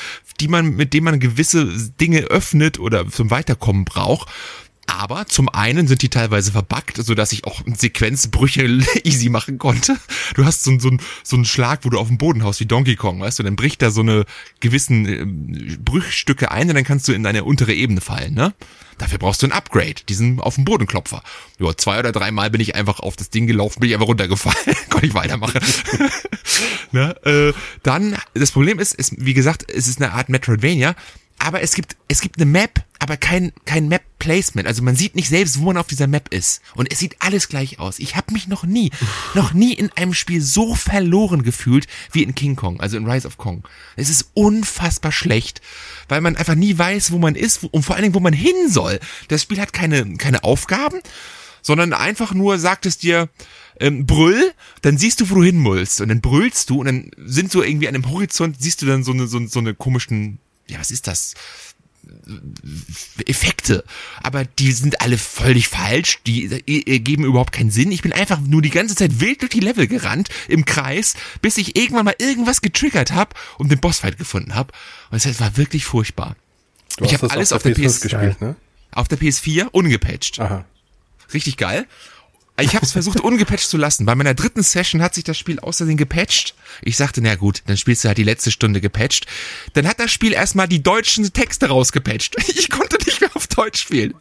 die 0.41 0.49
man, 0.49 0.77
mit 0.77 0.95
denen 0.95 1.05
man 1.05 1.21
gewisse 1.21 1.67
Dinge 2.01 2.21
öffnet 2.21 2.79
oder 2.79 3.07
zum 3.11 3.31
Weiterkommen 3.31 3.85
braucht. 3.85 4.29
Aber 4.89 5.27
zum 5.27 5.51
einen 5.51 5.87
sind 5.87 6.01
die 6.01 6.09
teilweise 6.09 6.51
verbuggt, 6.51 6.97
so 6.97 7.15
dass 7.15 7.33
ich 7.33 7.45
auch 7.45 7.61
Sequenzbrüche 7.67 8.63
easy 9.05 9.29
machen 9.29 9.59
konnte. 9.59 9.97
Du 10.35 10.47
hast 10.47 10.65
so, 10.65 10.79
so, 10.79 10.91
so 11.23 11.37
einen 11.37 11.45
Schlag, 11.45 11.81
wo 11.85 11.91
du 11.91 11.99
auf 11.99 12.09
dem 12.09 12.17
Boden 12.17 12.43
haust, 12.43 12.59
wie 12.61 12.67
Donkey 12.67 12.97
Kong, 12.97 13.21
weißt 13.21 13.39
du, 13.39 13.43
dann 13.43 13.55
bricht 13.55 13.83
da 13.83 13.91
so 13.91 14.01
eine 14.01 14.25
gewissen 14.61 15.07
ähm, 15.07 15.79
Brüchstücke 15.85 16.51
ein 16.51 16.71
und 16.71 16.75
dann 16.75 16.85
kannst 16.85 17.07
du 17.07 17.13
in 17.13 17.27
eine 17.27 17.45
untere 17.45 17.75
Ebene 17.75 18.01
fallen, 18.01 18.33
ne? 18.33 18.55
Dafür 18.97 19.19
brauchst 19.19 19.43
du 19.43 19.47
ein 19.47 19.53
Upgrade, 19.53 20.03
diesen 20.09 20.41
auf 20.41 20.57
dem 20.57 20.65
Bodenklopfer. 20.65 21.23
Ja, 21.61 21.77
zwei 21.77 22.01
oder 22.01 22.11
dreimal 22.11 22.51
bin 22.51 22.61
ich 22.61 22.75
einfach 22.75 22.99
auf 22.99 23.15
das 23.15 23.31
Ding 23.31 23.47
gelaufen, 23.47 23.79
bin 23.81 23.91
ich 23.91 23.95
einfach 23.95 24.09
runtergefallen, 24.09 24.77
konnte 24.91 25.07
ich 25.07 25.15
weitermachen. 25.15 25.61
ne? 26.93 27.15
äh, 27.25 27.53
dann, 27.83 28.17
das 28.35 28.51
Problem 28.51 28.79
ist, 28.79 28.95
ist, 28.95 29.15
wie 29.19 29.35
gesagt, 29.35 29.71
es 29.71 29.87
ist 29.87 30.03
eine 30.03 30.13
Art 30.13 30.31
Metroidvania, 30.31 30.97
aber 31.39 31.63
es 31.63 31.75
gibt, 31.75 31.97
es 32.09 32.21
gibt 32.21 32.37
eine 32.37 32.47
Map, 32.47 32.85
aber 32.99 33.17
kein, 33.17 33.53
kein 33.65 33.89
Map-Placement. 33.89 34.67
Also 34.67 34.83
man 34.83 34.97
sieht 34.97 35.15
nicht 35.15 35.29
selbst, 35.29 35.61
wo 35.61 35.67
man 35.67 35.77
auf 35.77 35.87
dieser 35.87 36.07
Map 36.07 36.33
ist. 36.35 36.61
Und 36.75 36.91
es 36.91 36.99
sieht 36.99 37.17
alles 37.21 37.49
gleich 37.49 37.79
aus. 37.79 37.99
Ich 37.99 38.17
habe 38.17 38.33
mich 38.33 38.49
noch 38.49 38.65
nie, 38.65 38.91
noch 39.35 39.53
nie 39.53 39.73
in 39.73 39.91
einem 39.93 40.15
Spiel 40.15 40.41
so 40.41 40.75
verloren 40.75 41.43
gefühlt 41.45 41.87
wie 42.13 42.23
in 42.23 42.35
King 42.35 42.57
Kong, 42.57 42.81
also 42.81 42.97
in 42.97 43.09
Rise 43.09 43.27
of 43.27 43.39
Kong. 43.39 43.63
Es 43.97 44.11
ist 44.11 44.31
unfassbar 44.35 45.13
schlecht, 45.13 45.61
weil 46.09 46.21
man 46.21 46.37
einfach 46.37 46.57
nie 46.57 46.77
weiß, 46.77 47.13
wo 47.13 47.19
man 47.19 47.37
ist 47.37 47.63
und 47.65 47.85
vor 47.85 47.95
allen 47.95 48.03
Dingen, 48.03 48.15
wo 48.15 48.21
man 48.21 48.33
hin 48.33 48.69
soll. 48.69 48.99
Das 49.29 49.43
Spiel 49.43 49.61
hat 49.61 49.73
keine, 49.73 50.17
keine 50.17 50.43
Aufgaben, 50.43 51.01
sondern 51.63 51.93
einfach 51.93 52.35
nur 52.35 52.59
sagt 52.59 52.87
es 52.87 52.99
dir, 52.99 53.29
ähm, 53.81 54.07
brüll, 54.07 54.53
dann 54.83 54.99
siehst 54.99 55.21
du, 55.21 55.31
wo 55.31 55.37
du 55.37 55.45
hin 55.45 55.59
musst. 55.59 56.01
Und 56.01 56.09
dann 56.09 56.21
brüllst 56.21 56.71
du 56.71 56.81
und 56.81 56.87
dann 56.87 57.11
sind 57.17 57.53
so 57.53 57.63
irgendwie 57.63 57.89
an 57.89 57.95
dem 57.95 58.11
Horizont, 58.11 58.57
siehst 58.59 58.83
du 58.83 58.87
dann 58.87 59.05
so 59.05 59.13
eine, 59.13 59.27
so, 59.27 59.45
so 59.47 59.59
eine 59.61 59.75
komischen, 59.75 60.39
ja, 60.69 60.79
was 60.79 60.91
ist 60.91 61.07
das? 61.07 61.35
Effekte, 63.27 63.85
aber 64.23 64.45
die 64.45 64.73
sind 64.73 65.03
alle 65.03 65.19
völlig 65.19 65.69
falsch, 65.69 66.21
die 66.27 66.45
äh, 66.45 67.01
geben 67.01 67.25
überhaupt 67.25 67.53
keinen 67.53 67.71
Sinn. 67.71 67.93
Ich 67.93 68.01
bin 68.03 68.13
einfach 68.13 68.41
nur 68.41 68.63
die 68.63 68.71
ganze 68.71 68.95
Zeit 68.95 69.21
wild 69.21 69.43
durch 69.43 69.51
die 69.51 69.61
Level 69.61 69.87
gerannt 69.87 70.31
im 70.49 70.65
Kreis, 70.65 71.15
bis 71.43 71.59
ich 71.59 71.77
irgendwann 71.77 72.07
mal 72.07 72.15
irgendwas 72.19 72.63
getriggert 72.63 73.13
habe 73.13 73.35
und 73.59 73.71
den 73.71 73.81
Bossfight 73.81 74.17
gefunden 74.17 74.55
habe. 74.55 74.73
Und 75.11 75.25
es 75.25 75.41
war 75.41 75.57
wirklich 75.59 75.85
furchtbar. 75.85 76.37
Du 76.97 77.05
ich 77.05 77.13
habe 77.13 77.31
alles 77.31 77.53
auf 77.53 77.63
der 77.63 77.75
PS 77.75 78.01
gespielt, 78.01 78.41
ne? 78.41 78.57
auf 78.93 79.09
der 79.09 79.19
PS4 79.19 79.69
ungepatcht. 79.71 80.41
Aha. 80.41 80.65
Richtig 81.33 81.57
geil. 81.57 81.87
Ich 82.61 82.75
habe 82.75 82.85
es 82.85 82.93
versucht 82.93 83.21
ungepatcht 83.21 83.69
zu 83.69 83.77
lassen. 83.77 84.05
Bei 84.05 84.15
meiner 84.15 84.35
dritten 84.35 84.63
Session 84.63 85.01
hat 85.01 85.15
sich 85.15 85.23
das 85.25 85.39
Spiel 85.39 85.61
außerdem 85.61 85.97
gepatcht. 85.97 86.55
Ich 86.83 86.97
sagte, 86.97 87.21
na 87.21 87.37
gut, 87.37 87.63
dann 87.67 87.77
spielst 87.77 88.03
du 88.03 88.09
halt 88.09 88.19
die 88.19 88.25
letzte 88.25 88.51
Stunde 88.51 88.81
gepatcht. 88.81 89.27
Dann 89.75 89.87
hat 89.87 90.01
das 90.01 90.11
Spiel 90.11 90.33
erstmal 90.33 90.67
die 90.67 90.83
deutschen 90.83 91.33
Texte 91.33 91.67
rausgepatcht. 91.69 92.37
Ich 92.59 92.71
konnte 92.71 92.99
nicht 93.05 93.21
mehr 93.21 93.31
auf 93.35 93.47
Deutsch 93.47 93.81
spielen. 93.81 94.15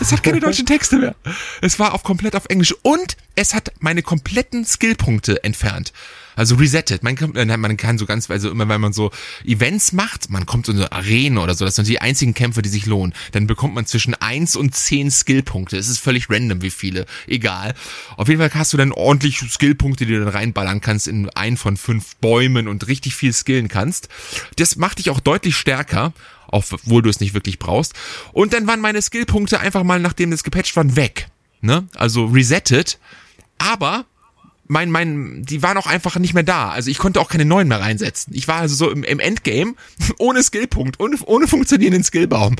Es 0.00 0.10
hat 0.10 0.22
keine 0.22 0.40
deutschen 0.40 0.66
Texte 0.66 0.96
mehr. 0.96 1.14
Es 1.60 1.78
war 1.78 1.92
auf 1.92 2.02
komplett 2.02 2.34
auf 2.34 2.46
Englisch 2.46 2.74
und 2.82 3.16
es 3.34 3.54
hat 3.54 3.72
meine 3.80 4.02
kompletten 4.02 4.64
Skillpunkte 4.64 5.44
entfernt. 5.44 5.92
Also 6.36 6.56
resettet. 6.56 7.02
Man 7.02 7.16
kann, 7.16 7.34
äh, 7.34 7.56
man 7.56 7.76
kann 7.76 7.98
so 7.98 8.06
ganz, 8.06 8.30
also 8.30 8.50
immer 8.50 8.68
wenn 8.68 8.80
man 8.80 8.92
so 8.92 9.10
Events 9.44 9.92
macht, 9.92 10.30
man 10.30 10.46
kommt 10.46 10.68
in 10.68 10.76
so 10.76 10.90
Arenen 10.90 11.38
oder 11.38 11.54
so, 11.54 11.64
das 11.64 11.76
sind 11.76 11.88
die 11.88 12.00
einzigen 12.00 12.34
Kämpfe, 12.34 12.62
die 12.62 12.68
sich 12.68 12.86
lohnen, 12.86 13.14
dann 13.32 13.46
bekommt 13.46 13.74
man 13.74 13.86
zwischen 13.86 14.14
eins 14.14 14.56
und 14.56 14.74
zehn 14.74 15.10
Skillpunkte. 15.10 15.76
Es 15.76 15.88
ist 15.88 15.98
völlig 15.98 16.30
random, 16.30 16.62
wie 16.62 16.70
viele. 16.70 17.06
Egal. 17.26 17.74
Auf 18.16 18.28
jeden 18.28 18.40
Fall 18.40 18.52
hast 18.54 18.72
du 18.72 18.76
dann 18.76 18.92
ordentlich 18.92 19.38
Skillpunkte, 19.38 20.06
die 20.06 20.12
du 20.12 20.20
dann 20.20 20.28
reinballern 20.28 20.80
kannst 20.80 21.08
in 21.08 21.28
einen 21.30 21.56
von 21.56 21.76
fünf 21.76 22.16
Bäumen 22.16 22.68
und 22.68 22.86
richtig 22.88 23.14
viel 23.14 23.32
skillen 23.32 23.68
kannst. 23.68 24.08
Das 24.56 24.76
macht 24.76 24.98
dich 24.98 25.10
auch 25.10 25.20
deutlich 25.20 25.56
stärker 25.56 26.12
obwohl 26.46 27.02
du 27.02 27.10
es 27.10 27.18
nicht 27.18 27.34
wirklich 27.34 27.58
brauchst. 27.58 27.94
Und 28.32 28.52
dann 28.52 28.68
waren 28.68 28.80
meine 28.80 29.02
Skillpunkte 29.02 29.58
einfach 29.58 29.82
mal, 29.82 29.98
nachdem 29.98 30.30
das 30.30 30.44
gepatcht 30.44 30.76
war, 30.76 30.94
weg. 30.94 31.26
Ne? 31.60 31.88
Also 31.94 32.26
resettet. 32.26 33.00
Aber 33.58 34.04
mein, 34.66 34.90
mein, 34.90 35.42
die 35.44 35.62
waren 35.62 35.76
auch 35.76 35.86
einfach 35.86 36.18
nicht 36.18 36.34
mehr 36.34 36.42
da. 36.42 36.70
Also 36.70 36.90
ich 36.90 36.98
konnte 36.98 37.20
auch 37.20 37.28
keine 37.28 37.44
neuen 37.44 37.68
mehr 37.68 37.80
reinsetzen. 37.80 38.34
Ich 38.34 38.48
war 38.48 38.60
also 38.60 38.74
so 38.74 38.90
im, 38.90 39.04
im 39.04 39.20
Endgame 39.20 39.74
ohne 40.18 40.42
Skillpunkt, 40.42 41.00
ohne, 41.00 41.16
ohne 41.26 41.48
funktionierenden 41.48 42.04
Skillbaum. 42.04 42.56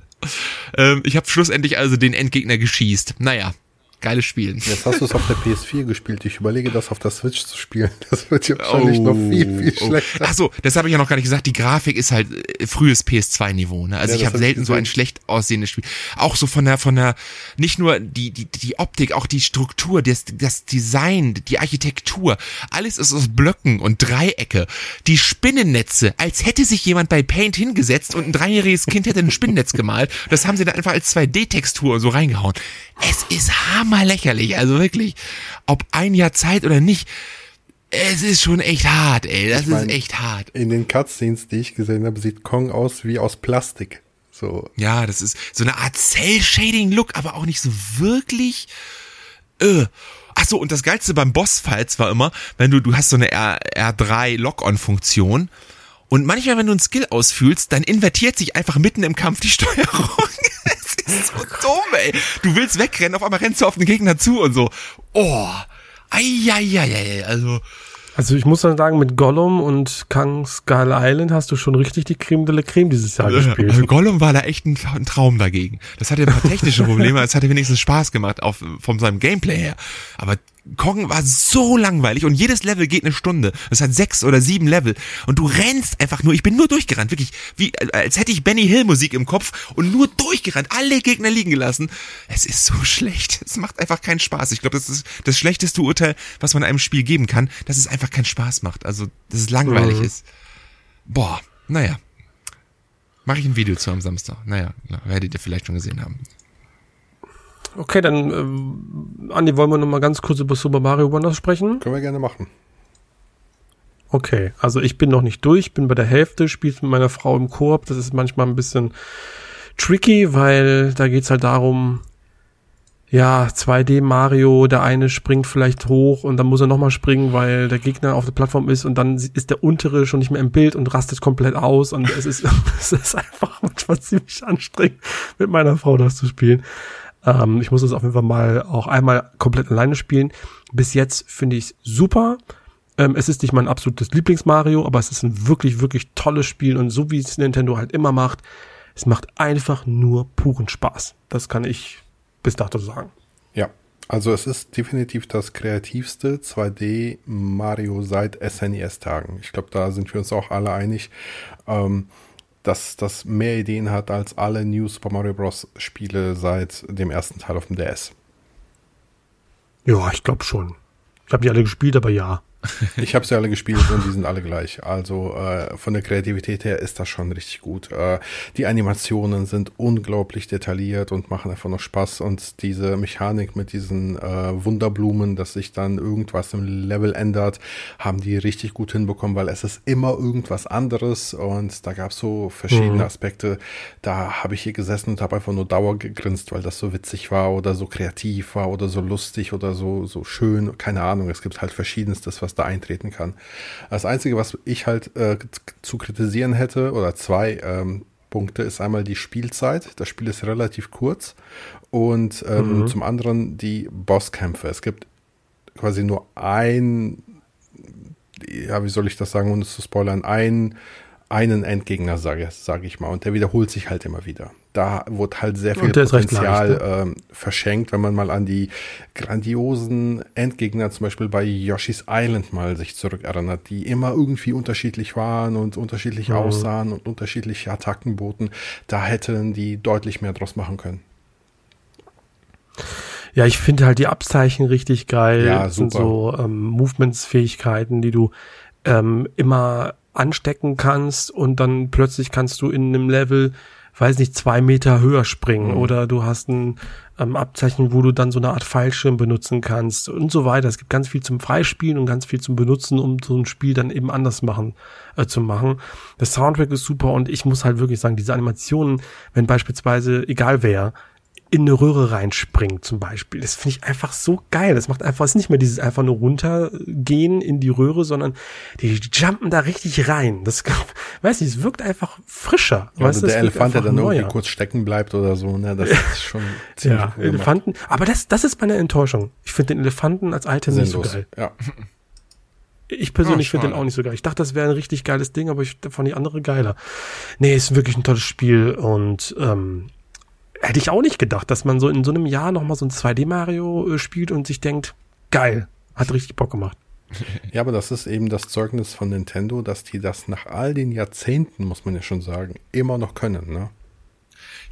ähm, 0.76 1.02
ich 1.04 1.16
habe 1.16 1.28
schlussendlich 1.28 1.78
also 1.78 1.96
den 1.96 2.14
Endgegner 2.14 2.58
geschießt. 2.58 3.16
Naja, 3.18 3.54
geiles 4.04 4.26
Spiel. 4.26 4.54
Jetzt 4.54 4.84
hast 4.84 5.00
du 5.00 5.06
es 5.06 5.12
auf 5.12 5.26
der 5.26 5.36
PS4 5.36 5.84
gespielt. 5.84 6.24
Ich 6.26 6.36
überlege, 6.36 6.70
das 6.70 6.90
auf 6.90 6.98
der 6.98 7.10
Switch 7.10 7.44
zu 7.44 7.56
spielen. 7.56 7.90
Das 8.10 8.30
wird 8.30 8.46
ja 8.48 8.58
wahrscheinlich 8.58 9.00
noch 9.00 9.14
viel, 9.14 9.58
viel 9.58 9.74
oh. 9.80 9.86
schlechter. 9.86 10.26
Ach 10.28 10.34
so, 10.34 10.50
das 10.62 10.76
habe 10.76 10.88
ich 10.88 10.92
ja 10.92 10.98
noch 10.98 11.08
gar 11.08 11.16
nicht 11.16 11.24
gesagt. 11.24 11.46
Die 11.46 11.52
Grafik 11.52 11.96
ist 11.96 12.12
halt 12.12 12.28
äh, 12.60 12.66
frühes 12.66 13.04
PS2-Niveau. 13.04 13.86
Ne? 13.86 13.98
Also 13.98 14.12
Ja, 14.12 14.20
ich 14.20 14.26
habe 14.26 14.34
hab 14.34 14.40
ich 14.40 14.46
selten 14.46 14.64
so 14.64 14.74
ein 14.74 14.84
schlecht 14.84 15.20
aussehendes 15.26 15.70
Spiel. 15.70 15.84
Auch 16.16 16.36
so 16.36 16.46
von 16.46 16.66
der, 16.66 16.76
von 16.76 16.96
der, 16.96 17.16
nicht 17.56 17.78
nur 17.78 17.98
die, 17.98 18.30
die, 18.30 18.44
die 18.44 18.78
Optik, 18.78 19.12
auch 19.12 19.26
die 19.26 19.40
Struktur, 19.40 20.02
das, 20.02 20.24
das 20.32 20.66
Design, 20.66 21.34
die 21.48 21.58
Architektur. 21.58 22.36
Alles 22.70 22.98
ist 22.98 23.12
aus 23.14 23.28
Blöcken 23.28 23.80
und 23.80 23.98
Dreiecke. 23.98 24.66
Die 25.06 25.18
Spinnennetze, 25.18 26.14
als 26.18 26.44
hätte 26.44 26.64
sich 26.64 26.84
jemand 26.84 27.08
bei 27.08 27.22
Paint 27.22 27.56
hingesetzt 27.56 28.14
und 28.14 28.26
ein 28.26 28.32
dreijähriges 28.32 28.86
Kind 28.86 29.06
hätte 29.06 29.20
ein 29.20 29.30
Spinnennetz 29.30 29.72
gemalt. 29.72 30.10
Das 30.28 30.46
haben 30.46 30.58
sie 30.58 30.64
da 30.64 30.72
einfach 30.72 30.92
als 30.92 31.16
2D-Textur 31.16 32.00
so 32.00 32.10
reingehauen. 32.10 32.54
Es 33.00 33.24
ist 33.36 33.50
hammerlächerlich. 33.94 34.56
Also 34.56 34.78
wirklich, 34.78 35.14
ob 35.66 35.84
ein 35.90 36.14
Jahr 36.14 36.32
Zeit 36.32 36.64
oder 36.64 36.80
nicht. 36.80 37.08
Es 37.90 38.22
ist 38.22 38.42
schon 38.42 38.60
echt 38.60 38.86
hart, 38.86 39.24
ey. 39.26 39.48
Das 39.48 39.62
Ich 39.62 39.66
mein, 39.68 39.88
ist 39.88 39.94
echt 39.94 40.18
hart. 40.20 40.50
In 40.50 40.68
den 40.68 40.88
Cutscenes, 40.88 41.48
die 41.48 41.56
ich 41.60 41.74
gesehen 41.74 42.04
habe, 42.04 42.20
sieht 42.20 42.42
Kong 42.42 42.70
aus 42.70 43.04
wie 43.04 43.18
aus 43.18 43.36
Plastik. 43.36 44.02
So. 44.32 44.68
Ja, 44.76 45.06
das 45.06 45.22
ist 45.22 45.36
so 45.52 45.62
eine 45.62 45.76
Art 45.76 45.96
Cell-Shading-Look, 45.96 47.16
aber 47.16 47.34
auch 47.34 47.46
nicht 47.46 47.60
so 47.60 47.70
wirklich. 47.98 48.66
Äh. 49.60 49.86
Ach 50.34 50.44
so, 50.44 50.58
und 50.58 50.72
das 50.72 50.82
Geilste 50.82 51.14
beim 51.14 51.32
Bossfights 51.32 52.00
war 52.00 52.10
immer, 52.10 52.32
wenn 52.58 52.72
du, 52.72 52.80
du 52.80 52.96
hast 52.96 53.10
so 53.10 53.16
eine 53.16 53.30
R, 53.30 53.60
R3 53.76 54.36
Lock-on-Funktion 54.36 55.48
und 56.08 56.26
manchmal, 56.26 56.56
wenn 56.56 56.66
du 56.66 56.72
einen 56.72 56.80
Skill 56.80 57.06
ausfühlst, 57.10 57.72
dann 57.72 57.82
invertiert 57.82 58.36
sich 58.36 58.56
einfach 58.56 58.78
mitten 58.78 59.02
im 59.04 59.14
Kampf 59.14 59.40
die 59.40 59.48
Steuerung. 59.50 60.10
Ist 61.06 61.28
so 61.28 61.44
dumm, 61.62 61.98
ey. 61.98 62.12
Du 62.42 62.54
willst 62.56 62.78
wegrennen, 62.78 63.14
auf 63.14 63.22
einmal 63.22 63.40
rennst 63.40 63.60
du 63.60 63.66
auf 63.66 63.76
den 63.76 63.86
Gegner 63.86 64.18
zu 64.18 64.40
und 64.40 64.54
so. 64.54 64.70
Oh. 65.12 65.48
Eieieiei, 66.10 67.24
also. 67.26 67.60
Also 68.16 68.36
ich 68.36 68.44
muss 68.44 68.60
dann 68.60 68.76
sagen, 68.76 68.98
mit 68.98 69.16
Gollum 69.16 69.60
und 69.60 70.06
Kang 70.08 70.46
Skull 70.46 70.92
Island 70.94 71.32
hast 71.32 71.50
du 71.50 71.56
schon 71.56 71.74
richtig 71.74 72.04
die 72.04 72.14
Creme 72.14 72.46
de 72.46 72.54
la 72.54 72.62
Creme 72.62 72.88
dieses 72.88 73.16
Jahr 73.16 73.30
gespielt. 73.30 73.70
Also 73.70 73.86
Gollum 73.86 74.20
war 74.20 74.32
da 74.32 74.40
echt 74.40 74.66
ein, 74.66 74.78
ein 74.94 75.04
Traum 75.04 75.38
dagegen. 75.38 75.80
Das 75.98 76.12
hatte 76.12 76.22
ein 76.22 76.28
paar 76.28 76.42
technische 76.48 76.84
Probleme, 76.84 77.20
es 77.22 77.34
hatte 77.34 77.50
wenigstens 77.50 77.80
Spaß 77.80 78.12
gemacht 78.12 78.40
auf, 78.40 78.62
von 78.78 79.00
seinem 79.00 79.18
Gameplay 79.18 79.56
her. 79.56 79.74
Aber 80.16 80.36
Kong 80.76 81.10
war 81.10 81.22
so 81.22 81.76
langweilig 81.76 82.24
und 82.24 82.32
jedes 82.34 82.62
Level 82.64 82.86
geht 82.86 83.04
eine 83.04 83.12
Stunde. 83.12 83.52
Es 83.70 83.82
hat 83.82 83.92
sechs 83.92 84.24
oder 84.24 84.40
sieben 84.40 84.66
Level 84.66 84.94
und 85.26 85.38
du 85.38 85.46
rennst 85.46 86.00
einfach 86.00 86.22
nur. 86.22 86.32
Ich 86.32 86.42
bin 86.42 86.56
nur 86.56 86.68
durchgerannt, 86.68 87.10
wirklich, 87.10 87.32
wie 87.56 87.72
als 87.92 88.18
hätte 88.18 88.32
ich 88.32 88.44
Benny 88.44 88.66
Hill 88.66 88.84
Musik 88.84 89.12
im 89.12 89.26
Kopf 89.26 89.72
und 89.74 89.92
nur 89.92 90.08
durchgerannt, 90.08 90.68
alle 90.70 91.00
Gegner 91.02 91.28
liegen 91.30 91.50
gelassen. 91.50 91.90
Es 92.28 92.46
ist 92.46 92.64
so 92.64 92.74
schlecht. 92.84 93.42
Es 93.44 93.58
macht 93.58 93.78
einfach 93.78 94.00
keinen 94.00 94.20
Spaß. 94.20 94.52
Ich 94.52 94.62
glaube, 94.62 94.78
das 94.78 94.88
ist 94.88 95.06
das 95.24 95.38
schlechteste 95.38 95.82
Urteil, 95.82 96.16
was 96.40 96.54
man 96.54 96.64
einem 96.64 96.78
Spiel 96.78 97.02
geben 97.02 97.26
kann, 97.26 97.50
dass 97.66 97.76
es 97.76 97.86
einfach 97.86 98.08
keinen 98.08 98.24
Spaß 98.24 98.62
macht. 98.62 98.86
Also, 98.86 99.08
dass 99.28 99.40
es 99.40 99.50
langweilig 99.50 99.98
Mhm. 99.98 100.04
ist. 100.04 100.24
Boah, 101.04 101.40
naja. 101.68 101.98
Mache 103.26 103.38
ich 103.40 103.44
ein 103.44 103.56
Video 103.56 103.76
zu 103.76 103.90
am 103.90 104.00
Samstag. 104.00 104.38
Naja, 104.46 104.72
werdet 105.04 105.34
ihr 105.34 105.40
vielleicht 105.40 105.66
schon 105.66 105.74
gesehen 105.74 106.00
haben. 106.02 106.20
Okay, 107.76 108.00
dann, 108.00 108.30
ähm, 108.30 109.30
Andi, 109.32 109.56
wollen 109.56 109.70
wir 109.70 109.78
noch 109.78 109.86
mal 109.86 110.00
ganz 110.00 110.22
kurz 110.22 110.40
über 110.40 110.54
Super 110.54 110.80
Mario 110.80 111.10
Wonder 111.10 111.34
sprechen? 111.34 111.80
Können 111.80 111.94
wir 111.94 112.02
gerne 112.02 112.18
machen. 112.18 112.46
Okay, 114.10 114.52
also 114.60 114.80
ich 114.80 114.96
bin 114.96 115.10
noch 115.10 115.22
nicht 115.22 115.44
durch, 115.44 115.74
bin 115.74 115.88
bei 115.88 115.96
der 115.96 116.04
Hälfte, 116.04 116.48
spiele 116.48 116.74
mit 116.82 116.90
meiner 116.90 117.08
Frau 117.08 117.36
im 117.36 117.50
Koop. 117.50 117.86
Das 117.86 117.96
ist 117.96 118.14
manchmal 118.14 118.46
ein 118.46 118.54
bisschen 118.54 118.92
tricky, 119.76 120.32
weil 120.34 120.94
da 120.94 121.08
geht's 121.08 121.30
halt 121.30 121.42
darum, 121.42 122.00
ja, 123.10 123.46
2D 123.46 124.02
Mario, 124.02 124.66
der 124.66 124.82
eine 124.82 125.08
springt 125.08 125.46
vielleicht 125.46 125.86
hoch 125.88 126.24
und 126.24 126.36
dann 126.36 126.46
muss 126.46 126.60
er 126.60 126.66
nochmal 126.66 126.90
springen, 126.90 127.32
weil 127.32 127.68
der 127.68 127.78
Gegner 127.78 128.14
auf 128.14 128.24
der 128.24 128.32
Plattform 128.32 128.68
ist 128.68 128.84
und 128.84 128.96
dann 128.96 129.16
ist 129.16 129.50
der 129.50 129.62
untere 129.62 130.06
schon 130.06 130.18
nicht 130.18 130.30
mehr 130.30 130.40
im 130.40 130.50
Bild 130.50 130.74
und 130.74 130.92
rastet 130.92 131.20
komplett 131.20 131.54
aus 131.54 131.92
und 131.92 132.10
es 132.10 132.26
ist, 132.26 132.44
es 132.78 132.92
ist 132.92 133.14
einfach 133.14 133.62
manchmal 133.62 134.00
ziemlich 134.00 134.42
anstrengend, 134.44 134.98
mit 135.38 135.48
meiner 135.48 135.76
Frau 135.76 135.96
das 135.96 136.16
zu 136.16 136.26
spielen. 136.26 136.64
Ähm, 137.24 137.60
ich 137.60 137.70
muss 137.70 137.82
das 137.82 137.92
auf 137.92 138.02
jeden 138.02 138.14
Fall 138.14 138.22
mal 138.22 138.62
auch 138.62 138.86
einmal 138.86 139.30
komplett 139.38 139.70
alleine 139.70 139.94
spielen. 139.94 140.32
Bis 140.72 140.94
jetzt 140.94 141.28
finde 141.30 141.56
ich 141.56 141.64
es 141.64 141.74
super. 141.82 142.38
Ähm, 142.96 143.16
es 143.16 143.28
ist 143.28 143.42
nicht 143.42 143.52
mein 143.52 143.68
absolutes 143.68 144.10
Lieblings-Mario, 144.12 144.86
aber 144.86 144.98
es 144.98 145.10
ist 145.10 145.22
ein 145.22 145.48
wirklich, 145.48 145.80
wirklich 145.80 146.10
tolles 146.14 146.46
Spiel 146.46 146.76
und 146.76 146.90
so 146.90 147.10
wie 147.10 147.18
es 147.18 147.38
Nintendo 147.38 147.76
halt 147.76 147.92
immer 147.92 148.12
macht, 148.12 148.42
es 148.94 149.06
macht 149.06 149.26
einfach 149.36 149.86
nur 149.86 150.28
puren 150.36 150.68
Spaß. 150.68 151.14
Das 151.28 151.48
kann 151.48 151.64
ich 151.64 152.02
bis 152.42 152.54
dato 152.54 152.78
sagen. 152.78 153.10
Ja, 153.52 153.70
also 154.06 154.32
es 154.32 154.46
ist 154.46 154.76
definitiv 154.76 155.26
das 155.26 155.52
kreativste 155.52 156.36
2D 156.36 157.18
Mario 157.26 158.02
seit 158.02 158.38
SNES-Tagen. 158.40 159.38
Ich 159.42 159.52
glaube, 159.52 159.68
da 159.72 159.90
sind 159.90 160.12
wir 160.14 160.20
uns 160.20 160.32
auch 160.32 160.50
alle 160.50 160.72
einig, 160.72 161.10
ähm, 161.66 162.06
dass 162.64 162.96
das 162.96 163.24
mehr 163.24 163.58
Ideen 163.58 163.90
hat 163.90 164.10
als 164.10 164.36
alle 164.36 164.64
New 164.64 164.88
Super 164.88 165.12
Mario 165.12 165.34
Bros. 165.34 165.68
Spiele 165.76 166.34
seit 166.34 166.84
dem 166.88 167.10
ersten 167.10 167.38
Teil 167.38 167.56
auf 167.56 167.66
dem 167.66 167.76
DS. 167.76 168.12
Ja, 169.84 170.10
ich 170.12 170.24
glaube 170.24 170.42
schon. 170.42 170.74
Ich 171.26 171.32
habe 171.32 171.42
die 171.42 171.50
alle 171.50 171.62
gespielt, 171.62 171.94
aber 171.94 172.10
ja. 172.10 172.42
Ich 172.96 173.14
habe 173.14 173.26
sie 173.26 173.34
alle 173.34 173.48
gespielt 173.48 173.90
und 173.90 174.04
die 174.04 174.10
sind 174.10 174.24
alle 174.24 174.42
gleich. 174.42 174.82
Also 174.82 175.34
äh, 175.34 175.76
von 175.76 175.92
der 175.92 176.02
Kreativität 176.02 176.64
her 176.64 176.78
ist 176.78 177.00
das 177.00 177.08
schon 177.08 177.32
richtig 177.32 177.60
gut. 177.60 177.90
Äh, 177.92 178.18
die 178.56 178.66
Animationen 178.66 179.46
sind 179.46 179.72
unglaublich 179.76 180.46
detailliert 180.46 181.12
und 181.12 181.30
machen 181.30 181.50
einfach 181.50 181.68
noch 181.68 181.80
Spaß. 181.80 182.20
Und 182.20 182.62
diese 182.62 182.96
Mechanik 182.96 183.56
mit 183.56 183.72
diesen 183.72 184.18
äh, 184.18 184.64
Wunderblumen, 184.64 185.36
dass 185.36 185.52
sich 185.52 185.72
dann 185.72 185.98
irgendwas 185.98 186.54
im 186.54 186.88
Level 186.88 187.14
ändert, 187.14 187.60
haben 187.98 188.20
die 188.20 188.36
richtig 188.36 188.74
gut 188.74 188.92
hinbekommen, 188.92 189.36
weil 189.36 189.48
es 189.48 189.64
ist 189.64 189.82
immer 189.84 190.10
irgendwas 190.10 190.66
anderes 190.66 191.34
und 191.34 191.86
da 191.86 191.92
gab 191.92 192.10
es 192.10 192.18
so 192.18 192.48
verschiedene 192.48 192.94
mhm. 192.94 193.00
Aspekte. 193.02 193.58
Da 194.02 194.42
habe 194.42 194.54
ich 194.54 194.62
hier 194.62 194.72
gesessen 194.72 195.10
und 195.10 195.20
habe 195.20 195.36
einfach 195.36 195.52
nur 195.52 195.64
Dauer 195.64 195.98
gegrinst, 195.98 196.52
weil 196.52 196.62
das 196.62 196.78
so 196.78 196.92
witzig 196.92 197.30
war 197.30 197.52
oder 197.52 197.74
so 197.74 197.86
kreativ 197.86 198.54
war 198.54 198.68
oder 198.68 198.88
so 198.88 199.00
lustig 199.00 199.52
oder 199.52 199.74
so, 199.74 200.06
so 200.06 200.24
schön. 200.24 200.76
Keine 200.78 201.02
Ahnung. 201.02 201.30
Es 201.30 201.42
gibt 201.42 201.60
halt 201.60 201.72
verschiedenstes, 201.72 202.42
was 202.42 202.53
da 202.54 202.64
eintreten 202.64 203.10
kann. 203.10 203.34
Das 203.90 204.04
Einzige, 204.04 204.36
was 204.36 204.58
ich 204.64 204.86
halt 204.86 205.16
äh, 205.16 205.38
zu 205.82 205.98
kritisieren 205.98 206.52
hätte, 206.52 206.92
oder 206.92 207.14
zwei 207.14 207.58
ähm, 207.62 208.04
Punkte, 208.30 208.62
ist 208.62 208.80
einmal 208.80 209.04
die 209.04 209.16
Spielzeit. 209.16 209.90
Das 209.96 210.08
Spiel 210.08 210.28
ist 210.28 210.44
relativ 210.44 210.90
kurz. 210.90 211.34
Und 211.90 212.44
ähm, 212.48 212.80
mhm. 212.80 212.86
zum 212.88 213.02
anderen 213.02 213.56
die 213.56 213.88
Bosskämpfe. 213.90 214.68
Es 214.68 214.82
gibt 214.82 215.06
quasi 215.76 216.02
nur 216.02 216.26
ein, 216.34 217.22
ja, 218.48 218.82
wie 218.82 218.88
soll 218.88 219.06
ich 219.06 219.16
das 219.16 219.30
sagen, 219.30 219.52
ohne 219.52 219.64
zu 219.64 219.82
spoilern, 219.82 220.24
ein 220.24 220.76
einen 221.28 221.64
Endgegner, 221.64 222.18
sage 222.18 222.48
sag 222.50 222.84
ich 222.84 223.00
mal. 223.00 223.08
Und 223.08 223.24
der 223.24 223.34
wiederholt 223.34 223.70
sich 223.70 223.90
halt 223.90 224.04
immer 224.04 224.26
wieder. 224.26 224.52
Da 224.74 225.04
wird 225.08 225.40
halt 225.40 225.56
sehr 225.56 225.76
viel 225.76 225.92
Potenzial 225.92 226.68
leicht, 226.68 226.82
ne? 226.82 227.02
ähm, 227.02 227.14
verschenkt, 227.30 227.92
wenn 227.92 228.00
man 228.00 228.14
mal 228.14 228.30
an 228.30 228.44
die 228.44 228.70
grandiosen 229.14 230.24
Endgegner, 230.34 230.90
zum 230.90 231.04
Beispiel 231.04 231.28
bei 231.28 231.44
Yoshi's 231.44 232.04
Island 232.10 232.52
mal 232.52 232.76
sich 232.76 232.96
zurückerinnert, 232.96 233.70
die 233.70 233.86
immer 233.86 234.10
irgendwie 234.10 234.52
unterschiedlich 234.52 235.14
waren 235.14 235.54
und 235.54 235.76
unterschiedlich 235.76 236.30
mhm. 236.30 236.36
aussahen 236.36 236.92
und 236.92 237.06
unterschiedliche 237.06 237.70
Attacken 237.70 238.16
boten. 238.16 238.50
Da 238.88 239.04
hätten 239.04 239.54
die 239.54 239.80
deutlich 239.80 240.20
mehr 240.20 240.32
draus 240.32 240.56
machen 240.56 240.76
können. 240.76 241.00
Ja, 243.34 243.46
ich 243.46 243.58
finde 243.58 243.86
halt 243.86 243.98
die 243.98 244.06
Abzeichen 244.06 244.66
richtig 244.66 245.06
geil. 245.06 245.46
Ja, 245.46 245.68
super. 245.68 245.72
Sind 245.72 245.92
so 245.92 246.36
ähm, 246.38 246.64
Movements-Fähigkeiten, 246.66 248.02
die 248.02 248.10
du 248.10 248.30
ähm, 248.84 249.28
immer 249.36 249.94
anstecken 250.12 250.76
kannst 250.76 251.30
und 251.30 251.60
dann 251.60 251.90
plötzlich 251.90 252.30
kannst 252.30 252.62
du 252.62 252.70
in 252.70 252.94
einem 252.94 253.10
Level, 253.10 253.52
weiß 253.96 254.18
nicht, 254.18 254.34
zwei 254.34 254.60
Meter 254.60 255.00
höher 255.00 255.24
springen 255.24 255.72
mhm. 255.72 255.76
oder 255.76 256.06
du 256.06 256.24
hast 256.24 256.48
ein 256.48 256.76
ähm, 257.18 257.36
Abzeichen, 257.36 257.92
wo 257.92 258.02
du 258.02 258.12
dann 258.12 258.32
so 258.32 258.38
eine 258.38 258.50
Art 258.50 258.64
Fallschirm 258.64 259.16
benutzen 259.16 259.60
kannst 259.60 260.08
und 260.08 260.32
so 260.32 260.44
weiter. 260.44 260.68
Es 260.68 260.78
gibt 260.78 260.90
ganz 260.90 261.08
viel 261.08 261.22
zum 261.22 261.40
Freispielen 261.40 261.98
und 261.98 262.06
ganz 262.06 262.24
viel 262.24 262.40
zum 262.40 262.56
Benutzen, 262.56 262.98
um 262.98 263.18
so 263.24 263.36
ein 263.36 263.46
Spiel 263.46 263.74
dann 263.74 263.90
eben 263.90 264.10
anders 264.10 264.42
machen 264.42 264.74
äh, 265.16 265.26
zu 265.26 265.40
machen. 265.40 265.80
Der 266.18 266.26
Soundtrack 266.26 266.70
ist 266.72 266.84
super 266.84 267.12
und 267.12 267.28
ich 267.28 267.44
muss 267.44 267.64
halt 267.64 267.78
wirklich 267.78 268.00
sagen, 268.00 268.16
diese 268.16 268.34
Animationen, 268.34 269.00
wenn 269.32 269.46
beispielsweise 269.46 270.26
egal 270.28 270.62
wer 270.62 270.92
in 271.54 271.60
eine 271.60 271.72
Röhre 271.72 272.10
reinspringt 272.10 272.84
zum 272.84 272.98
Beispiel. 272.98 273.40
Das 273.40 273.54
finde 273.54 273.76
ich 273.78 273.84
einfach 273.84 274.12
so 274.12 274.42
geil. 274.50 274.74
Das 274.74 274.88
macht 274.88 275.04
einfach, 275.04 275.24
es 275.24 275.30
ist 275.30 275.34
nicht 275.36 275.50
mehr 275.50 275.58
dieses 275.58 275.78
einfach 275.78 276.02
nur 276.02 276.16
runtergehen 276.16 277.40
in 277.40 277.60
die 277.60 277.68
Röhre, 277.68 278.04
sondern 278.04 278.34
die 278.80 278.98
jumpen 279.12 279.50
da 279.50 279.60
richtig 279.60 280.08
rein. 280.08 280.42
Das, 280.42 280.64
weiß 281.22 281.42
nicht, 281.42 281.50
es 281.50 281.62
wirkt 281.62 281.80
einfach 281.80 282.18
frischer. 282.26 282.90
Ja, 282.96 283.04
weißt, 283.04 283.22
also 283.22 283.26
der 283.28 283.36
Elefant, 283.36 283.72
der 283.72 283.82
dann 283.82 283.94
neuer. 283.94 284.14
irgendwie 284.14 284.32
kurz 284.32 284.48
stecken 284.48 284.84
bleibt 284.84 285.14
oder 285.14 285.36
so, 285.36 285.56
ne, 285.56 285.76
das 285.76 285.90
ist 286.12 286.24
schon 286.24 286.42
ziemlich 286.74 287.00
Ja, 287.00 287.14
cool 287.16 287.24
Elefanten, 287.24 287.74
aber 287.88 288.04
das, 288.04 288.26
das 288.26 288.42
ist 288.42 288.60
meine 288.60 288.74
Enttäuschung. 288.74 289.30
Ich 289.44 289.52
finde 289.52 289.74
den 289.74 289.82
Elefanten 289.82 290.34
als 290.34 290.46
Item 290.46 290.74
Sinnlos. 290.74 290.94
nicht 290.96 291.04
so 291.04 291.12
geil. 291.12 291.26
Ja. 291.38 291.52
Ich 292.88 293.14
persönlich 293.14 293.46
oh, 293.46 293.50
finde 293.52 293.68
den 293.68 293.74
auch 293.74 293.84
nicht 293.84 293.94
so 293.94 294.02
geil. 294.02 294.14
Ich 294.14 294.22
dachte, 294.22 294.42
das 294.42 294.56
wäre 294.56 294.70
ein 294.70 294.74
richtig 294.74 295.04
geiles 295.04 295.30
Ding, 295.30 295.50
aber 295.50 295.62
ich 295.62 295.76
fand 295.88 296.08
die 296.08 296.14
andere 296.14 296.42
geiler. 296.42 296.74
Nee, 297.38 297.54
ist 297.54 297.76
wirklich 297.76 297.96
ein 297.96 298.02
tolles 298.02 298.22
Spiel 298.22 298.72
und 298.72 299.36
ähm, 299.38 299.86
hätte 300.64 300.78
ich 300.78 300.90
auch 300.90 301.02
nicht 301.02 301.18
gedacht, 301.18 301.50
dass 301.50 301.64
man 301.64 301.80
so 301.80 301.88
in 301.88 302.04
so 302.04 302.10
einem 302.10 302.26
Jahr 302.26 302.52
nochmal 302.52 302.76
so 302.76 302.86
ein 302.86 302.90
2D-Mario 302.90 303.94
äh, 303.94 303.98
spielt 303.98 304.30
und 304.30 304.46
sich 304.46 304.60
denkt, 304.60 304.94
geil, 305.30 305.68
hat 305.94 306.12
richtig 306.12 306.36
Bock 306.36 306.50
gemacht. 306.50 306.76
Ja, 307.52 307.60
aber 307.60 307.70
das 307.70 307.90
ist 307.92 308.06
eben 308.06 308.28
das 308.28 308.48
Zeugnis 308.48 308.92
von 308.92 309.10
Nintendo, 309.10 309.62
dass 309.62 309.84
die 309.84 310.00
das 310.00 310.26
nach 310.26 310.46
all 310.46 310.74
den 310.74 310.90
Jahrzehnten, 310.90 311.64
muss 311.64 311.84
man 311.84 311.94
ja 311.94 312.02
schon 312.02 312.22
sagen, 312.22 312.54
immer 312.72 312.98
noch 312.98 313.14
können, 313.14 313.52
ne? 313.52 313.70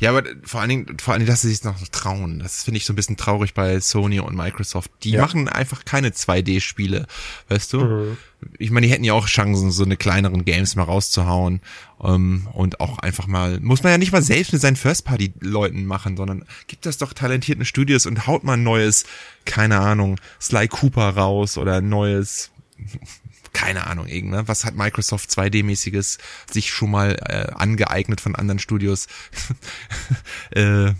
Ja, 0.02 0.10
aber 0.10 0.24
vor 0.42 0.60
allen 0.60 0.68
Dingen, 0.68 0.98
vor 0.98 1.12
allen 1.14 1.20
Dingen, 1.20 1.30
dass 1.30 1.42
sie 1.42 1.48
sich 1.48 1.62
noch 1.62 1.78
trauen. 1.92 2.40
Das 2.40 2.64
finde 2.64 2.78
ich 2.78 2.84
so 2.84 2.92
ein 2.92 2.96
bisschen 2.96 3.16
traurig 3.16 3.54
bei 3.54 3.78
Sony 3.78 4.18
und 4.18 4.34
Microsoft. 4.34 4.90
Die 5.04 5.12
ja. 5.12 5.20
machen 5.20 5.48
einfach 5.48 5.84
keine 5.84 6.08
2D-Spiele, 6.08 7.06
weißt 7.48 7.72
du? 7.72 7.84
Mhm. 7.84 8.16
Ich 8.58 8.72
meine, 8.72 8.88
die 8.88 8.92
hätten 8.92 9.04
ja 9.04 9.12
auch 9.12 9.28
Chancen, 9.28 9.70
so 9.70 9.84
eine 9.84 9.96
kleineren 9.96 10.44
Games 10.44 10.74
mal 10.74 10.82
rauszuhauen 10.82 11.60
ähm, 12.02 12.48
und 12.52 12.80
auch 12.80 12.98
einfach 12.98 13.28
mal, 13.28 13.60
muss 13.60 13.84
man 13.84 13.92
ja 13.92 13.98
nicht 13.98 14.10
mal 14.10 14.22
selbst 14.22 14.52
mit 14.52 14.60
seinen 14.60 14.74
First-Party-Leuten 14.74 15.86
machen, 15.86 16.16
sondern 16.16 16.46
gibt 16.66 16.84
das 16.84 16.98
doch 16.98 17.12
talentierten 17.12 17.64
Studios 17.64 18.04
und 18.04 18.26
haut 18.26 18.42
mal 18.42 18.54
ein 18.54 18.64
neues, 18.64 19.04
keine 19.44 19.78
Ahnung, 19.78 20.18
Sly 20.40 20.66
Cooper 20.66 21.10
raus 21.10 21.56
oder 21.56 21.76
ein 21.76 21.88
neues 21.88 22.50
keine 23.62 23.86
Ahnung, 23.86 24.06
irgend, 24.08 24.48
Was 24.48 24.64
hat 24.64 24.74
Microsoft 24.74 25.30
2D-mäßiges 25.30 26.18
sich 26.50 26.70
schon 26.70 26.90
mal 26.90 27.16
äh, 27.28 27.52
angeeignet 27.54 28.20
von 28.20 28.34
anderen 28.34 28.58
Studios? 28.58 29.06
äh, 30.50 30.92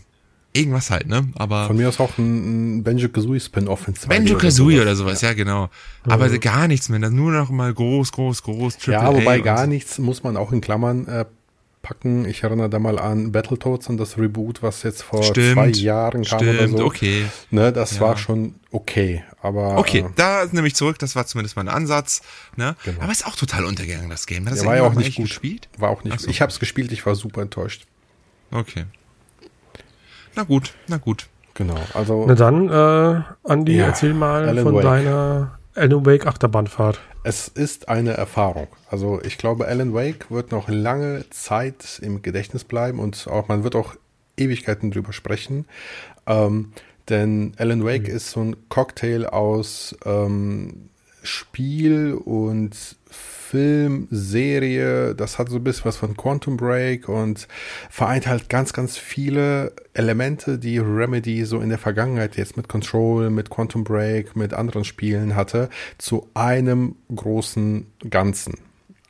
irgendwas 0.53 0.91
halt, 0.91 1.09
ne? 1.09 1.29
Aber 1.35 1.67
von 1.67 1.77
mir 1.77 1.89
aus 1.89 1.99
auch 1.99 2.17
ein, 2.19 2.79
ein 2.79 2.83
Benjo 2.85 3.09
Kazooie 3.09 3.41
Spin-off 3.41 3.89
in 3.89 3.95
2D 3.95 4.09
Benjo 4.09 4.39
Kazooie 4.39 4.81
oder 4.81 4.95
sowas, 4.95 5.23
ja, 5.23 5.31
ja 5.31 5.35
genau. 5.35 5.71
Aber 6.05 6.29
mhm. 6.29 6.41
gar 6.41 6.69
nichts 6.69 6.89
mehr, 6.89 6.99
nur 7.11 7.33
noch 7.33 7.51
mal 7.51 7.75
groß, 7.75 8.13
groß, 8.13 8.43
groß. 8.45 8.79
Triple 8.79 8.93
ja, 8.93 9.13
wobei 9.13 9.41
gar 9.41 9.67
nichts 9.67 9.99
muss 9.99 10.23
man 10.23 10.37
auch 10.37 10.53
in 10.53 10.61
Klammern 10.61 11.07
äh, 11.09 11.25
packen. 11.83 12.25
Ich 12.25 12.45
erinnere 12.45 12.71
da 12.71 12.79
mal 12.79 12.99
an 12.99 13.33
Battletoads 13.33 13.89
und 13.89 13.99
das 13.99 14.17
Reboot, 14.17 14.63
was 14.63 14.83
jetzt 14.85 15.03
vor 15.03 15.23
stimmt, 15.23 15.55
zwei 15.55 15.69
Jahren 15.69 16.25
kam 16.25 16.39
stimmt, 16.41 16.61
oder 16.61 16.69
so. 16.69 16.85
okay. 16.85 17.27
Ne, 17.51 17.73
das 17.73 17.97
ja. 17.97 18.01
war 18.01 18.17
schon 18.17 18.55
okay, 18.71 19.25
aber. 19.43 19.77
Okay, 19.79 19.99
äh, 19.99 20.05
da 20.17 20.47
nehme 20.51 20.67
ich 20.67 20.75
zurück, 20.75 20.99
das 20.99 21.15
war 21.17 21.27
zumindest 21.27 21.57
mein 21.57 21.69
Ansatz. 21.69 22.23
Ne? 22.57 22.77
Genau. 22.85 23.03
Aber 23.03 23.13
ist 23.13 23.27
auch 23.27 23.37
total 23.37 23.65
untergegangen, 23.65 24.09
das 24.09 24.27
Game. 24.27 24.47
Das 24.47 24.63
ja, 24.63 24.67
war 24.67 24.77
ja 24.77 24.83
auch 24.83 24.95
nicht 24.95 25.17
gut. 25.17 25.27
gespielt. 25.27 25.69
War 25.77 25.91
auch 25.91 26.05
nicht. 26.05 26.21
So. 26.21 26.31
Ich 26.31 26.41
habe 26.41 26.51
es 26.51 26.61
gespielt, 26.61 26.93
ich 26.93 27.05
war 27.05 27.15
super 27.15 27.43
enttäuscht. 27.43 27.87
Okay. 28.51 28.85
Na 30.35 30.45
gut, 30.45 30.75
na 30.87 30.97
gut. 30.97 31.27
Genau, 31.55 31.79
also. 31.93 32.25
Na 32.27 32.35
dann, 32.35 32.69
äh, 32.69 33.23
Andi, 33.45 33.77
ja, 33.77 33.87
erzähl 33.87 34.15
mal 34.15 34.49
Alan 34.49 34.65
von 34.65 34.75
Wake. 34.77 34.83
deiner 34.83 35.59
Alan 35.75 36.05
Wake 36.05 36.27
Achterbahnfahrt. 36.27 37.01
Es 37.25 37.49
ist 37.49 37.89
eine 37.89 38.13
Erfahrung. 38.13 38.69
Also 38.91 39.21
ich 39.23 39.39
glaube, 39.39 39.67
Alan 39.67 39.95
Wake 39.95 40.31
wird 40.31 40.53
noch 40.53 40.69
lange 40.69 41.25
Zeit 41.31 42.01
im 42.03 42.21
Gedächtnis 42.21 42.65
bleiben 42.65 42.99
und 42.99 43.27
auch 43.29 43.49
man 43.49 43.65
wird 43.65 43.75
auch 43.77 43.95
Ewigkeiten 44.37 44.91
drüber 44.91 45.13
sprechen. 45.13 45.67
Ähm, 46.27 46.73
denn 47.09 47.53
Alan 47.57 47.85
Wake 47.85 48.09
mhm. 48.09 48.17
ist 48.17 48.31
so 48.31 48.41
ein 48.41 48.57
Cocktail 48.69 49.27
aus 49.27 49.97
ähm, 50.05 50.91
Spiel 51.23 52.15
und 52.15 52.75
Film, 53.11 53.42
Serie, 53.53 55.15
das 55.15 55.39
hat 55.39 55.49
so 55.49 55.57
ein 55.57 55.65
bisschen 55.65 55.85
was 55.85 55.97
von 55.97 56.17
Quantum 56.17 56.57
Break 56.57 57.09
und 57.09 57.49
vereint 57.91 58.27
halt 58.27 58.49
ganz, 58.49 58.73
ganz 58.73 58.97
viele 58.97 59.73
Elemente, 59.95 60.59
die 60.59 60.79
Remedy 60.79 61.45
so 61.45 61.61
in 61.61 61.69
der 61.69 61.79
Vergangenheit 61.79 62.37
jetzt 62.37 62.57
mit 62.57 62.69
Control, 62.69 63.31
mit 63.31 63.51
Quantum 63.51 63.85
Break, 63.85 64.37
mit 64.37 64.55
anderen 64.55 64.85
Spielen 64.85 65.37
hatte, 65.37 65.69
zu 65.99 66.29
einem 66.35 66.97
großen 67.15 67.87
Ganzen. 68.09 68.55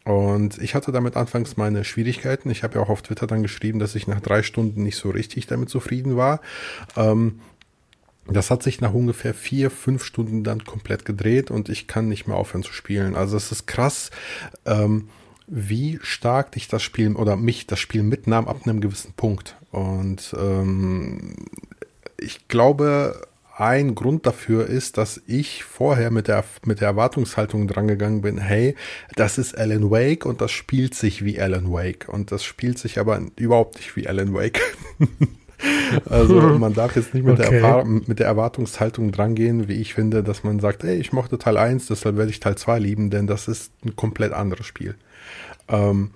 Und 0.05 0.61
ich 0.61 0.75
hatte 0.75 0.91
damit 0.91 1.17
anfangs 1.17 1.57
meine 1.57 1.85
Schwierigkeiten. 1.85 2.51
Ich 2.51 2.65
habe 2.65 2.75
ja 2.75 2.81
auch 2.81 2.89
auf 2.89 3.03
Twitter 3.03 3.29
dann 3.29 3.43
geschrieben, 3.43 3.79
dass 3.79 3.95
ich 3.95 4.09
nach 4.09 4.21
drei 4.21 4.43
Stunden 4.43 4.83
nicht 4.83 4.97
so 4.97 5.11
richtig 5.11 5.47
damit 5.47 5.69
zufrieden 5.69 6.17
war. 6.17 6.41
Ähm, 6.97 7.41
das 8.27 8.51
hat 8.51 8.63
sich 8.63 8.81
nach 8.81 8.95
ungefähr 8.95 9.35
vier, 9.35 9.71
fünf 9.71 10.05
Stunden 10.05 10.45
dann 10.45 10.65
komplett 10.65 11.05
gedreht 11.05 11.51
und 11.51 11.69
ich 11.69 11.89
kann 11.89 12.09
nicht 12.09 12.27
mehr 12.27 12.37
aufhören 12.37 12.63
zu 12.63 12.73
spielen. 12.73 13.17
Also 13.17 13.37
es 13.37 13.51
ist 13.51 13.67
krass, 13.67 14.11
ähm, 14.65 15.09
wie 15.47 15.99
stark 16.03 16.53
dich 16.53 16.69
das 16.69 16.83
Spiel 16.83 17.15
oder 17.15 17.37
mich 17.37 17.67
das 17.67 17.81
Spiel 17.81 18.03
mitnahm 18.03 18.49
ab 18.49 18.61
einem 18.65 18.81
gewissen 18.81 19.13
Punkt. 19.15 19.57
Und 19.71 20.35
ähm, 20.39 21.35
ich 22.17 22.47
glaube, 22.47 23.21
ein 23.57 23.95
Grund 23.95 24.27
dafür 24.27 24.67
ist, 24.67 24.97
dass 24.99 25.21
ich 25.27 25.65
vorher 25.65 26.11
mit 26.11 26.29
der, 26.29 26.45
mit 26.65 26.81
der 26.81 26.89
Erwartungshaltung 26.89 27.69
drangegangen 27.69 28.23
bin, 28.23 28.39
hey, 28.39 28.77
das 29.15 29.37
ist 29.37 29.57
Alan 29.57 29.91
Wake 29.91 30.25
und 30.25 30.41
das 30.41 30.53
spielt 30.53 30.95
sich 30.95 31.25
wie 31.25 31.41
Alan 31.41 31.71
Wake. 31.71 32.09
Und 32.09 32.33
das 32.33 32.45
spielt 32.45 32.79
sich 32.79 32.99
aber 32.99 33.21
überhaupt 33.37 33.77
nicht 33.77 33.95
wie 33.97 34.07
Alan 34.09 34.33
Wake. 34.33 34.61
Also 36.09 36.41
man 36.59 36.75
darf 36.75 36.97
jetzt 36.97 37.15
nicht 37.15 37.25
mit, 37.25 37.39
okay. 37.39 37.61
der 37.61 37.85
mit 37.85 38.19
der 38.19 38.27
Erwartungshaltung 38.27 39.13
drangehen, 39.13 39.69
wie 39.69 39.75
ich 39.75 39.95
finde, 39.95 40.23
dass 40.23 40.45
man 40.45 40.61
sagt, 40.61 40.85
ey, 40.85 40.97
ich 40.97 41.13
mochte 41.13 41.39
Teil 41.39 41.57
1, 41.57 41.87
deshalb 41.87 42.17
werde 42.17 42.31
ich 42.31 42.41
Teil 42.41 42.57
2 42.57 42.79
lieben, 42.79 43.11
denn 43.11 43.27
das 43.27 43.49
ist 43.49 43.73
ein 43.85 43.95
komplett 43.95 44.33
anderes 44.33 44.67
Spiel. 44.67 44.95
Ähm, 45.69 46.11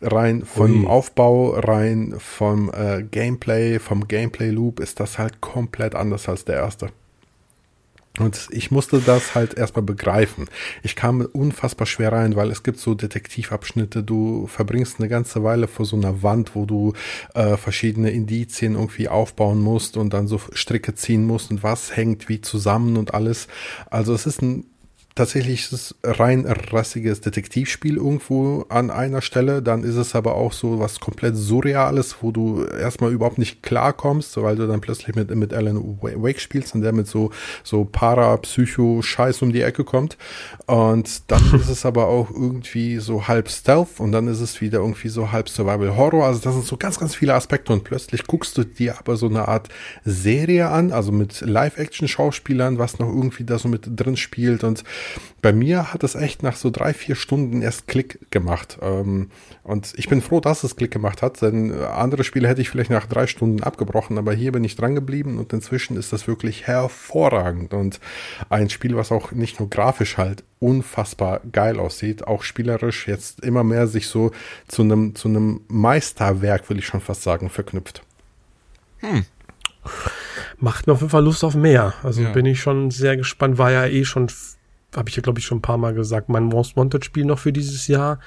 rein 0.00 0.44
vom 0.44 0.84
Ui. 0.84 0.86
Aufbau, 0.86 1.50
rein 1.50 2.14
vom 2.18 2.70
äh, 2.70 3.02
Gameplay, 3.02 3.78
vom 3.78 4.06
Gameplay-Loop 4.06 4.80
ist 4.80 5.00
das 5.00 5.18
halt 5.18 5.40
komplett 5.40 5.94
anders 5.94 6.28
als 6.28 6.44
der 6.44 6.56
erste. 6.56 6.88
Und 8.20 8.46
ich 8.50 8.70
musste 8.70 9.00
das 9.00 9.34
halt 9.34 9.54
erstmal 9.54 9.82
begreifen. 9.82 10.46
Ich 10.84 10.94
kam 10.94 11.20
unfassbar 11.20 11.84
schwer 11.86 12.12
rein, 12.12 12.36
weil 12.36 12.52
es 12.52 12.62
gibt 12.62 12.78
so 12.78 12.94
Detektivabschnitte, 12.94 14.04
du 14.04 14.46
verbringst 14.46 15.00
eine 15.00 15.08
ganze 15.08 15.42
Weile 15.42 15.66
vor 15.66 15.84
so 15.84 15.96
einer 15.96 16.22
Wand, 16.22 16.54
wo 16.54 16.64
du 16.64 16.92
äh, 17.34 17.56
verschiedene 17.56 18.10
Indizien 18.12 18.74
irgendwie 18.74 19.08
aufbauen 19.08 19.60
musst 19.60 19.96
und 19.96 20.14
dann 20.14 20.28
so 20.28 20.40
Stricke 20.52 20.94
ziehen 20.94 21.26
musst 21.26 21.50
und 21.50 21.64
was 21.64 21.96
hängt 21.96 22.28
wie 22.28 22.40
zusammen 22.40 22.96
und 22.96 23.14
alles. 23.14 23.48
Also 23.90 24.14
es 24.14 24.26
ist 24.26 24.42
ein 24.42 24.64
tatsächlich 25.14 25.64
ist 25.64 25.72
es 25.72 25.94
rein 26.02 26.44
rassiges 26.46 27.20
Detektivspiel 27.20 27.96
irgendwo 27.96 28.66
an 28.68 28.90
einer 28.90 29.22
Stelle. 29.22 29.62
Dann 29.62 29.84
ist 29.84 29.94
es 29.94 30.14
aber 30.14 30.34
auch 30.34 30.52
so 30.52 30.80
was 30.80 30.98
komplett 30.98 31.36
Surreales, 31.36 32.16
wo 32.20 32.32
du 32.32 32.64
erstmal 32.64 33.12
überhaupt 33.12 33.38
nicht 33.38 33.62
klarkommst, 33.62 34.36
weil 34.42 34.56
du 34.56 34.66
dann 34.66 34.80
plötzlich 34.80 35.14
mit, 35.14 35.32
mit 35.34 35.54
Alan 35.54 35.98
Wake 36.00 36.40
spielst 36.40 36.74
und 36.74 36.80
der 36.80 36.92
mit 36.92 37.06
so, 37.06 37.30
so 37.62 37.84
Para-Psycho-Scheiß 37.84 39.42
um 39.42 39.52
die 39.52 39.62
Ecke 39.62 39.84
kommt. 39.84 40.18
Und 40.66 41.30
dann 41.30 41.42
ist 41.60 41.68
es 41.68 41.86
aber 41.86 42.08
auch 42.08 42.30
irgendwie 42.30 42.98
so 42.98 43.28
halb 43.28 43.48
Stealth 43.48 44.00
und 44.00 44.10
dann 44.10 44.26
ist 44.26 44.40
es 44.40 44.60
wieder 44.60 44.80
irgendwie 44.80 45.08
so 45.08 45.30
halb 45.30 45.48
Survival 45.48 45.96
Horror. 45.96 46.26
Also 46.26 46.40
das 46.40 46.54
sind 46.54 46.66
so 46.66 46.76
ganz, 46.76 46.98
ganz 46.98 47.14
viele 47.14 47.34
Aspekte 47.34 47.72
und 47.72 47.84
plötzlich 47.84 48.26
guckst 48.26 48.58
du 48.58 48.64
dir 48.64 48.98
aber 48.98 49.16
so 49.16 49.26
eine 49.26 49.46
Art 49.46 49.68
Serie 50.04 50.70
an, 50.70 50.90
also 50.90 51.12
mit 51.12 51.40
Live-Action-Schauspielern, 51.40 52.78
was 52.78 52.98
noch 52.98 53.08
irgendwie 53.08 53.44
da 53.44 53.58
so 53.60 53.68
mit 53.68 53.82
drin 53.86 54.16
spielt 54.16 54.64
und 54.64 54.82
bei 55.42 55.52
mir 55.52 55.92
hat 55.92 56.02
es 56.04 56.14
echt 56.14 56.42
nach 56.42 56.56
so 56.56 56.70
drei, 56.70 56.94
vier 56.94 57.16
Stunden 57.16 57.60
erst 57.60 57.86
Klick 57.86 58.30
gemacht. 58.30 58.78
Ähm, 58.80 59.30
und 59.62 59.92
ich 59.96 60.08
bin 60.08 60.22
froh, 60.22 60.40
dass 60.40 60.64
es 60.64 60.76
Klick 60.76 60.90
gemacht 60.90 61.22
hat, 61.22 61.42
denn 61.42 61.72
andere 61.72 62.24
Spiele 62.24 62.48
hätte 62.48 62.60
ich 62.60 62.70
vielleicht 62.70 62.90
nach 62.90 63.06
drei 63.06 63.26
Stunden 63.26 63.62
abgebrochen, 63.62 64.16
aber 64.16 64.32
hier 64.32 64.52
bin 64.52 64.64
ich 64.64 64.76
dran 64.76 64.94
geblieben 64.94 65.38
und 65.38 65.52
inzwischen 65.52 65.96
ist 65.96 66.12
das 66.12 66.26
wirklich 66.26 66.66
hervorragend 66.66 67.74
und 67.74 68.00
ein 68.48 68.70
Spiel, 68.70 68.96
was 68.96 69.12
auch 69.12 69.32
nicht 69.32 69.60
nur 69.60 69.68
grafisch 69.68 70.16
halt 70.16 70.44
unfassbar 70.60 71.40
geil 71.52 71.78
aussieht, 71.78 72.26
auch 72.26 72.42
spielerisch 72.42 73.06
jetzt 73.06 73.40
immer 73.40 73.64
mehr 73.64 73.86
sich 73.86 74.06
so 74.06 74.30
zu 74.66 74.82
einem 74.82 75.14
zu 75.14 75.28
einem 75.28 75.60
Meisterwerk, 75.68 76.70
will 76.70 76.78
ich 76.78 76.86
schon 76.86 77.02
fast 77.02 77.22
sagen, 77.22 77.50
verknüpft. 77.50 78.02
Hm. 79.00 79.26
Macht 80.58 80.86
mir 80.86 80.94
auf 80.94 81.00
jeden 81.00 81.10
Fall 81.10 81.24
Lust 81.24 81.44
auf 81.44 81.54
mehr. 81.54 81.94
Also 82.02 82.22
ja. 82.22 82.32
bin 82.32 82.46
ich 82.46 82.60
schon 82.60 82.90
sehr 82.90 83.16
gespannt. 83.16 83.58
War 83.58 83.70
ja 83.70 83.86
eh 83.86 84.04
schon 84.04 84.28
habe 84.96 85.08
ich 85.08 85.16
ja, 85.16 85.22
glaube 85.22 85.38
ich, 85.38 85.46
schon 85.46 85.58
ein 85.58 85.62
paar 85.62 85.78
Mal 85.78 85.94
gesagt, 85.94 86.28
mein 86.28 86.44
Most 86.44 86.76
Wanted 86.76 87.04
Spiel 87.04 87.24
noch 87.24 87.38
für 87.38 87.52
dieses 87.52 87.86
Jahr. 87.86 88.20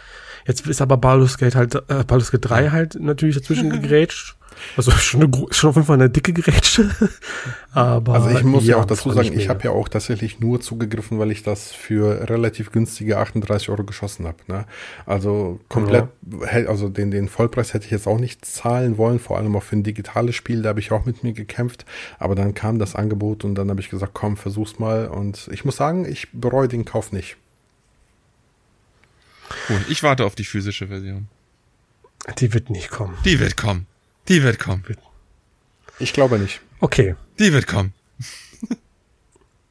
Jetzt 0.46 0.66
ist 0.68 0.82
aber 0.82 0.98
Baldur's 0.98 1.38
Gate 1.38 1.56
halt, 1.56 1.76
äh, 1.76 2.04
Baldur's 2.06 2.32
Gate 2.32 2.50
3 2.50 2.70
halt 2.70 2.98
natürlich 3.00 3.36
dazwischen 3.36 3.70
gegrätscht. 3.82 4.36
Also 4.76 4.92
schon, 4.92 5.24
eine, 5.24 5.46
schon 5.52 5.70
auf 5.70 5.76
jeden 5.76 5.86
Fall 5.86 5.96
eine 5.96 6.10
dicke 6.10 6.34
Grätsche. 6.34 6.90
Aber 7.72 8.14
also 8.14 8.30
ich 8.30 8.44
muss 8.44 8.66
ja, 8.66 8.78
auch 8.78 8.86
dazu 8.86 9.12
sagen, 9.12 9.38
ich 9.38 9.50
habe 9.50 9.64
ja 9.64 9.72
auch 9.72 9.88
tatsächlich 9.88 10.40
nur 10.40 10.62
zugegriffen, 10.62 11.20
weil 11.20 11.32
ich 11.32 11.44
das 11.44 11.72
für 11.72 12.30
relativ 12.30 12.72
günstige 12.72 13.18
38 13.18 13.70
Euro 13.70 13.84
geschossen 13.84 14.26
habe. 14.26 14.38
Ne? 14.48 14.66
Also 15.06 15.60
komplett, 15.70 16.08
ja. 16.42 16.68
also 16.68 16.90
den, 16.90 17.12
den 17.12 17.30
Vollpreis 17.30 17.74
hätte 17.74 17.86
ich 17.86 17.92
jetzt 17.92 18.08
auch 18.08 18.20
nicht 18.20 18.46
zahlen 18.46 18.98
wollen, 18.98 19.20
vor 19.20 19.38
allem 19.38 19.56
auch 19.56 19.64
für 19.64 19.76
ein 19.76 19.84
digitales 19.84 20.36
Spiel, 20.36 20.62
da 20.62 20.70
habe 20.70 20.80
ich 20.80 20.92
auch 20.92 21.06
mit 21.06 21.24
mir 21.24 21.34
gekämpft. 21.34 21.86
Aber 22.20 22.36
dann 22.36 22.54
kam 22.54 22.80
das 22.80 22.96
Angebot 22.96 23.44
und 23.44 23.56
dann 23.56 23.70
habe 23.70 23.80
ich 23.80 23.90
gesagt, 23.90 24.14
komm, 24.14 24.38
versuch's 24.38 24.80
mal. 24.80 25.08
Und 25.08 25.50
ich 25.52 25.66
muss 25.66 25.76
sagen, 25.76 26.06
ich 26.06 26.30
bereue 26.32 26.68
den 26.68 26.86
Kauf 26.86 27.12
nicht. 27.12 27.38
Cool. 29.70 29.80
Ich 29.90 30.04
warte 30.04 30.26
auf 30.26 30.36
die 30.36 30.44
physische 30.44 30.88
Version. 30.88 31.28
Die 32.40 32.54
wird 32.54 32.70
nicht 32.70 32.90
kommen. 32.90 33.18
Die 33.24 33.40
wird 33.40 33.56
kommen. 33.56 33.86
Die 34.28 34.44
wird 34.44 34.60
kommen. 34.60 34.84
Ich 36.00 36.14
glaube 36.14 36.40
nicht. 36.40 36.62
Okay. 36.80 37.16
Die 37.40 37.54
wird 37.54 37.68
kommen. 37.68 37.94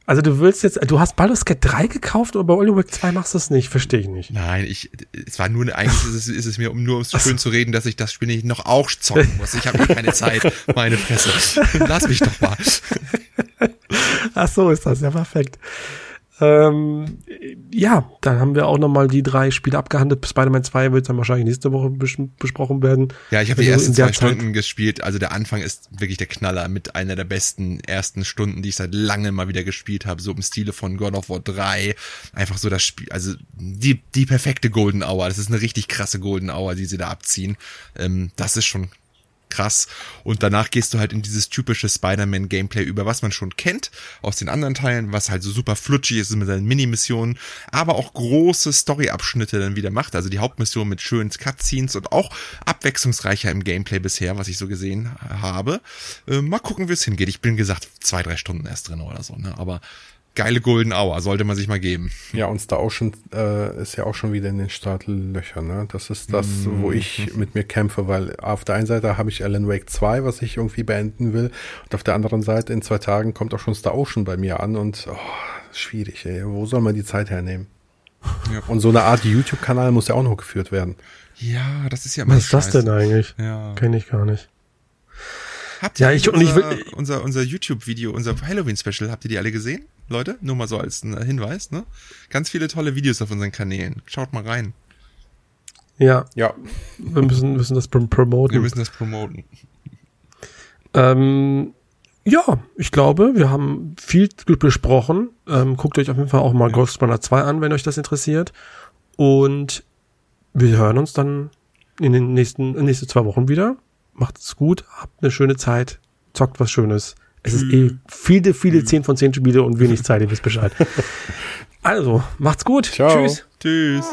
Also 0.09 0.21
du 0.21 0.39
willst 0.39 0.63
jetzt, 0.63 0.79
du 0.89 1.01
hast 1.01 1.17
Baldur's 1.17 1.43
Gate 1.43 1.57
3 1.59 1.87
gekauft, 1.87 2.37
aber 2.37 2.45
bei 2.45 2.53
Oliver 2.53 2.87
2 2.87 3.11
machst 3.11 3.33
du 3.33 3.37
es 3.37 3.49
nicht, 3.49 3.67
verstehe 3.67 3.99
ich 3.99 4.07
nicht. 4.07 4.31
Nein, 4.31 4.63
ich, 4.63 4.89
es 5.25 5.37
war 5.37 5.49
nur, 5.49 5.75
eigentlich 5.75 6.01
ist 6.05 6.15
es, 6.15 6.27
ist 6.29 6.45
es 6.45 6.57
mir, 6.57 6.71
um 6.71 6.81
nur 6.81 6.93
ums 6.93 7.11
schön 7.21 7.37
zu 7.37 7.49
reden, 7.49 7.73
dass 7.73 7.85
ich 7.85 7.97
das 7.97 8.13
Spiel 8.13 8.29
nicht 8.29 8.45
noch 8.45 8.65
auch 8.65 8.89
zocken 8.89 9.35
muss. 9.37 9.53
Ich 9.53 9.67
habe 9.67 9.85
keine 9.85 10.13
Zeit, 10.13 10.49
meine 10.73 10.97
Fresse. 10.97 11.61
Lass 11.85 12.07
mich 12.07 12.19
doch 12.19 12.39
mal. 12.39 12.55
Ach 14.33 14.47
so 14.47 14.69
ist 14.69 14.85
das, 14.85 15.01
ja 15.01 15.11
perfekt. 15.11 15.59
Ähm, 16.39 17.17
ja, 17.73 18.09
dann 18.21 18.39
haben 18.39 18.53
wir 18.53 18.67
auch 18.67 18.77
nochmal 18.77 19.07
die 19.07 19.23
drei 19.23 19.49
Spiele 19.49 19.77
abgehandelt. 19.77 20.25
Spider-Man 20.25 20.63
2 20.63 20.91
wird 20.91 21.09
dann 21.09 21.17
wahrscheinlich 21.17 21.45
nächste 21.45 21.71
Woche 21.71 21.89
bes 21.89 22.15
besprochen 22.37 22.83
werden. 22.83 23.13
Ja, 23.31 23.41
ich 23.41 23.49
habe 23.49 23.63
die 23.63 23.69
ersten 23.69 23.93
zwei 23.93 24.13
Stunden 24.13 24.53
gespielt. 24.53 25.03
Also 25.03 25.17
der 25.17 25.31
Anfang 25.31 25.61
ist 25.61 25.89
wirklich 25.91 26.17
der 26.17 26.27
Knaller 26.27 26.67
mit 26.67 26.95
einer 26.95 27.15
der 27.15 27.23
besten 27.23 27.79
ersten 27.79 28.23
Stunden, 28.23 28.61
die 28.61 28.69
ich 28.69 28.75
seit 28.75 28.93
langem 28.93 29.35
mal 29.35 29.47
wieder 29.47 29.63
gespielt 29.63 30.05
habe. 30.05 30.21
So 30.21 30.31
im 30.31 30.41
Stile 30.41 30.73
von 30.73 30.97
God 30.97 31.15
of 31.15 31.29
War 31.29 31.39
3. 31.39 31.95
Einfach 32.33 32.57
so 32.57 32.69
das 32.69 32.83
Spiel, 32.83 33.11
also 33.11 33.33
die, 33.53 34.01
die 34.13 34.25
perfekte 34.27 34.69
Golden 34.69 35.03
Hour. 35.03 35.27
Das 35.27 35.39
ist 35.39 35.49
eine 35.49 35.61
richtig 35.61 35.87
krasse 35.87 36.19
Golden 36.19 36.51
Hour, 36.51 36.75
die 36.75 36.85
sie 36.85 36.97
da 36.97 37.07
abziehen. 37.07 37.57
Ähm, 37.97 38.31
das 38.35 38.57
ist 38.57 38.65
schon 38.65 38.89
krass. 39.49 39.87
Und 40.23 40.43
danach 40.43 40.69
gehst 40.69 40.93
du 40.93 40.99
halt 40.99 41.13
in 41.13 41.21
dieses 41.21 41.49
typische 41.49 41.89
Spider-Man-Gameplay 41.89 42.83
über, 42.83 43.05
was 43.05 43.21
man 43.21 43.31
schon 43.31 43.55
kennt 43.55 43.91
aus 44.21 44.37
den 44.37 44.49
anderen 44.49 44.73
Teilen, 44.73 45.11
was 45.11 45.29
halt 45.29 45.43
so 45.43 45.51
super 45.51 45.75
flutschig 45.75 46.17
ist 46.17 46.35
mit 46.35 46.47
seinen 46.47 46.65
Mini-Missionen, 46.65 47.37
aber 47.71 47.95
auch 47.95 48.13
große 48.13 48.71
Story-Abschnitte 48.73 49.59
dann 49.59 49.75
wieder 49.75 49.91
macht. 49.91 50.15
Also 50.15 50.29
die 50.29 50.39
Hauptmission 50.39 50.87
mit 50.87 51.01
schönen 51.01 51.29
Cutscenes 51.29 51.95
und 51.95 52.11
auch 52.11 52.33
abwechslungsreicher 52.65 53.51
im 53.51 53.63
Gameplay 53.63 53.99
bisher, 53.99 54.37
was 54.37 54.47
ich 54.47 54.57
so 54.57 54.67
gesehen 54.67 55.11
habe. 55.19 55.81
Äh, 56.27 56.41
mal 56.41 56.59
gucken, 56.59 56.89
wie 56.89 56.93
es 56.93 57.03
hingeht. 57.03 57.29
Ich 57.29 57.41
bin 57.41 57.57
gesagt, 57.57 57.87
zwei, 58.01 58.23
drei 58.23 58.37
Stunden 58.37 58.65
erst 58.65 58.89
drin 58.89 59.01
oder 59.01 59.23
so, 59.23 59.35
ne? 59.35 59.57
Aber 59.57 59.81
geile 60.37 60.61
Golden 60.61 60.93
Hour, 60.93 61.19
sollte 61.19 61.43
man 61.43 61.55
sich 61.55 61.67
mal 61.67 61.79
geben. 61.79 62.11
Ja, 62.31 62.45
und 62.45 62.61
Star 62.61 62.81
Ocean 62.81 63.11
äh, 63.33 63.81
ist 63.81 63.97
ja 63.97 64.05
auch 64.05 64.13
schon 64.13 64.33
wieder 64.33 64.49
in 64.49 64.59
den 64.59 64.69
Startlöchern. 64.69 65.67
Ne? 65.67 65.87
Das 65.91 66.11
ist 66.11 66.31
das, 66.31 66.47
mm. 66.47 66.81
wo 66.81 66.91
ich 66.91 67.33
mit 67.35 67.55
mir 67.55 67.63
kämpfe, 67.63 68.07
weil 68.07 68.35
auf 68.37 68.63
der 68.63 68.75
einen 68.75 68.85
Seite 68.85 69.17
habe 69.17 69.31
ich 69.31 69.43
Alan 69.43 69.67
Wake 69.67 69.89
2, 69.89 70.23
was 70.23 70.43
ich 70.43 70.57
irgendwie 70.57 70.83
beenden 70.83 71.33
will, 71.33 71.51
und 71.83 71.95
auf 71.95 72.03
der 72.03 72.13
anderen 72.13 72.43
Seite 72.43 72.71
in 72.71 72.83
zwei 72.83 72.99
Tagen 72.99 73.33
kommt 73.33 73.53
auch 73.55 73.59
schon 73.59 73.73
Star 73.73 73.97
Ocean 73.97 74.25
bei 74.25 74.37
mir 74.37 74.59
an 74.59 74.75
und 74.75 75.07
oh, 75.11 75.17
schwierig, 75.73 76.25
ey. 76.27 76.45
Wo 76.45 76.67
soll 76.67 76.81
man 76.81 76.93
die 76.93 77.03
Zeit 77.03 77.31
hernehmen? 77.31 77.65
Ja. 78.53 78.61
Und 78.67 78.79
so 78.79 78.89
eine 78.89 79.01
Art 79.01 79.25
YouTube-Kanal 79.25 79.91
muss 79.91 80.07
ja 80.07 80.15
auch 80.15 80.23
noch 80.23 80.37
geführt 80.37 80.71
werden. 80.71 80.95
Ja, 81.39 81.89
das 81.89 82.05
ist 82.05 82.15
ja 82.15 82.27
Was 82.27 82.45
ist 82.45 82.53
das 82.53 82.69
denn 82.69 82.87
eigentlich? 82.87 83.33
Ja. 83.39 83.73
Kenne 83.73 83.97
ich 83.97 84.07
gar 84.07 84.23
nicht. 84.25 84.49
Habt 85.81 85.99
ihr 85.99 86.07
ja, 86.07 86.13
ich, 86.13 86.27
unser, 86.27 86.37
und 86.37 86.41
ich 86.43 86.55
will, 86.55 86.85
unser, 86.93 87.23
unser 87.23 87.41
YouTube-Video, 87.41 88.11
unser 88.11 88.39
Halloween-Special, 88.39 89.09
habt 89.09 89.25
ihr 89.25 89.29
die 89.29 89.37
alle 89.39 89.51
gesehen? 89.51 89.85
Leute, 90.09 90.37
nur 90.41 90.55
mal 90.55 90.67
so 90.67 90.77
als 90.77 91.03
ein 91.03 91.21
Hinweis, 91.21 91.71
ne? 91.71 91.83
Ganz 92.29 92.49
viele 92.49 92.67
tolle 92.67 92.95
Videos 92.95 93.21
auf 93.21 93.31
unseren 93.31 93.51
Kanälen. 93.51 94.01
Schaut 94.05 94.33
mal 94.33 94.43
rein. 94.43 94.73
Ja. 95.97 96.25
Ja. 96.35 96.53
Wir 96.97 97.21
müssen, 97.23 97.53
müssen 97.53 97.75
das 97.75 97.87
promoten. 97.87 98.53
Wir 98.53 98.61
müssen 98.61 98.79
das 98.79 98.89
promoten. 98.89 99.43
Ähm, 100.93 101.73
ja, 102.23 102.59
ich 102.75 102.91
glaube, 102.91 103.35
wir 103.35 103.49
haben 103.49 103.95
viel 103.99 104.29
besprochen. 104.45 105.29
Ähm, 105.47 105.77
guckt 105.77 105.97
euch 105.97 106.09
auf 106.09 106.17
jeden 106.17 106.29
Fall 106.29 106.41
auch 106.41 106.53
mal 106.53 106.69
ja. 106.69 106.75
Ghost 106.75 107.01
Runner 107.01 107.19
2 107.19 107.41
an, 107.41 107.61
wenn 107.61 107.73
euch 107.73 107.83
das 107.83 107.97
interessiert. 107.97 108.53
Und 109.15 109.83
wir 110.53 110.77
hören 110.77 110.97
uns 110.97 111.13
dann 111.13 111.49
in 111.99 112.13
den 112.13 112.33
nächsten, 112.33 112.69
in 112.69 112.75
den 112.75 112.85
nächsten 112.85 113.07
zwei 113.07 113.25
Wochen 113.25 113.47
wieder. 113.47 113.77
Macht 114.13 114.39
es 114.39 114.55
gut, 114.55 114.83
habt 114.89 115.21
eine 115.21 115.31
schöne 115.31 115.55
Zeit, 115.55 115.99
zockt 116.33 116.59
was 116.59 116.71
Schönes. 116.71 117.15
Es 117.47 117.53
ist 117.53 117.71
eh 117.71 117.91
viele, 118.09 118.53
viele 118.53 118.83
10 118.83 119.03
von 119.03 119.15
10 119.15 119.33
Spiele 119.33 119.63
und 119.63 119.79
wenig 119.79 120.03
Zeit, 120.03 120.21
ihr 120.21 120.29
wisst 120.29 120.43
Bescheid. 120.43 120.71
Also, 121.83 122.21
macht's 122.37 122.65
gut. 122.65 122.87
Ciao. 122.87 123.25
Tschüss. 123.25 123.45
Tschüss. 123.61 124.05